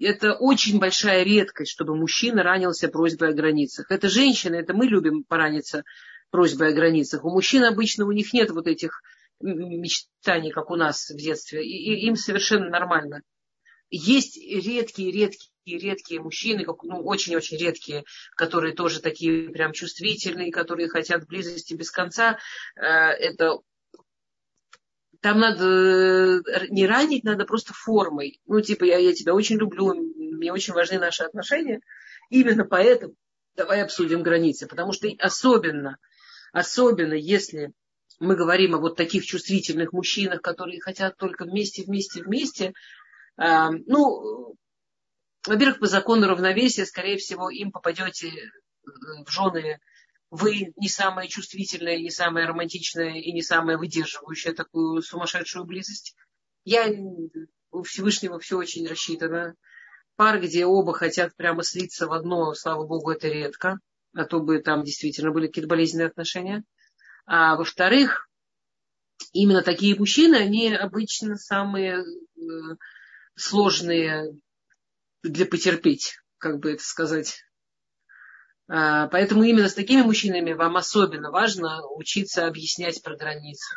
это 0.00 0.34
очень 0.34 0.80
большая 0.80 1.22
редкость, 1.22 1.70
чтобы 1.70 1.94
мужчина 1.94 2.42
ранился 2.42 2.88
просьбой 2.88 3.30
о 3.30 3.34
границах. 3.34 3.90
Это 3.90 4.08
женщины, 4.08 4.56
это 4.56 4.74
мы 4.74 4.86
любим 4.86 5.22
пораниться 5.22 5.84
просьбой 6.32 6.70
о 6.70 6.72
границах. 6.72 7.24
У 7.24 7.30
мужчин 7.30 7.64
обычно 7.64 8.06
у 8.06 8.12
них 8.12 8.32
нет 8.32 8.50
вот 8.50 8.66
этих 8.66 9.02
мечтаний, 9.40 10.50
как 10.50 10.70
у 10.70 10.76
нас 10.76 11.10
в 11.10 11.16
детстве, 11.16 11.64
и, 11.64 11.94
и 11.94 12.06
им 12.06 12.16
совершенно 12.16 12.68
нормально. 12.68 13.22
Есть 13.90 14.38
редкие, 14.38 15.12
редкие, 15.12 15.78
редкие 15.78 16.20
мужчины, 16.20 16.64
как, 16.64 16.82
ну, 16.82 17.04
очень-очень 17.04 17.58
редкие, 17.58 18.04
которые 18.36 18.74
тоже 18.74 19.00
такие 19.00 19.50
прям 19.50 19.72
чувствительные, 19.72 20.50
которые 20.50 20.88
хотят 20.88 21.26
близости 21.26 21.74
без 21.74 21.90
конца. 21.90 22.38
Э, 22.74 22.82
это 22.86 23.58
там 25.20 25.38
надо 25.38 25.66
э, 25.66 26.66
не 26.70 26.86
ранить, 26.86 27.24
надо 27.24 27.44
просто 27.44 27.74
формой. 27.74 28.40
Ну, 28.46 28.60
типа, 28.62 28.84
я, 28.84 28.96
я 28.96 29.12
тебя 29.12 29.34
очень 29.34 29.56
люблю, 29.56 29.92
мне 29.94 30.52
очень 30.52 30.72
важны 30.72 30.98
наши 30.98 31.24
отношения. 31.24 31.80
Именно 32.30 32.64
поэтому 32.64 33.14
давай 33.54 33.82
обсудим 33.82 34.22
границы. 34.22 34.66
Потому 34.66 34.92
что 34.92 35.08
особенно, 35.18 35.98
особенно 36.52 37.14
если 37.14 37.72
мы 38.20 38.36
говорим 38.36 38.74
о 38.74 38.78
вот 38.78 38.96
таких 38.96 39.26
чувствительных 39.26 39.92
мужчинах, 39.92 40.42
которые 40.42 40.80
хотят 40.80 41.16
только 41.16 41.44
вместе, 41.44 41.82
вместе, 41.82 42.22
вместе, 42.22 42.72
а, 43.36 43.70
ну, 43.70 44.54
во-первых, 45.46 45.80
по 45.80 45.86
закону 45.86 46.28
равновесия, 46.28 46.86
скорее 46.86 47.16
всего, 47.16 47.50
им 47.50 47.72
попадете 47.72 48.28
э, 48.28 48.50
в 49.26 49.30
жены 49.30 49.80
вы 50.32 50.72
не 50.76 50.88
самая 50.88 51.28
чувствительная, 51.28 51.98
не 51.98 52.10
самая 52.10 52.46
романтичная 52.46 53.16
и 53.16 53.32
не 53.32 53.42
самая 53.42 53.76
выдерживающая 53.76 54.54
такую 54.54 55.02
сумасшедшую 55.02 55.66
близость. 55.66 56.16
Я 56.64 56.88
у 57.70 57.82
Всевышнего 57.82 58.38
все 58.38 58.56
очень 58.56 58.88
рассчитано. 58.88 59.54
Пар, 60.16 60.40
где 60.40 60.64
оба 60.64 60.94
хотят 60.94 61.36
прямо 61.36 61.62
слиться 61.62 62.06
в 62.06 62.12
одно, 62.12 62.54
слава 62.54 62.86
богу, 62.86 63.10
это 63.10 63.28
редко. 63.28 63.78
А 64.14 64.24
то 64.24 64.40
бы 64.40 64.58
там 64.58 64.84
действительно 64.84 65.30
были 65.30 65.46
какие-то 65.46 65.68
болезненные 65.68 66.08
отношения. 66.08 66.64
А 67.26 67.56
во-вторых, 67.56 68.28
именно 69.32 69.62
такие 69.62 69.96
мужчины, 69.96 70.36
они 70.36 70.74
обычно 70.74 71.36
самые 71.36 72.04
э, 72.04 72.40
сложные 73.34 74.38
для 75.22 75.46
потерпеть, 75.46 76.16
как 76.38 76.58
бы 76.58 76.72
это 76.72 76.82
сказать. 76.82 77.42
А, 78.68 79.08
поэтому 79.08 79.44
именно 79.44 79.68
с 79.68 79.74
такими 79.74 80.02
мужчинами 80.02 80.52
вам 80.52 80.76
особенно 80.76 81.30
важно 81.30 81.86
учиться 81.86 82.46
объяснять 82.46 83.02
про 83.02 83.16
границы 83.16 83.74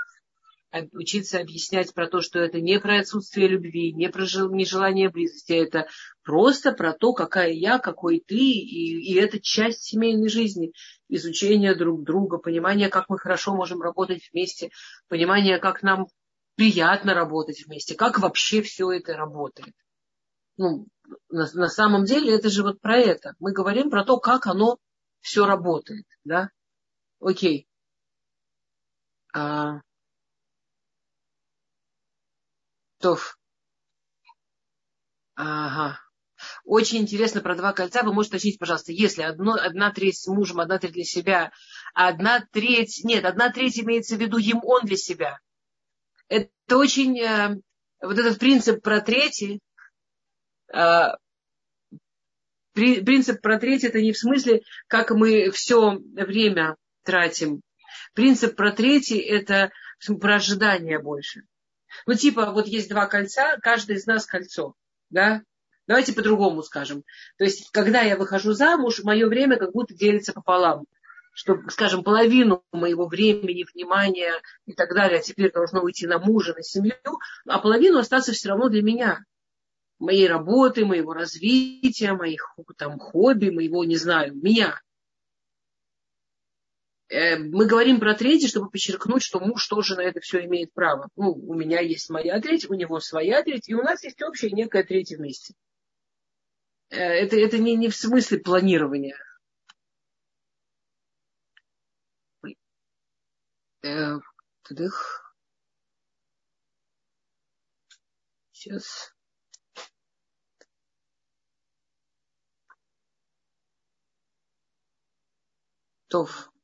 учиться 0.94 1.40
объяснять 1.40 1.94
про 1.94 2.08
то, 2.08 2.22
что 2.22 2.40
это 2.40 2.60
не 2.60 2.80
про 2.80 3.00
отсутствие 3.00 3.48
любви, 3.48 3.94
не 3.94 4.10
про 4.10 4.24
нежелание 4.24 5.10
близости, 5.10 5.54
а 5.54 5.64
это 5.64 5.88
просто 6.24 6.72
про 6.72 6.94
то, 6.94 7.14
какая 7.14 7.52
я, 7.52 7.80
какой 7.80 8.24
ты, 8.26 8.36
и, 8.36 9.12
и 9.12 9.16
это 9.16 9.40
часть 9.40 9.84
семейной 9.84 10.30
жизни, 10.30 10.72
изучение 11.08 11.76
друг 11.76 12.04
друга, 12.04 12.38
понимание, 12.38 12.90
как 12.90 13.10
мы 13.10 13.18
хорошо 13.18 13.56
можем 13.56 13.82
работать 13.82 14.30
вместе, 14.32 14.70
понимание, 15.08 15.60
как 15.60 15.84
нам 15.84 16.08
приятно 16.56 17.14
работать 17.14 17.64
вместе, 17.66 17.96
как 17.96 18.20
вообще 18.20 18.62
все 18.62 18.92
это 18.92 19.14
работает. 19.14 19.74
Ну, 20.58 20.88
на, 21.30 21.48
на 21.54 21.70
самом 21.70 22.06
деле 22.06 22.34
это 22.34 22.50
же 22.50 22.64
вот 22.64 22.80
про 22.80 22.98
это. 22.98 23.36
Мы 23.40 23.52
говорим 23.52 23.90
про 23.90 24.04
то, 24.04 24.18
как 24.20 24.48
оно 24.48 24.78
все 25.20 25.46
работает, 25.46 26.06
да? 26.24 26.50
Окей. 27.20 27.68
А, 29.34 29.82
Тов. 33.06 33.38
Ага. 35.36 36.00
Очень 36.64 37.02
интересно 37.02 37.40
про 37.40 37.54
два 37.54 37.72
кольца. 37.72 38.02
Вы 38.02 38.12
можете 38.12 38.38
уточнить, 38.38 38.58
пожалуйста, 38.58 38.94
если 38.94 39.22
одно, 39.22 39.54
одна 39.54 39.92
треть 39.92 40.18
с 40.18 40.26
мужем, 40.26 40.60
одна 40.60 40.80
треть 40.80 40.94
для 40.94 41.04
себя, 41.04 41.52
а 41.94 42.08
одна 42.08 42.44
треть, 42.52 43.02
нет, 43.04 43.24
одна 43.26 43.52
треть 43.52 43.80
имеется 43.80 44.16
в 44.16 44.20
виду 44.20 44.40
им 44.40 44.60
он 44.64 44.86
для 44.86 44.98
себя. 44.98 45.38
Это 46.30 46.50
очень, 46.72 47.20
э, 47.20 47.62
вот 48.02 48.18
этот 48.18 48.40
принцип 48.40 48.82
про 48.82 49.02
трети, 49.02 49.60
э, 50.74 51.10
при, 52.74 53.04
принцип 53.04 53.40
про 53.40 53.60
треть 53.60 53.84
это 53.84 54.02
не 54.02 54.14
в 54.14 54.18
смысле, 54.18 54.64
как 54.88 55.12
мы 55.12 55.52
все 55.52 56.00
время 56.00 56.76
тратим. 57.04 57.62
Принцип 58.16 58.56
про 58.56 58.72
третий 58.72 59.20
это 59.20 59.72
про 60.20 60.38
ожидание 60.38 60.98
больше. 60.98 61.44
Ну, 62.06 62.14
типа, 62.14 62.52
вот 62.52 62.68
есть 62.68 62.90
два 62.90 63.08
кольца, 63.08 63.58
каждый 63.62 63.96
из 63.98 64.06
нас 64.06 64.26
кольцо, 64.26 64.76
да? 65.10 65.42
Давайте 65.88 66.14
по-другому 66.14 66.64
скажем. 66.64 67.04
То 67.38 67.44
есть, 67.44 67.70
когда 67.72 68.02
я 68.02 68.18
выхожу 68.18 68.54
замуж, 68.54 69.04
мое 69.04 69.28
время 69.28 69.58
как 69.58 69.72
будто 69.72 69.94
делится 69.94 70.34
пополам. 70.34 70.86
Что, 71.34 71.62
скажем, 71.70 72.04
половину 72.04 72.64
моего 72.72 73.08
времени, 73.08 73.66
внимания 73.74 74.34
и 74.66 74.74
так 74.74 74.94
далее 74.94 75.22
теперь 75.22 75.52
должно 75.52 75.82
уйти 75.82 76.08
на 76.08 76.18
мужа, 76.18 76.54
на 76.54 76.64
семью, 76.64 76.96
а 77.46 77.60
половину 77.60 78.00
остаться 78.00 78.32
все 78.32 78.50
равно 78.50 78.70
для 78.70 78.82
меня. 78.82 79.26
Моей 80.00 80.28
работы, 80.28 80.86
моего 80.86 81.14
развития, 81.14 82.14
моих 82.14 82.56
там, 82.78 83.00
хобби, 83.00 83.50
моего, 83.50 83.84
не 83.84 83.98
знаю, 83.98 84.34
меня. 84.34 84.80
Э, 87.08 87.38
мы 87.38 87.68
говорим 87.68 88.00
про 88.00 88.16
третий, 88.16 88.48
чтобы 88.48 88.70
подчеркнуть, 88.70 89.22
что 89.22 89.40
муж 89.40 89.68
тоже 89.68 89.96
на 89.96 90.02
это 90.02 90.20
все 90.22 90.44
имеет 90.46 90.74
право. 90.74 91.10
Ну, 91.16 91.32
у 91.34 91.54
меня 91.54 91.80
есть 91.80 92.10
моя 92.10 92.40
треть, 92.42 92.70
у 92.70 92.74
него 92.74 93.00
своя 93.00 93.44
треть, 93.44 93.70
и 93.70 93.76
у 93.76 93.84
нас 93.84 94.04
есть 94.04 94.22
общая 94.24 94.50
некая 94.50 94.84
третья 94.84 95.18
вместе. 95.18 95.54
Э, 96.90 96.98
это, 96.98 97.38
это 97.38 97.58
не, 97.60 97.76
не 97.76 97.90
в 97.90 97.96
смысле 97.96 98.40
планирования. 98.40 99.18
Э, 103.84 104.18
Сейчас. 108.52 109.14
Тов. 116.08 116.55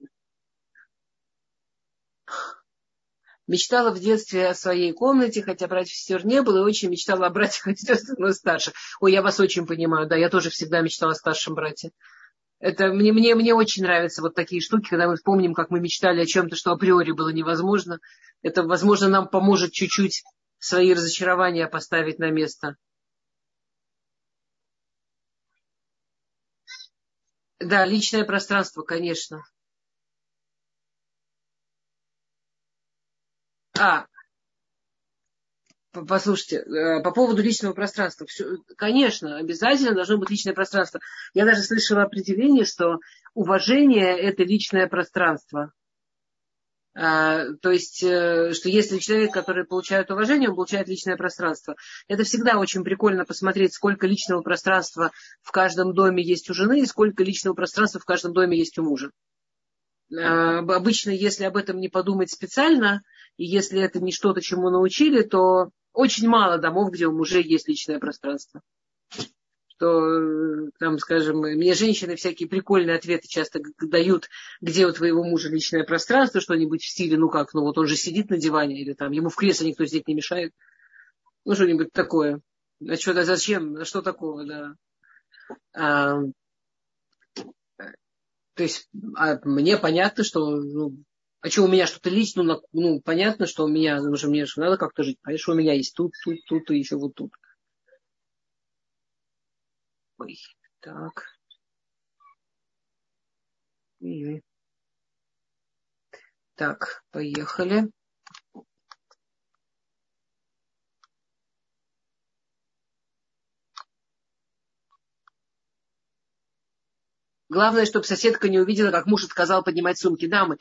Мечтала 3.51 3.91
в 3.91 3.99
детстве 3.99 4.47
о 4.47 4.55
своей 4.55 4.93
комнате, 4.93 5.43
хотя 5.43 5.67
братьев 5.67 5.93
сестер 5.93 6.25
не 6.25 6.41
было, 6.41 6.59
и 6.59 6.61
очень 6.61 6.89
мечтала 6.89 7.25
о 7.27 7.29
братьях 7.29 7.67
и 7.67 7.75
сестрах, 7.75 8.17
но 8.17 8.31
старших. 8.31 8.73
Ой, 9.01 9.11
я 9.11 9.21
вас 9.21 9.41
очень 9.41 9.67
понимаю, 9.67 10.07
да, 10.07 10.15
я 10.15 10.29
тоже 10.29 10.49
всегда 10.49 10.79
мечтала 10.79 11.11
о 11.11 11.15
старшем 11.15 11.55
брате. 11.55 11.91
Это 12.59 12.93
мне, 12.93 13.11
мне, 13.11 13.35
мне 13.35 13.53
очень 13.53 13.83
нравятся 13.83 14.21
вот 14.21 14.35
такие 14.35 14.61
штуки, 14.61 14.87
когда 14.87 15.09
мы 15.09 15.17
вспомним, 15.17 15.53
как 15.53 15.69
мы 15.69 15.81
мечтали 15.81 16.21
о 16.21 16.25
чем-то, 16.25 16.55
что 16.55 16.71
априори 16.71 17.11
было 17.11 17.27
невозможно. 17.27 17.99
Это, 18.41 18.63
возможно, 18.63 19.09
нам 19.09 19.27
поможет 19.27 19.73
чуть-чуть 19.73 20.23
свои 20.57 20.93
разочарования 20.93 21.67
поставить 21.67 22.19
на 22.19 22.31
место. 22.31 22.77
Да, 27.59 27.85
личное 27.85 28.23
пространство, 28.23 28.83
конечно. 28.83 29.43
А, 33.81 34.05
Послушайте, 36.07 36.57
э, 36.57 37.03
по 37.03 37.11
поводу 37.11 37.41
личного 37.41 37.73
пространства. 37.73 38.25
Все, 38.25 38.45
конечно, 38.77 39.37
обязательно 39.37 39.93
должно 39.93 40.17
быть 40.17 40.29
личное 40.29 40.53
пространство. 40.53 41.01
Я 41.33 41.43
даже 41.43 41.63
слышала 41.63 42.03
определение, 42.03 42.63
что 42.63 42.99
уважение– 43.33 44.17
это 44.21 44.43
личное 44.43 44.87
пространство. 44.87 45.73
А, 46.93 47.45
то 47.61 47.71
есть, 47.71 48.03
э, 48.03 48.53
что 48.53 48.69
если 48.69 48.99
человек, 48.99 49.33
который 49.33 49.65
получает 49.65 50.11
уважение, 50.11 50.49
он 50.49 50.55
получает 50.55 50.87
личное 50.87 51.17
пространство. 51.17 51.75
Это 52.07 52.23
всегда 52.23 52.57
очень 52.57 52.85
прикольно 52.85 53.25
посмотреть, 53.25 53.73
сколько 53.73 54.07
личного 54.07 54.41
пространства 54.41 55.11
в 55.41 55.51
каждом 55.51 55.93
доме 55.93 56.23
есть 56.23 56.49
у 56.49 56.53
жены 56.53 56.81
и 56.81 56.85
сколько 56.85 57.23
личного 57.23 57.53
пространства 57.53 57.99
в 57.99 58.05
каждом 58.05 58.31
доме 58.31 58.57
есть 58.57 58.77
у 58.77 58.83
мужа. 58.83 59.11
А, 60.17 60.59
обычно, 60.59 61.11
если 61.11 61.43
об 61.45 61.57
этом 61.57 61.79
не 61.79 61.89
подумать 61.89 62.31
специально, 62.31 63.01
и 63.41 63.45
если 63.45 63.81
это 63.81 63.99
не 63.99 64.11
что-то, 64.11 64.39
чему 64.39 64.69
научили, 64.69 65.23
то 65.23 65.71
очень 65.93 66.27
мало 66.27 66.59
домов, 66.59 66.91
где 66.91 67.07
у 67.07 67.11
мужей 67.11 67.41
есть 67.41 67.67
личное 67.67 67.97
пространство. 67.97 68.61
Что, 69.67 70.69
там, 70.77 70.99
скажем, 70.99 71.39
мне 71.39 71.73
женщины 71.73 72.15
всякие 72.15 72.47
прикольные 72.47 72.97
ответы 72.97 73.27
часто 73.27 73.59
дают, 73.81 74.29
где 74.61 74.85
у 74.85 74.91
твоего 74.91 75.23
мужа 75.23 75.49
личное 75.49 75.83
пространство, 75.83 76.39
что-нибудь 76.39 76.83
в 76.83 76.87
стиле, 76.87 77.17
ну 77.17 77.29
как, 77.29 77.55
ну 77.55 77.61
вот 77.61 77.79
он 77.79 77.87
же 77.87 77.95
сидит 77.95 78.29
на 78.29 78.37
диване, 78.37 78.79
или 78.79 78.93
там 78.93 79.11
ему 79.11 79.29
в 79.29 79.35
кресле 79.35 79.69
никто 79.69 79.87
сидеть 79.87 80.07
не 80.07 80.13
мешает. 80.13 80.53
Ну, 81.43 81.55
что-нибудь 81.55 81.91
такое. 81.91 82.41
А 82.87 82.95
что, 82.95 83.15
да 83.15 83.25
зачем? 83.25 83.75
А 83.77 83.85
что 83.85 84.03
такого, 84.03 84.45
да? 84.45 84.75
А, 85.73 86.21
то 88.53 88.63
есть 88.63 88.87
а 89.15 89.39
мне 89.45 89.79
понятно, 89.79 90.23
что 90.23 90.61
ну, 90.61 90.95
а 91.41 91.49
что, 91.49 91.63
у 91.63 91.67
меня 91.67 91.87
что-то 91.87 92.09
лично, 92.09 92.43
ну, 92.43 92.61
ну, 92.71 93.01
понятно, 93.01 93.47
что 93.47 93.65
у 93.65 93.67
меня, 93.67 93.99
уже 94.01 94.27
мне 94.27 94.45
же 94.45 94.59
надо 94.59 94.77
как-то 94.77 95.03
жить. 95.03 95.19
Понимаешь, 95.21 95.49
у 95.49 95.53
меня 95.55 95.73
есть 95.73 95.95
тут, 95.95 96.13
тут, 96.23 96.37
тут 96.47 96.69
и 96.69 96.77
еще 96.77 96.97
вот 96.97 97.15
тут. 97.15 97.33
Ой, 100.19 100.37
так. 100.79 101.25
И... 103.99 104.41
Так, 106.55 107.03
поехали. 107.09 107.89
Главное, 117.51 117.85
чтобы 117.85 118.05
соседка 118.05 118.47
не 118.47 118.59
увидела, 118.59 118.91
как 118.91 119.07
муж 119.07 119.25
отказал 119.25 119.61
поднимать 119.61 119.99
сумки. 119.99 120.25
Дамы, 120.25 120.55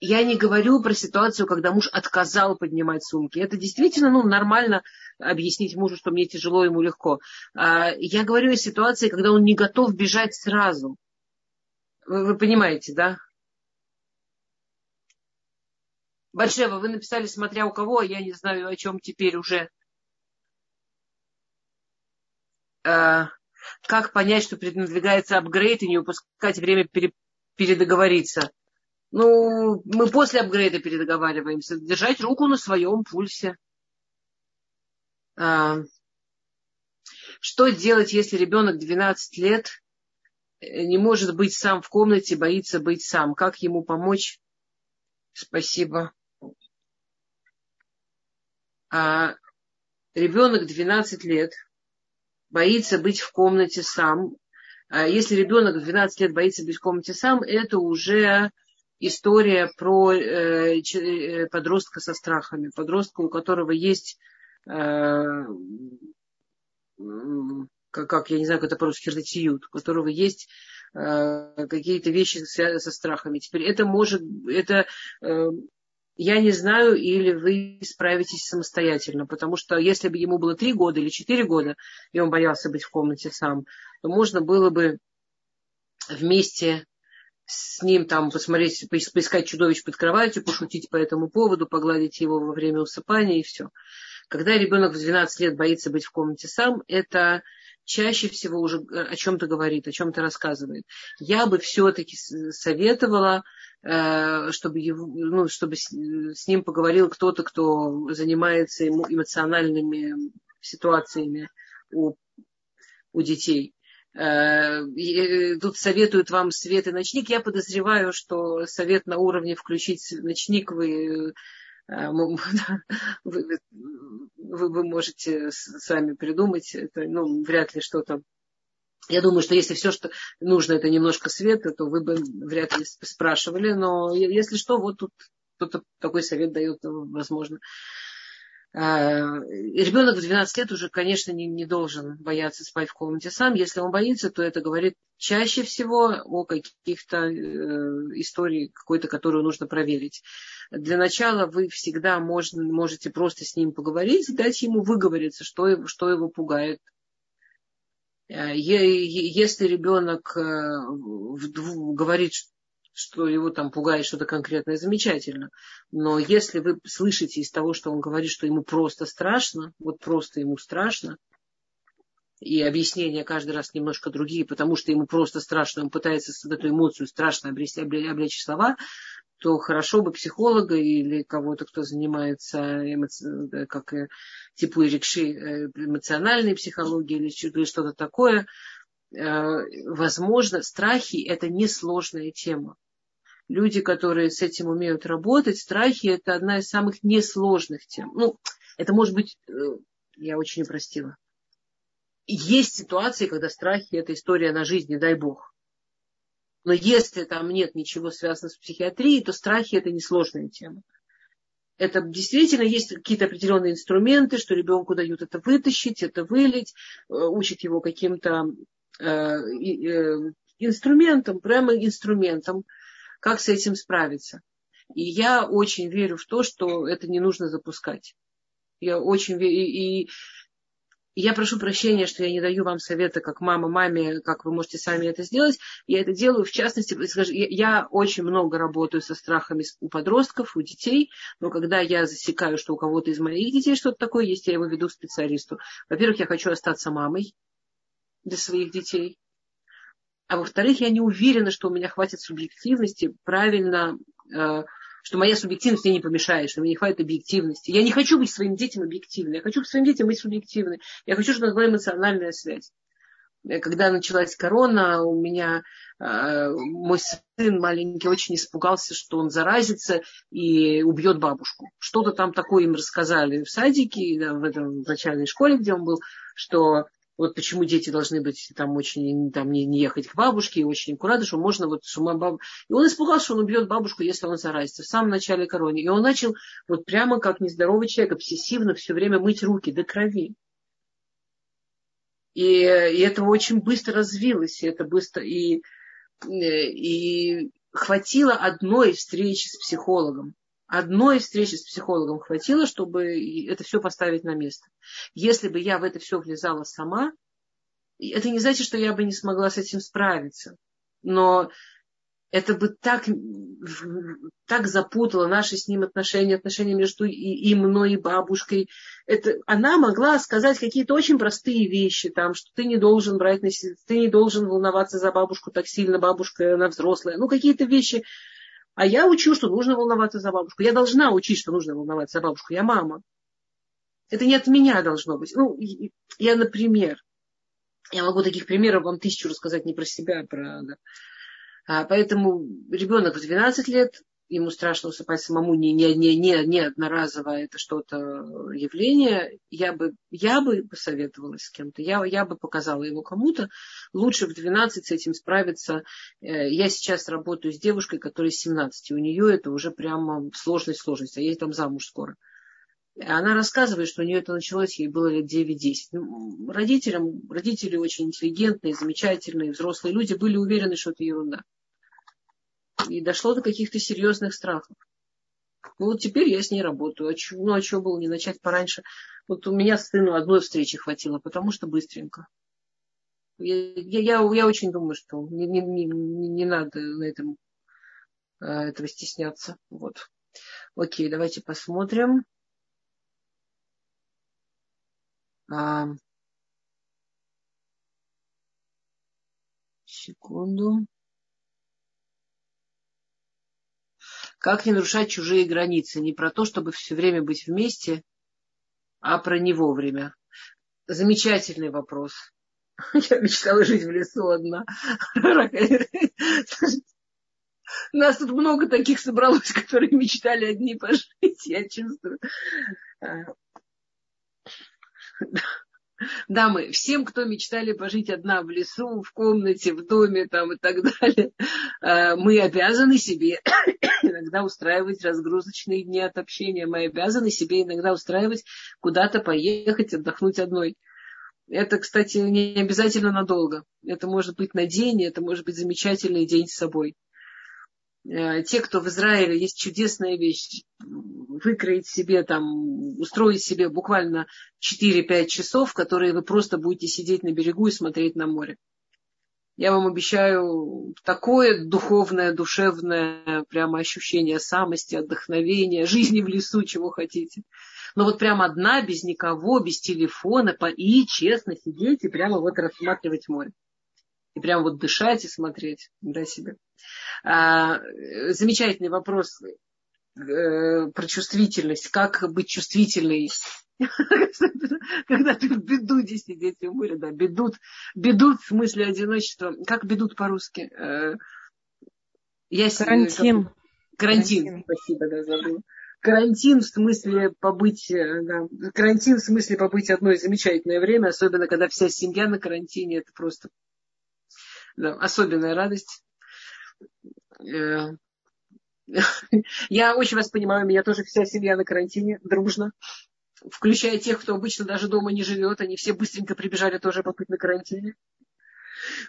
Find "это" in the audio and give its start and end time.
3.38-3.56, 57.42-57.78, 68.68-68.76, 73.62-73.86, 74.48-74.86, 96.86-97.42, 126.74-127.02, 130.74-130.88, 144.42-144.60, 191.28-191.48, 196.08-196.36, 198.78-198.94, 203.96-204.12, 209.76-209.90, 211.76-212.02, 215.22-215.42, 216.04-216.22, 226.88-227.06, 235.06-235.22, 236.00-236.12, 293.00-293.22, 294.68-294.84, 303.48-303.64, 305.84-305.98, 307.98-308.30, 312.30-312.54, 319.06-319.38, 334.08-334.24, 347.30-347.58, 359.34-359.50, 364.18-364.32, 370.90-371.02, 441.48-441.78, 443.84-444.06, 445.02-445.20, 502.98-503.12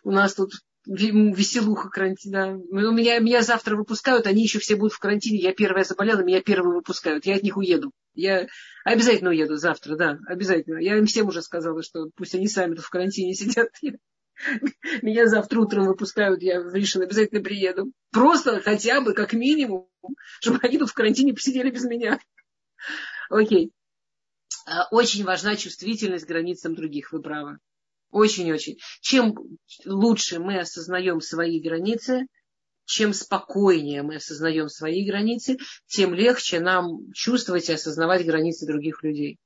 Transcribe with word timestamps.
У 0.03 0.11
нас 0.11 0.33
тут 0.35 0.53
веселуха 0.85 1.89
карантина. 1.89 2.57
У 2.57 2.91
меня, 2.91 3.19
меня 3.19 3.41
завтра 3.41 3.75
выпускают, 3.75 4.27
они 4.27 4.43
еще 4.43 4.59
все 4.59 4.75
будут 4.75 4.93
в 4.93 4.99
карантине. 4.99 5.39
Я 5.39 5.53
первая 5.53 5.83
заболела, 5.83 6.21
меня 6.21 6.41
первые 6.41 6.75
выпускают. 6.75 7.25
Я 7.25 7.35
от 7.35 7.43
них 7.43 7.57
уеду. 7.57 7.91
Я 8.13 8.47
обязательно 8.83 9.29
уеду 9.29 9.57
завтра, 9.57 9.95
да, 9.95 10.17
обязательно. 10.27 10.77
Я 10.79 10.97
им 10.97 11.05
всем 11.05 11.27
уже 11.27 11.41
сказала, 11.41 11.83
что 11.83 12.09
пусть 12.15 12.35
они 12.35 12.47
сами 12.47 12.75
тут 12.75 12.85
в 12.85 12.89
карантине 12.89 13.33
сидят. 13.35 13.69
Меня 15.01 15.27
завтра 15.27 15.59
утром 15.59 15.85
выпускают, 15.85 16.41
я 16.41 16.61
в 16.61 16.73
Ришин 16.73 17.01
обязательно 17.01 17.41
приеду. 17.41 17.91
Просто 18.11 18.59
хотя 18.61 19.01
бы, 19.01 19.13
как 19.13 19.33
минимум, 19.33 19.87
чтобы 20.39 20.59
они 20.63 20.77
тут 20.77 20.89
в 20.89 20.93
карантине 20.93 21.33
посидели 21.33 21.69
без 21.69 21.83
меня. 21.83 22.19
Окей. 23.29 23.71
А, 24.65 24.87
очень 24.91 25.23
важна 25.23 25.55
чувствительность 25.55 26.25
к 26.25 26.29
границам 26.29 26.75
других, 26.75 27.11
вы 27.11 27.21
правы. 27.21 27.57
Очень-очень. 28.09 28.77
Чем 28.99 29.35
лучше 29.85 30.39
мы 30.39 30.59
осознаем 30.59 31.21
свои 31.21 31.61
границы, 31.61 32.27
чем 32.85 33.13
спокойнее 33.13 34.03
мы 34.03 34.17
осознаем 34.17 34.67
свои 34.67 35.07
границы, 35.07 35.57
тем 35.87 36.13
легче 36.13 36.59
нам 36.59 37.11
чувствовать 37.13 37.69
и 37.69 37.73
осознавать 37.73 38.25
границы 38.25 38.65
других 38.65 39.01
людей. 39.03 39.37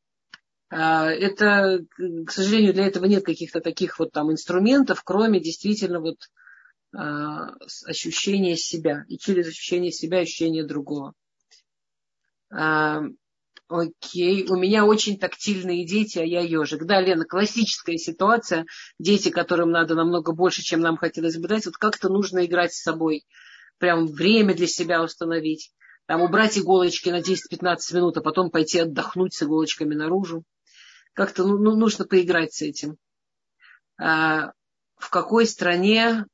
А, 0.70 1.12
это, 1.12 1.86
к 2.26 2.32
сожалению, 2.32 2.74
для 2.74 2.88
этого 2.88 3.06
нет 3.06 3.24
каких-то 3.24 3.62
таких 3.62 4.00
вот 4.00 4.12
там 4.12 4.32
инструментов, 4.32 5.04
кроме 5.04 5.40
действительно 5.40 6.00
вот 6.00 6.18
а, 6.96 7.52
ощущения 7.86 8.58
себя. 8.58 9.06
И 9.08 9.18
через 9.18 9.48
ощущение 9.48 9.92
себя 9.92 10.20
ощущение 10.20 10.66
другого. 10.66 11.14
А, 12.52 13.02
окей, 13.68 14.48
у 14.48 14.56
меня 14.56 14.86
очень 14.86 15.20
тактильные 15.20 15.86
дети, 15.86 16.18
а 16.18 16.24
я 16.24 16.42
ежик. 16.42 16.86
Да, 16.86 17.00
Лена, 17.00 17.26
классическая 17.26 17.98
ситуация. 17.98 18.66
Дети, 18.98 19.30
которым 19.30 19.70
надо 19.70 19.94
намного 19.94 20.34
больше, 20.34 20.64
чем 20.64 20.82
нам 20.82 20.98
хотелось 20.98 21.38
бы 21.38 21.48
дать. 21.48 21.66
Вот 21.66 21.78
как-то 21.78 22.10
нужно 22.10 22.46
играть 22.46 22.74
с 22.74 22.82
собой. 22.82 23.24
Прям 23.78 24.08
время 24.08 24.56
для 24.56 24.68
себя 24.68 25.04
установить. 25.04 25.72
Там 26.08 26.22
убрать 26.22 26.58
иголочки 26.58 27.10
на 27.10 27.20
10-15 27.20 27.78
минут, 27.94 28.18
а 28.18 28.22
потом 28.22 28.50
пойти 28.50 28.80
отдохнуть 28.80 29.34
с 29.34 29.44
иголочками 29.44 29.96
наружу 29.96 30.44
как-то 31.16 31.46
ну, 31.46 31.58
ну, 31.58 31.76
нужно 31.76 32.06
поиграть 32.06 32.54
с 32.54 32.62
этим. 32.62 32.98
А, 33.98 34.52
в 34.98 35.10
какой 35.10 35.48
стране 35.48 36.26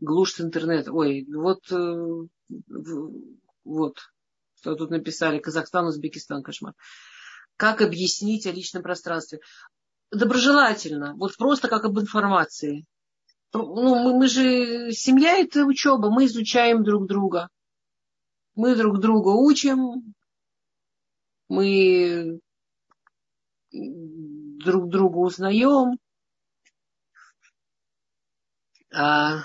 глушит 0.00 0.40
интернет? 0.40 0.88
Ой, 0.88 1.26
вот, 1.34 1.72
э, 1.72 2.26
вот, 3.64 3.96
что 4.54 4.74
тут 4.76 4.90
написали, 4.90 5.38
Казахстан, 5.38 5.86
Узбекистан, 5.86 6.42
кошмар. 6.42 6.74
Как 7.56 7.80
объяснить 7.80 8.46
о 8.46 8.52
личном 8.52 8.82
пространстве? 8.82 9.40
Доброжелательно, 10.10 11.14
вот 11.16 11.36
просто 11.36 11.68
как 11.68 11.84
об 11.84 11.98
информации. 11.98 12.84
Ну, 13.54 13.94
мы, 14.04 14.14
мы 14.14 14.28
же, 14.28 14.92
семья 14.92 15.38
это 15.38 15.64
учеба, 15.64 16.10
мы 16.10 16.26
изучаем 16.26 16.84
друг 16.84 17.06
друга. 17.06 17.48
Мы 18.54 18.76
друг 18.76 19.00
друга 19.00 19.30
учим, 19.30 20.14
мы 21.48 22.40
друг 23.70 24.88
друга 24.88 25.18
узнаем. 25.18 25.98
А, 28.92 29.44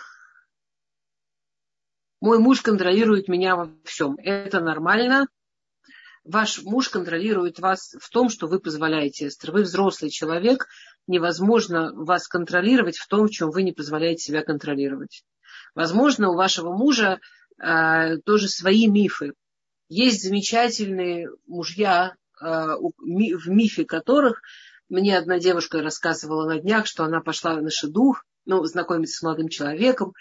мой 2.22 2.40
муж 2.40 2.62
контролирует 2.62 3.28
меня 3.28 3.56
во 3.56 3.70
всем. 3.84 4.16
Это 4.18 4.62
нормально. 4.62 5.28
Ваш 6.24 6.64
муж 6.64 6.88
контролирует 6.88 7.60
вас 7.60 7.96
в 8.00 8.10
том, 8.10 8.30
что 8.30 8.48
вы 8.48 8.60
позволяете, 8.60 9.28
Эстер. 9.28 9.52
Вы 9.52 9.64
взрослый 9.64 10.10
человек. 10.10 10.68
Невозможно 11.06 11.92
вас 11.94 12.30
контролировать 12.30 12.98
в 12.98 13.08
том, 13.08 13.28
в 13.28 13.32
чем 13.32 13.52
вы 13.52 13.64
не 13.64 13.74
позволяете 13.74 14.24
себя 14.24 14.42
контролировать. 14.42 15.26
Возможно, 15.76 16.30
у 16.30 16.36
вашего 16.36 16.72
мужа 16.72 17.20
э, 17.62 18.18
тоже 18.26 18.48
свои 18.48 18.88
мифы. 18.88 19.34
Есть 19.90 20.24
замечательные 20.24 21.30
мужья, 21.46 22.16
в 22.40 23.50
мифе 23.50 23.86
которых 23.86 24.42
мне 24.90 25.18
одна 25.18 25.40
девушка 25.40 25.82
рассказывала 25.82 26.48
на 26.48 26.60
днях, 26.60 26.86
что 26.88 27.04
она 27.04 27.22
пошла 27.22 27.56
на 27.56 27.70
шедух, 27.70 28.26
ну, 28.46 28.64
знакомиться 28.66 29.18
с 29.18 29.22
молодым 29.22 29.50
человеком, 29.50 30.14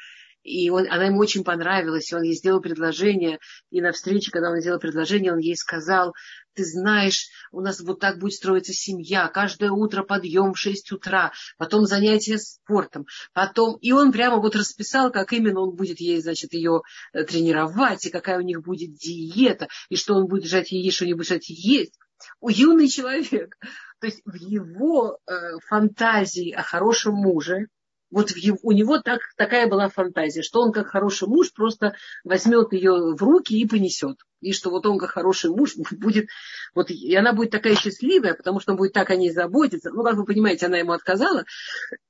и 0.43 0.71
он, 0.71 0.87
она 0.91 1.07
ему 1.07 1.19
очень 1.19 1.45
понравилась, 1.45 2.11
и 2.11 2.15
он 2.15 2.23
ей 2.23 2.35
сделал 2.35 2.61
предложение, 2.61 3.39
и 3.71 3.81
на 3.81 3.93
встрече, 3.93 4.31
когда 4.31 4.51
он 4.51 4.61
сделал 4.61 4.79
предложение, 4.79 5.33
он 5.33 5.39
ей 5.39 5.57
сказал, 5.57 6.15
ты 6.55 6.65
знаешь, 6.65 7.29
у 7.51 7.61
нас 7.61 7.81
вот 7.81 8.01
так 8.01 8.19
будет 8.19 8.35
строиться 8.35 8.73
семья, 8.73 9.29
каждое 9.29 9.71
утро 9.71 10.03
подъем 10.03 10.53
в 10.53 10.59
6 10.59 10.93
утра, 10.93 11.33
потом 11.59 11.87
занятия 11.87 12.39
спортом, 12.39 13.07
потом, 13.33 13.77
и 13.77 13.93
он 13.93 14.13
прямо 14.13 14.39
вот 14.39 14.57
расписал, 14.57 15.11
как 15.11 15.33
именно 15.33 15.61
он 15.61 15.75
будет 15.75 16.01
ей, 16.01 16.21
значит, 16.21 16.53
ее 16.53 16.83
э, 17.13 17.25
тренировать, 17.25 18.07
и 18.07 18.11
какая 18.11 18.39
у 18.39 18.43
них 18.43 18.63
будет 18.63 18.95
диета, 18.95 19.69
и 19.89 19.97
что 19.97 20.15
он 20.15 20.27
будет 20.27 20.47
жать 20.47 20.73
ей, 20.73 20.91
что 20.91 21.07
не 21.07 21.15
будет 21.15 21.29
жать 21.29 21.49
есть 21.49 21.95
у 22.41 22.49
юный 22.49 22.89
человек. 22.89 23.57
То 24.01 24.07
есть 24.07 24.23
в 24.25 24.35
его 24.35 25.19
э, 25.27 25.33
фантазии 25.69 26.51
о 26.51 26.63
хорошем 26.63 27.15
муже, 27.15 27.69
вот 28.13 28.31
его, 28.33 28.59
у 28.63 28.73
него 28.73 29.01
так, 29.01 29.21
такая 29.37 29.67
была 29.67 29.89
фантазия, 29.89 30.43
что 30.43 30.61
он 30.61 30.71
как 30.71 30.89
хороший 30.89 31.27
муж 31.27 31.53
просто 31.53 31.97
возьмет 32.25 32.73
ее 32.73 33.15
в 33.15 33.23
руки 33.23 33.55
и 33.55 33.67
понесет. 33.67 34.19
И 34.41 34.53
что 34.53 34.71
вот 34.71 34.85
он 34.87 34.99
как 34.99 35.11
хороший 35.11 35.51
муж 35.51 35.75
будет, 35.91 36.29
вот, 36.75 36.91
и 36.91 37.15
она 37.17 37.33
будет 37.33 37.51
такая 37.51 37.75
счастливая, 37.75 38.35
потому 38.35 38.61
что 38.61 38.73
он 38.73 38.79
будет 38.79 38.93
так 38.93 39.11
о 39.11 39.17
ней 39.17 39.31
заботиться. 39.31 39.91
Ну, 39.91 40.05
как 40.05 40.17
вы 40.17 40.27
понимаете, 40.27 40.67
она 40.67 40.77
ему 40.77 40.93
отказала, 40.93 41.45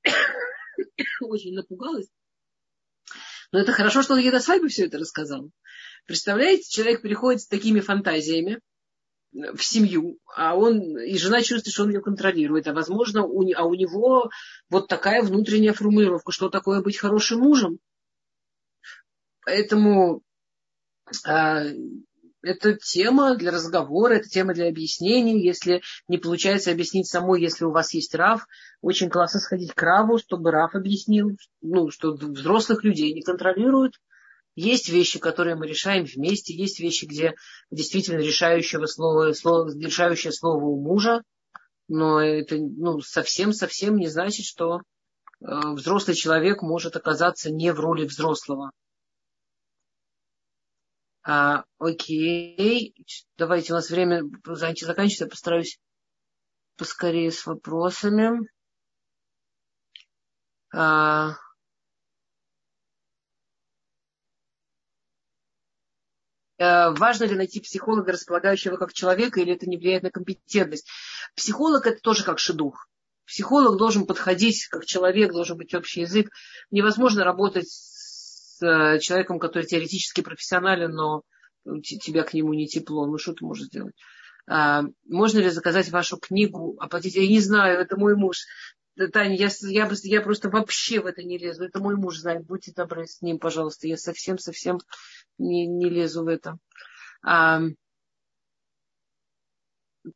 очень 1.21 1.55
напугалась. 1.55 2.09
Но 3.53 3.59
это 3.59 3.71
хорошо, 3.71 4.01
что 4.01 4.13
он 4.13 4.19
ей 4.19 4.31
до 4.31 4.41
свадьбы 4.41 4.67
все 4.67 4.87
это 4.87 4.97
рассказал. 4.97 5.51
Представляете, 6.05 6.69
человек 6.69 7.01
приходит 7.01 7.41
с 7.41 7.47
такими 7.47 7.79
фантазиями, 7.79 8.59
в 9.33 9.63
семью, 9.63 10.19
а 10.35 10.55
он, 10.55 10.97
и 10.97 11.17
жена 11.17 11.41
чувствует, 11.41 11.73
что 11.73 11.83
он 11.83 11.89
ее 11.89 12.01
контролирует, 12.01 12.67
а 12.67 12.73
возможно, 12.73 13.23
у, 13.23 13.43
а 13.55 13.63
у 13.63 13.73
него 13.73 14.29
вот 14.69 14.87
такая 14.87 15.21
внутренняя 15.23 15.73
формулировка, 15.73 16.31
что 16.31 16.49
такое 16.49 16.81
быть 16.81 16.97
хорошим 16.97 17.39
мужем. 17.39 17.79
Поэтому 19.45 20.21
а, 21.25 21.63
это 22.43 22.73
тема 22.75 23.35
для 23.35 23.51
разговора, 23.51 24.15
это 24.15 24.29
тема 24.29 24.53
для 24.53 24.67
объяснений. 24.67 25.43
Если 25.43 25.81
не 26.07 26.17
получается 26.17 26.71
объяснить 26.71 27.07
самой, 27.07 27.41
если 27.41 27.65
у 27.65 27.71
вас 27.71 27.93
есть 27.93 28.13
РАФ, 28.13 28.45
очень 28.81 29.09
классно 29.09 29.39
сходить 29.39 29.73
к 29.73 29.81
РАВу, 29.81 30.19
чтобы 30.19 30.51
РАФ 30.51 30.75
объяснил, 30.75 31.37
ну, 31.61 31.89
что 31.89 32.13
взрослых 32.13 32.83
людей 32.83 33.13
не 33.13 33.21
контролируют, 33.21 33.95
есть 34.55 34.89
вещи, 34.89 35.19
которые 35.19 35.55
мы 35.55 35.67
решаем 35.67 36.05
вместе, 36.05 36.53
есть 36.53 36.79
вещи, 36.79 37.05
где 37.05 37.33
действительно 37.71 38.19
решающего 38.19 38.85
слова, 38.85 39.33
слово, 39.33 39.71
решающее 39.75 40.31
слово 40.31 40.63
у 40.63 40.79
мужа, 40.79 41.23
но 41.87 42.21
это 42.21 42.57
ну, 42.57 43.01
совсем-совсем 43.01 43.97
не 43.97 44.07
значит, 44.07 44.45
что 44.45 44.77
э, 44.77 45.45
взрослый 45.73 46.15
человек 46.15 46.61
может 46.61 46.95
оказаться 46.95 47.51
не 47.51 47.73
в 47.73 47.79
роли 47.79 48.05
взрослого. 48.05 48.71
А, 51.25 51.63
окей, 51.77 52.93
давайте, 53.37 53.71
у 53.73 53.75
нас 53.77 53.89
время 53.89 54.23
заканчивается, 54.45 55.23
я 55.23 55.29
постараюсь 55.29 55.79
поскорее 56.75 57.31
с 57.31 57.45
вопросами. 57.45 58.47
А, 60.73 61.35
важно 66.95 67.25
ли 67.25 67.35
найти 67.35 67.59
психолога, 67.59 68.11
располагающего 68.11 68.77
как 68.77 68.93
человека, 68.93 69.39
или 69.39 69.53
это 69.53 69.67
не 69.69 69.77
влияет 69.77 70.03
на 70.03 70.11
компетентность. 70.11 70.87
Психолог 71.35 71.85
это 71.87 71.99
тоже 72.01 72.23
как 72.23 72.39
шедух. 72.39 72.87
Психолог 73.25 73.77
должен 73.77 74.05
подходить 74.05 74.67
как 74.67 74.85
человек, 74.85 75.31
должен 75.31 75.57
быть 75.57 75.73
общий 75.73 76.01
язык. 76.01 76.29
Невозможно 76.71 77.23
работать 77.23 77.69
с 77.69 78.61
э, 78.61 78.99
человеком, 78.99 79.39
который 79.39 79.65
теоретически 79.65 80.21
профессионален, 80.21 80.91
но 80.91 81.23
тебя 81.81 82.23
к 82.23 82.33
нему 82.33 82.53
не 82.53 82.67
тепло, 82.67 83.05
ну 83.05 83.17
что 83.17 83.33
ты 83.33 83.45
можешь 83.45 83.67
сделать? 83.67 83.95
А, 84.45 84.83
можно 85.07 85.39
ли 85.39 85.49
заказать 85.49 85.89
вашу 85.89 86.17
книгу, 86.17 86.75
оплатить? 86.79 87.15
Я 87.15 87.27
не 87.27 87.39
знаю, 87.39 87.79
это 87.79 87.97
мой 87.97 88.15
муж. 88.15 88.45
Таня, 89.11 89.35
я, 89.35 89.49
я, 89.61 89.89
я 90.03 90.21
просто 90.21 90.49
вообще 90.49 90.99
в 90.99 91.07
это 91.07 91.23
не 91.23 91.37
лезу. 91.37 91.63
Это 91.63 91.79
мой 91.79 91.95
муж 91.95 92.17
знает. 92.17 92.45
Будьте 92.45 92.73
добры 92.75 93.07
с 93.07 93.21
ним, 93.21 93.39
пожалуйста. 93.39 93.87
Я 93.87 93.97
совсем-совсем 93.97 94.79
не, 95.37 95.67
не 95.67 95.89
лезу 95.89 96.23
в 96.23 96.27
это. 96.27 96.57
А, 97.25 97.61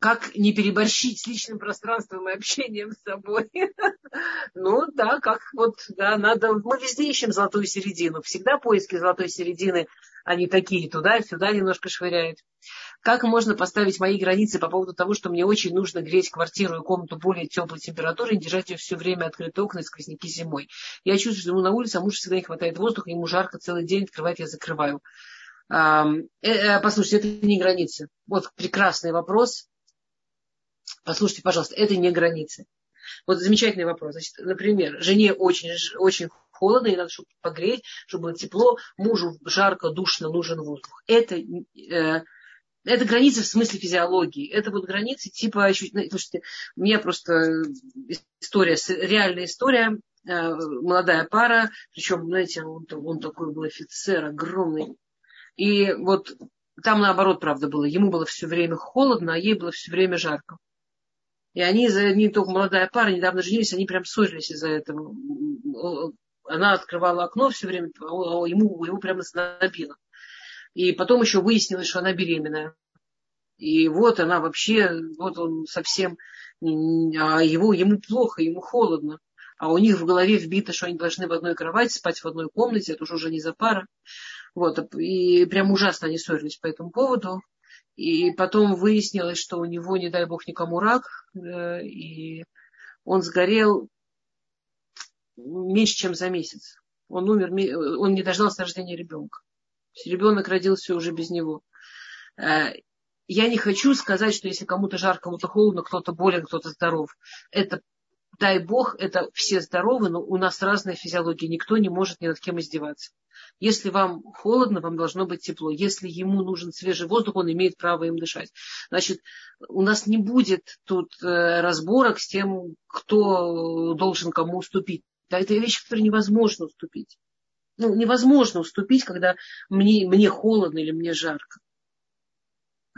как 0.00 0.34
не 0.36 0.52
переборщить 0.52 1.20
с 1.20 1.26
личным 1.26 1.58
пространством 1.58 2.28
и 2.28 2.34
общением 2.34 2.92
с 2.92 3.02
собой. 3.02 3.50
ну 4.54 4.86
да, 4.92 5.18
как 5.20 5.40
вот, 5.54 5.76
да, 5.96 6.18
надо, 6.18 6.52
мы 6.52 6.78
везде 6.78 7.08
ищем 7.08 7.32
золотую 7.32 7.64
середину. 7.64 8.20
Всегда 8.22 8.58
поиски 8.58 8.96
золотой 8.96 9.28
середины, 9.28 9.88
они 10.24 10.46
такие, 10.46 10.90
туда 10.90 11.16
и 11.16 11.24
сюда 11.24 11.52
немножко 11.52 11.88
швыряют. 11.88 12.38
Как 13.00 13.22
можно 13.22 13.54
поставить 13.54 14.00
мои 14.00 14.18
границы 14.18 14.58
по 14.58 14.68
поводу 14.68 14.92
того, 14.92 15.14
что 15.14 15.30
мне 15.30 15.44
очень 15.44 15.74
нужно 15.74 16.02
греть 16.02 16.30
квартиру 16.30 16.80
и 16.80 16.84
комнату 16.84 17.16
более 17.16 17.46
теплой 17.46 17.78
температуры 17.78 18.34
и 18.34 18.38
держать 18.38 18.70
ее 18.70 18.76
все 18.76 18.96
время 18.96 19.26
открытые 19.26 19.64
окна 19.64 19.80
и 19.80 19.82
сквозняки 19.82 20.28
зимой? 20.28 20.68
Я 21.04 21.14
чувствую, 21.14 21.40
что 21.40 21.50
ему 21.50 21.60
на 21.60 21.70
улице, 21.70 21.96
а 21.96 22.00
муж 22.00 22.16
всегда 22.16 22.36
не 22.36 22.42
хватает 22.42 22.76
воздуха, 22.76 23.10
ему 23.10 23.26
жарко 23.26 23.58
целый 23.58 23.84
день, 23.84 24.04
открывает, 24.04 24.40
я 24.40 24.46
закрываю. 24.46 25.00
Э, 25.70 26.04
э, 26.42 26.80
послушайте, 26.80 27.28
это 27.28 27.46
не 27.46 27.58
границы. 27.58 28.08
Вот 28.26 28.50
прекрасный 28.56 29.12
вопрос. 29.12 29.68
Послушайте, 31.04 31.42
пожалуйста, 31.42 31.76
это 31.76 31.96
не 31.96 32.10
границы. 32.10 32.66
Вот 33.26 33.38
замечательный 33.38 33.84
вопрос. 33.84 34.12
Значит, 34.12 34.34
например, 34.38 35.00
жене 35.02 35.32
очень, 35.32 35.70
очень 35.98 36.28
холодно, 36.50 36.88
и 36.88 36.96
надо, 36.96 37.10
чтобы 37.10 37.28
погреть, 37.40 37.84
чтобы 38.06 38.24
было 38.24 38.34
тепло, 38.34 38.76
мужу 38.96 39.38
жарко, 39.44 39.90
душно, 39.90 40.28
нужен 40.28 40.60
воздух. 40.60 41.02
Это, 41.06 41.36
э, 41.36 42.22
это 42.88 43.04
границы 43.04 43.42
в 43.42 43.46
смысле 43.46 43.78
физиологии. 43.78 44.50
Это 44.50 44.70
вот 44.70 44.86
границы 44.86 45.30
типа... 45.30 45.68
Ну, 45.92 46.02
слушайте, 46.08 46.42
у 46.76 46.82
меня 46.82 46.98
просто 46.98 47.62
история, 48.40 48.76
реальная 48.88 49.44
история, 49.44 49.98
э, 50.26 50.54
молодая 50.54 51.24
пара, 51.24 51.70
причем, 51.92 52.26
знаете, 52.26 52.62
он, 52.62 52.86
он 52.90 53.20
такой 53.20 53.52
был 53.52 53.64
офицер 53.64 54.24
огромный. 54.24 54.96
И 55.56 55.92
вот 55.92 56.32
там 56.82 57.00
наоборот, 57.00 57.40
правда, 57.40 57.68
было. 57.68 57.84
Ему 57.84 58.10
было 58.10 58.24
все 58.24 58.46
время 58.46 58.76
холодно, 58.76 59.34
а 59.34 59.38
ей 59.38 59.54
было 59.54 59.70
все 59.70 59.90
время 59.90 60.16
жарко. 60.16 60.56
И 61.54 61.60
они, 61.60 61.88
они 61.88 62.28
только 62.28 62.50
молодая 62.50 62.88
пара, 62.92 63.10
недавно 63.10 63.42
женились, 63.42 63.72
они 63.72 63.86
прям 63.86 64.04
ссорились 64.04 64.50
из-за 64.50 64.68
этого. 64.68 65.14
Она 66.44 66.72
открывала 66.72 67.24
окно 67.24 67.50
все 67.50 67.66
время, 67.66 67.90
а 68.00 68.46
ему, 68.46 68.84
ему 68.84 68.98
прямо 68.98 69.22
набило. 69.34 69.96
И 70.74 70.92
потом 70.92 71.22
еще 71.22 71.40
выяснилось, 71.40 71.88
что 71.88 72.00
она 72.00 72.12
беременная. 72.12 72.74
И 73.56 73.88
вот 73.88 74.20
она 74.20 74.40
вообще, 74.40 74.90
вот 75.18 75.36
он 75.38 75.66
совсем, 75.66 76.16
а 76.62 77.42
его, 77.42 77.72
ему 77.72 77.98
плохо, 78.00 78.42
ему 78.42 78.60
холодно. 78.60 79.18
А 79.58 79.72
у 79.72 79.78
них 79.78 79.98
в 79.98 80.04
голове 80.04 80.36
вбито, 80.36 80.72
что 80.72 80.86
они 80.86 80.96
должны 80.96 81.26
в 81.26 81.32
одной 81.32 81.56
кровати 81.56 81.92
спать 81.92 82.20
в 82.20 82.26
одной 82.26 82.48
комнате, 82.48 82.92
это 82.92 83.02
уже 83.02 83.30
не 83.30 83.40
за 83.40 83.52
пара. 83.52 83.86
Вот, 84.54 84.94
и 84.94 85.44
прям 85.46 85.72
ужасно 85.72 86.06
они 86.06 86.18
ссорились 86.18 86.56
по 86.56 86.68
этому 86.68 86.90
поводу. 86.90 87.40
И 87.96 88.30
потом 88.30 88.76
выяснилось, 88.76 89.38
что 89.38 89.58
у 89.58 89.64
него, 89.64 89.96
не 89.96 90.08
дай 90.08 90.24
бог, 90.26 90.46
никому 90.46 90.78
рак, 90.78 91.02
э, 91.34 91.84
и 91.84 92.44
он 93.04 93.22
сгорел 93.22 93.88
меньше, 95.36 95.94
чем 95.94 96.14
за 96.14 96.30
месяц. 96.30 96.76
Он 97.08 97.28
умер, 97.28 97.50
он 97.98 98.14
не 98.14 98.22
дождался 98.22 98.62
рождения 98.62 98.96
ребенка. 98.96 99.40
Ребенок 100.04 100.48
родился 100.48 100.94
уже 100.94 101.12
без 101.12 101.30
него. 101.30 101.62
Э, 102.36 102.72
я 103.26 103.48
не 103.48 103.58
хочу 103.58 103.94
сказать, 103.94 104.34
что 104.34 104.48
если 104.48 104.64
кому-то 104.64 104.96
жарко, 104.96 105.24
кому-то 105.24 105.48
холодно, 105.48 105.82
кто-то 105.82 106.12
болен, 106.12 106.44
кто-то 106.44 106.70
здоров. 106.70 107.10
Это, 107.50 107.82
дай 108.38 108.58
бог, 108.58 108.96
это 108.98 109.28
все 109.34 109.60
здоровы, 109.60 110.08
но 110.08 110.20
у 110.20 110.38
нас 110.38 110.62
разная 110.62 110.94
физиология. 110.94 111.48
Никто 111.48 111.76
не 111.76 111.90
может 111.90 112.20
ни 112.20 112.26
над 112.26 112.40
кем 112.40 112.58
издеваться. 112.58 113.10
Если 113.60 113.90
вам 113.90 114.22
холодно, 114.22 114.80
вам 114.80 114.96
должно 114.96 115.26
быть 115.26 115.42
тепло. 115.42 115.70
Если 115.70 116.08
ему 116.08 116.42
нужен 116.42 116.72
свежий 116.72 117.06
воздух, 117.06 117.36
он 117.36 117.50
имеет 117.52 117.76
право 117.76 118.04
им 118.04 118.18
дышать. 118.18 118.50
Значит, 118.88 119.20
у 119.68 119.82
нас 119.82 120.06
не 120.06 120.16
будет 120.16 120.78
тут 120.84 121.12
э, 121.22 121.60
разборок 121.60 122.18
с 122.18 122.28
тем, 122.28 122.74
кто 122.86 123.94
должен 123.94 124.30
кому 124.30 124.58
уступить. 124.58 125.02
Да, 125.28 125.38
это 125.38 125.54
вещь, 125.54 125.82
которой 125.82 126.00
невозможно 126.00 126.66
уступить. 126.66 127.18
Ну, 127.78 127.94
невозможно 127.94 128.60
уступить, 128.60 129.04
когда 129.04 129.36
мне, 129.70 130.06
мне 130.08 130.28
холодно 130.28 130.78
или 130.78 130.90
мне 130.90 131.12
жарко. 131.12 131.60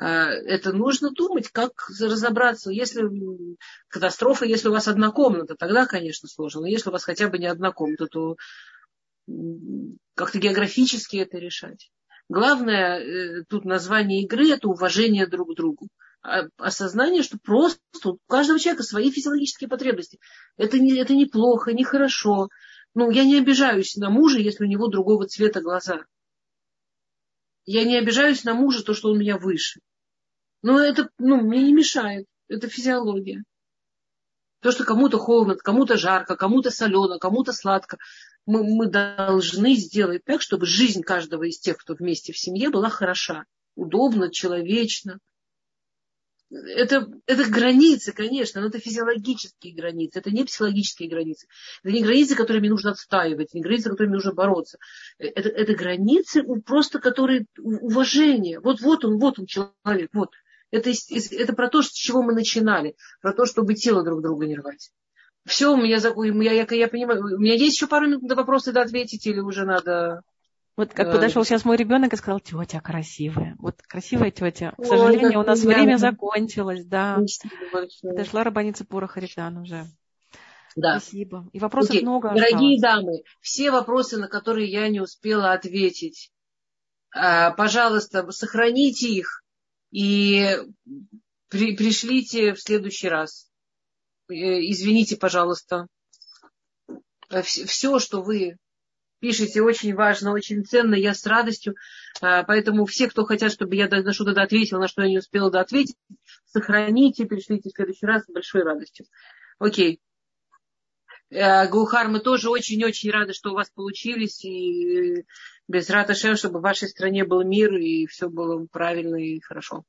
А, 0.00 0.30
это 0.30 0.72
нужно 0.72 1.10
думать, 1.10 1.50
как 1.50 1.72
разобраться. 2.00 2.70
Если 2.70 3.06
катастрофа, 3.88 4.46
если 4.46 4.68
у 4.68 4.72
вас 4.72 4.88
одна 4.88 5.10
комната, 5.10 5.54
тогда, 5.54 5.86
конечно, 5.86 6.28
сложно. 6.28 6.62
Но 6.62 6.66
если 6.66 6.88
у 6.88 6.92
вас 6.92 7.04
хотя 7.04 7.28
бы 7.28 7.38
не 7.38 7.46
одна 7.46 7.72
комната, 7.72 8.06
то 8.06 8.36
как-то 10.14 10.38
географически 10.38 11.18
это 11.18 11.38
решать. 11.38 11.90
Главное 12.30 12.98
э, 12.98 13.44
тут 13.48 13.64
название 13.64 14.22
игры– 14.22 14.50
это 14.52 14.68
уважение 14.68 15.26
друг 15.26 15.52
к 15.52 15.56
другу. 15.56 15.88
А, 16.22 16.44
осознание, 16.56 17.22
что 17.22 17.38
просто 17.38 17.80
у 18.04 18.18
каждого 18.28 18.58
человека 18.58 18.82
свои 18.82 19.10
физиологические 19.10 19.68
потребности. 19.68 20.18
Это, 20.56 20.78
не, 20.78 20.96
это 20.96 21.14
неплохо, 21.14 21.72
нехорошо. 21.72 22.48
Ну, 22.94 23.10
я 23.10 23.24
не 23.24 23.38
обижаюсь 23.38 23.96
на 23.96 24.10
мужа, 24.10 24.38
если 24.38 24.64
у 24.64 24.68
него 24.68 24.88
другого 24.88 25.26
цвета 25.26 25.60
глаза. 25.60 26.04
Я 27.64 27.84
не 27.84 27.96
обижаюсь 27.96 28.44
на 28.44 28.54
мужа, 28.54 28.82
то, 28.84 28.94
что 28.94 29.10
он 29.10 29.18
меня 29.18 29.38
выше. 29.38 29.80
Но 30.62 30.80
это 30.80 31.10
ну, 31.18 31.36
мне 31.40 31.62
не 31.62 31.72
мешает. 31.72 32.26
Это 32.48 32.68
физиология. 32.68 33.44
То, 34.60 34.72
что 34.72 34.84
кому-то 34.84 35.18
холодно, 35.18 35.56
кому-то 35.56 35.96
жарко, 35.96 36.36
кому-то 36.36 36.70
солено, 36.70 37.18
кому-то 37.18 37.52
сладко 37.52 37.96
мы, 38.44 38.64
мы 38.64 38.88
должны 38.88 39.74
сделать 39.74 40.24
так, 40.24 40.42
чтобы 40.42 40.66
жизнь 40.66 41.02
каждого 41.02 41.44
из 41.44 41.58
тех, 41.58 41.76
кто 41.78 41.94
вместе 41.94 42.32
в 42.32 42.38
семье, 42.38 42.70
была 42.70 42.90
хороша, 42.90 43.44
удобна, 43.74 44.30
человечна. 44.30 45.18
Это, 46.50 47.08
это 47.26 47.48
границы, 47.48 48.12
конечно, 48.12 48.60
но 48.60 48.66
это 48.66 48.80
физиологические 48.80 49.72
границы, 49.72 50.18
это 50.18 50.30
не 50.30 50.44
психологические 50.44 51.08
границы. 51.08 51.46
Это 51.84 51.92
не 51.92 52.02
границы, 52.02 52.34
которыми 52.34 52.66
нужно 52.66 52.90
отстаивать, 52.90 53.54
не 53.54 53.60
границы, 53.60 53.90
которыми 53.90 54.14
нужно 54.14 54.32
бороться. 54.32 54.78
Это, 55.18 55.48
это 55.48 55.74
границы 55.74 56.42
просто, 56.66 56.98
которые 56.98 57.46
уважение. 57.58 58.58
Вот, 58.58 58.80
вот 58.80 59.04
он, 59.04 59.18
вот 59.18 59.38
он 59.38 59.46
человек, 59.46 60.10
вот. 60.12 60.30
Это, 60.72 60.90
это 60.90 61.52
про 61.52 61.68
то, 61.68 61.82
с 61.82 61.90
чего 61.90 62.22
мы 62.22 62.32
начинали, 62.32 62.96
про 63.20 63.32
то, 63.32 63.46
чтобы 63.46 63.74
тело 63.74 64.04
друг 64.04 64.22
друга 64.22 64.46
не 64.46 64.56
рвать. 64.56 64.90
Все, 65.46 65.72
у 65.72 65.76
меня, 65.76 65.96
я, 66.52 66.66
я, 66.68 66.76
я 66.76 66.88
понимаю, 66.88 67.22
у 67.22 67.38
меня 67.38 67.54
есть 67.54 67.76
еще 67.76 67.86
пару 67.86 68.06
минут 68.06 68.22
на 68.22 68.34
вопросы 68.34 68.72
да, 68.72 68.82
ответить, 68.82 69.26
или 69.26 69.40
уже 69.40 69.64
надо... 69.64 70.22
Вот 70.80 70.94
как 70.94 71.12
подошел 71.12 71.44
сейчас 71.44 71.66
мой 71.66 71.76
ребенок 71.76 72.14
и 72.14 72.16
сказал, 72.16 72.40
тетя 72.40 72.80
красивая. 72.80 73.54
Вот 73.58 73.82
красивая 73.82 74.30
тетя. 74.30 74.72
К 74.78 74.86
сожалению, 74.86 75.38
Ой, 75.38 75.44
у 75.44 75.46
нас 75.46 75.60
время 75.60 75.98
закончилось, 75.98 76.86
да. 76.86 77.18
Дошла 78.02 78.44
рабаница 78.44 78.86
Пура 78.86 79.06
Харитан 79.06 79.58
уже. 79.58 79.84
Да. 80.76 80.98
Спасибо. 80.98 81.46
И 81.52 81.58
вопросов 81.58 81.96
okay. 81.96 82.00
много. 82.00 82.30
Дорогие 82.30 82.76
осталось. 82.76 82.80
дамы, 82.80 83.22
все 83.42 83.70
вопросы, 83.70 84.16
на 84.16 84.28
которые 84.28 84.70
я 84.70 84.88
не 84.88 85.02
успела 85.02 85.52
ответить, 85.52 86.32
а, 87.14 87.50
пожалуйста, 87.50 88.30
сохраните 88.30 89.08
их 89.08 89.42
и 89.90 90.56
при, 91.48 91.76
пришлите 91.76 92.54
в 92.54 92.62
следующий 92.62 93.10
раз. 93.10 93.50
Э, 94.30 94.32
извините, 94.32 95.18
пожалуйста. 95.18 95.88
Э, 97.28 97.42
Все, 97.42 97.98
что 97.98 98.22
вы 98.22 98.56
пишете, 99.20 99.62
очень 99.62 99.94
важно, 99.94 100.32
очень 100.32 100.64
ценно, 100.64 100.94
я 100.94 101.14
с 101.14 101.24
радостью. 101.26 101.76
Э, 102.20 102.42
поэтому 102.46 102.86
все, 102.86 103.08
кто 103.08 103.24
хотят, 103.24 103.52
чтобы 103.52 103.76
я 103.76 103.88
на 103.88 104.12
что-то 104.12 104.42
ответила, 104.42 104.80
на 104.80 104.88
что 104.88 105.02
я 105.02 105.08
не 105.08 105.18
успела 105.18 105.48
ответить, 105.60 105.96
сохраните, 106.46 107.26
пришлите 107.26 107.70
в 107.70 107.72
следующий 107.74 108.06
раз 108.06 108.24
с 108.24 108.32
большой 108.32 108.62
радостью. 108.62 109.06
Окей. 109.58 110.00
Гухар, 111.30 112.08
мы 112.08 112.18
тоже 112.18 112.50
очень-очень 112.50 113.10
рады, 113.12 113.34
что 113.34 113.50
у 113.50 113.54
вас 113.54 113.70
получились. 113.70 114.44
И 114.44 115.24
без 115.68 115.88
Раташем, 115.88 116.34
чтобы 116.34 116.58
в 116.58 116.62
вашей 116.62 116.88
стране 116.88 117.24
был 117.24 117.44
мир, 117.44 117.72
и 117.76 118.06
все 118.06 118.28
было 118.28 118.66
правильно 118.66 119.14
и 119.14 119.38
хорошо. 119.38 119.84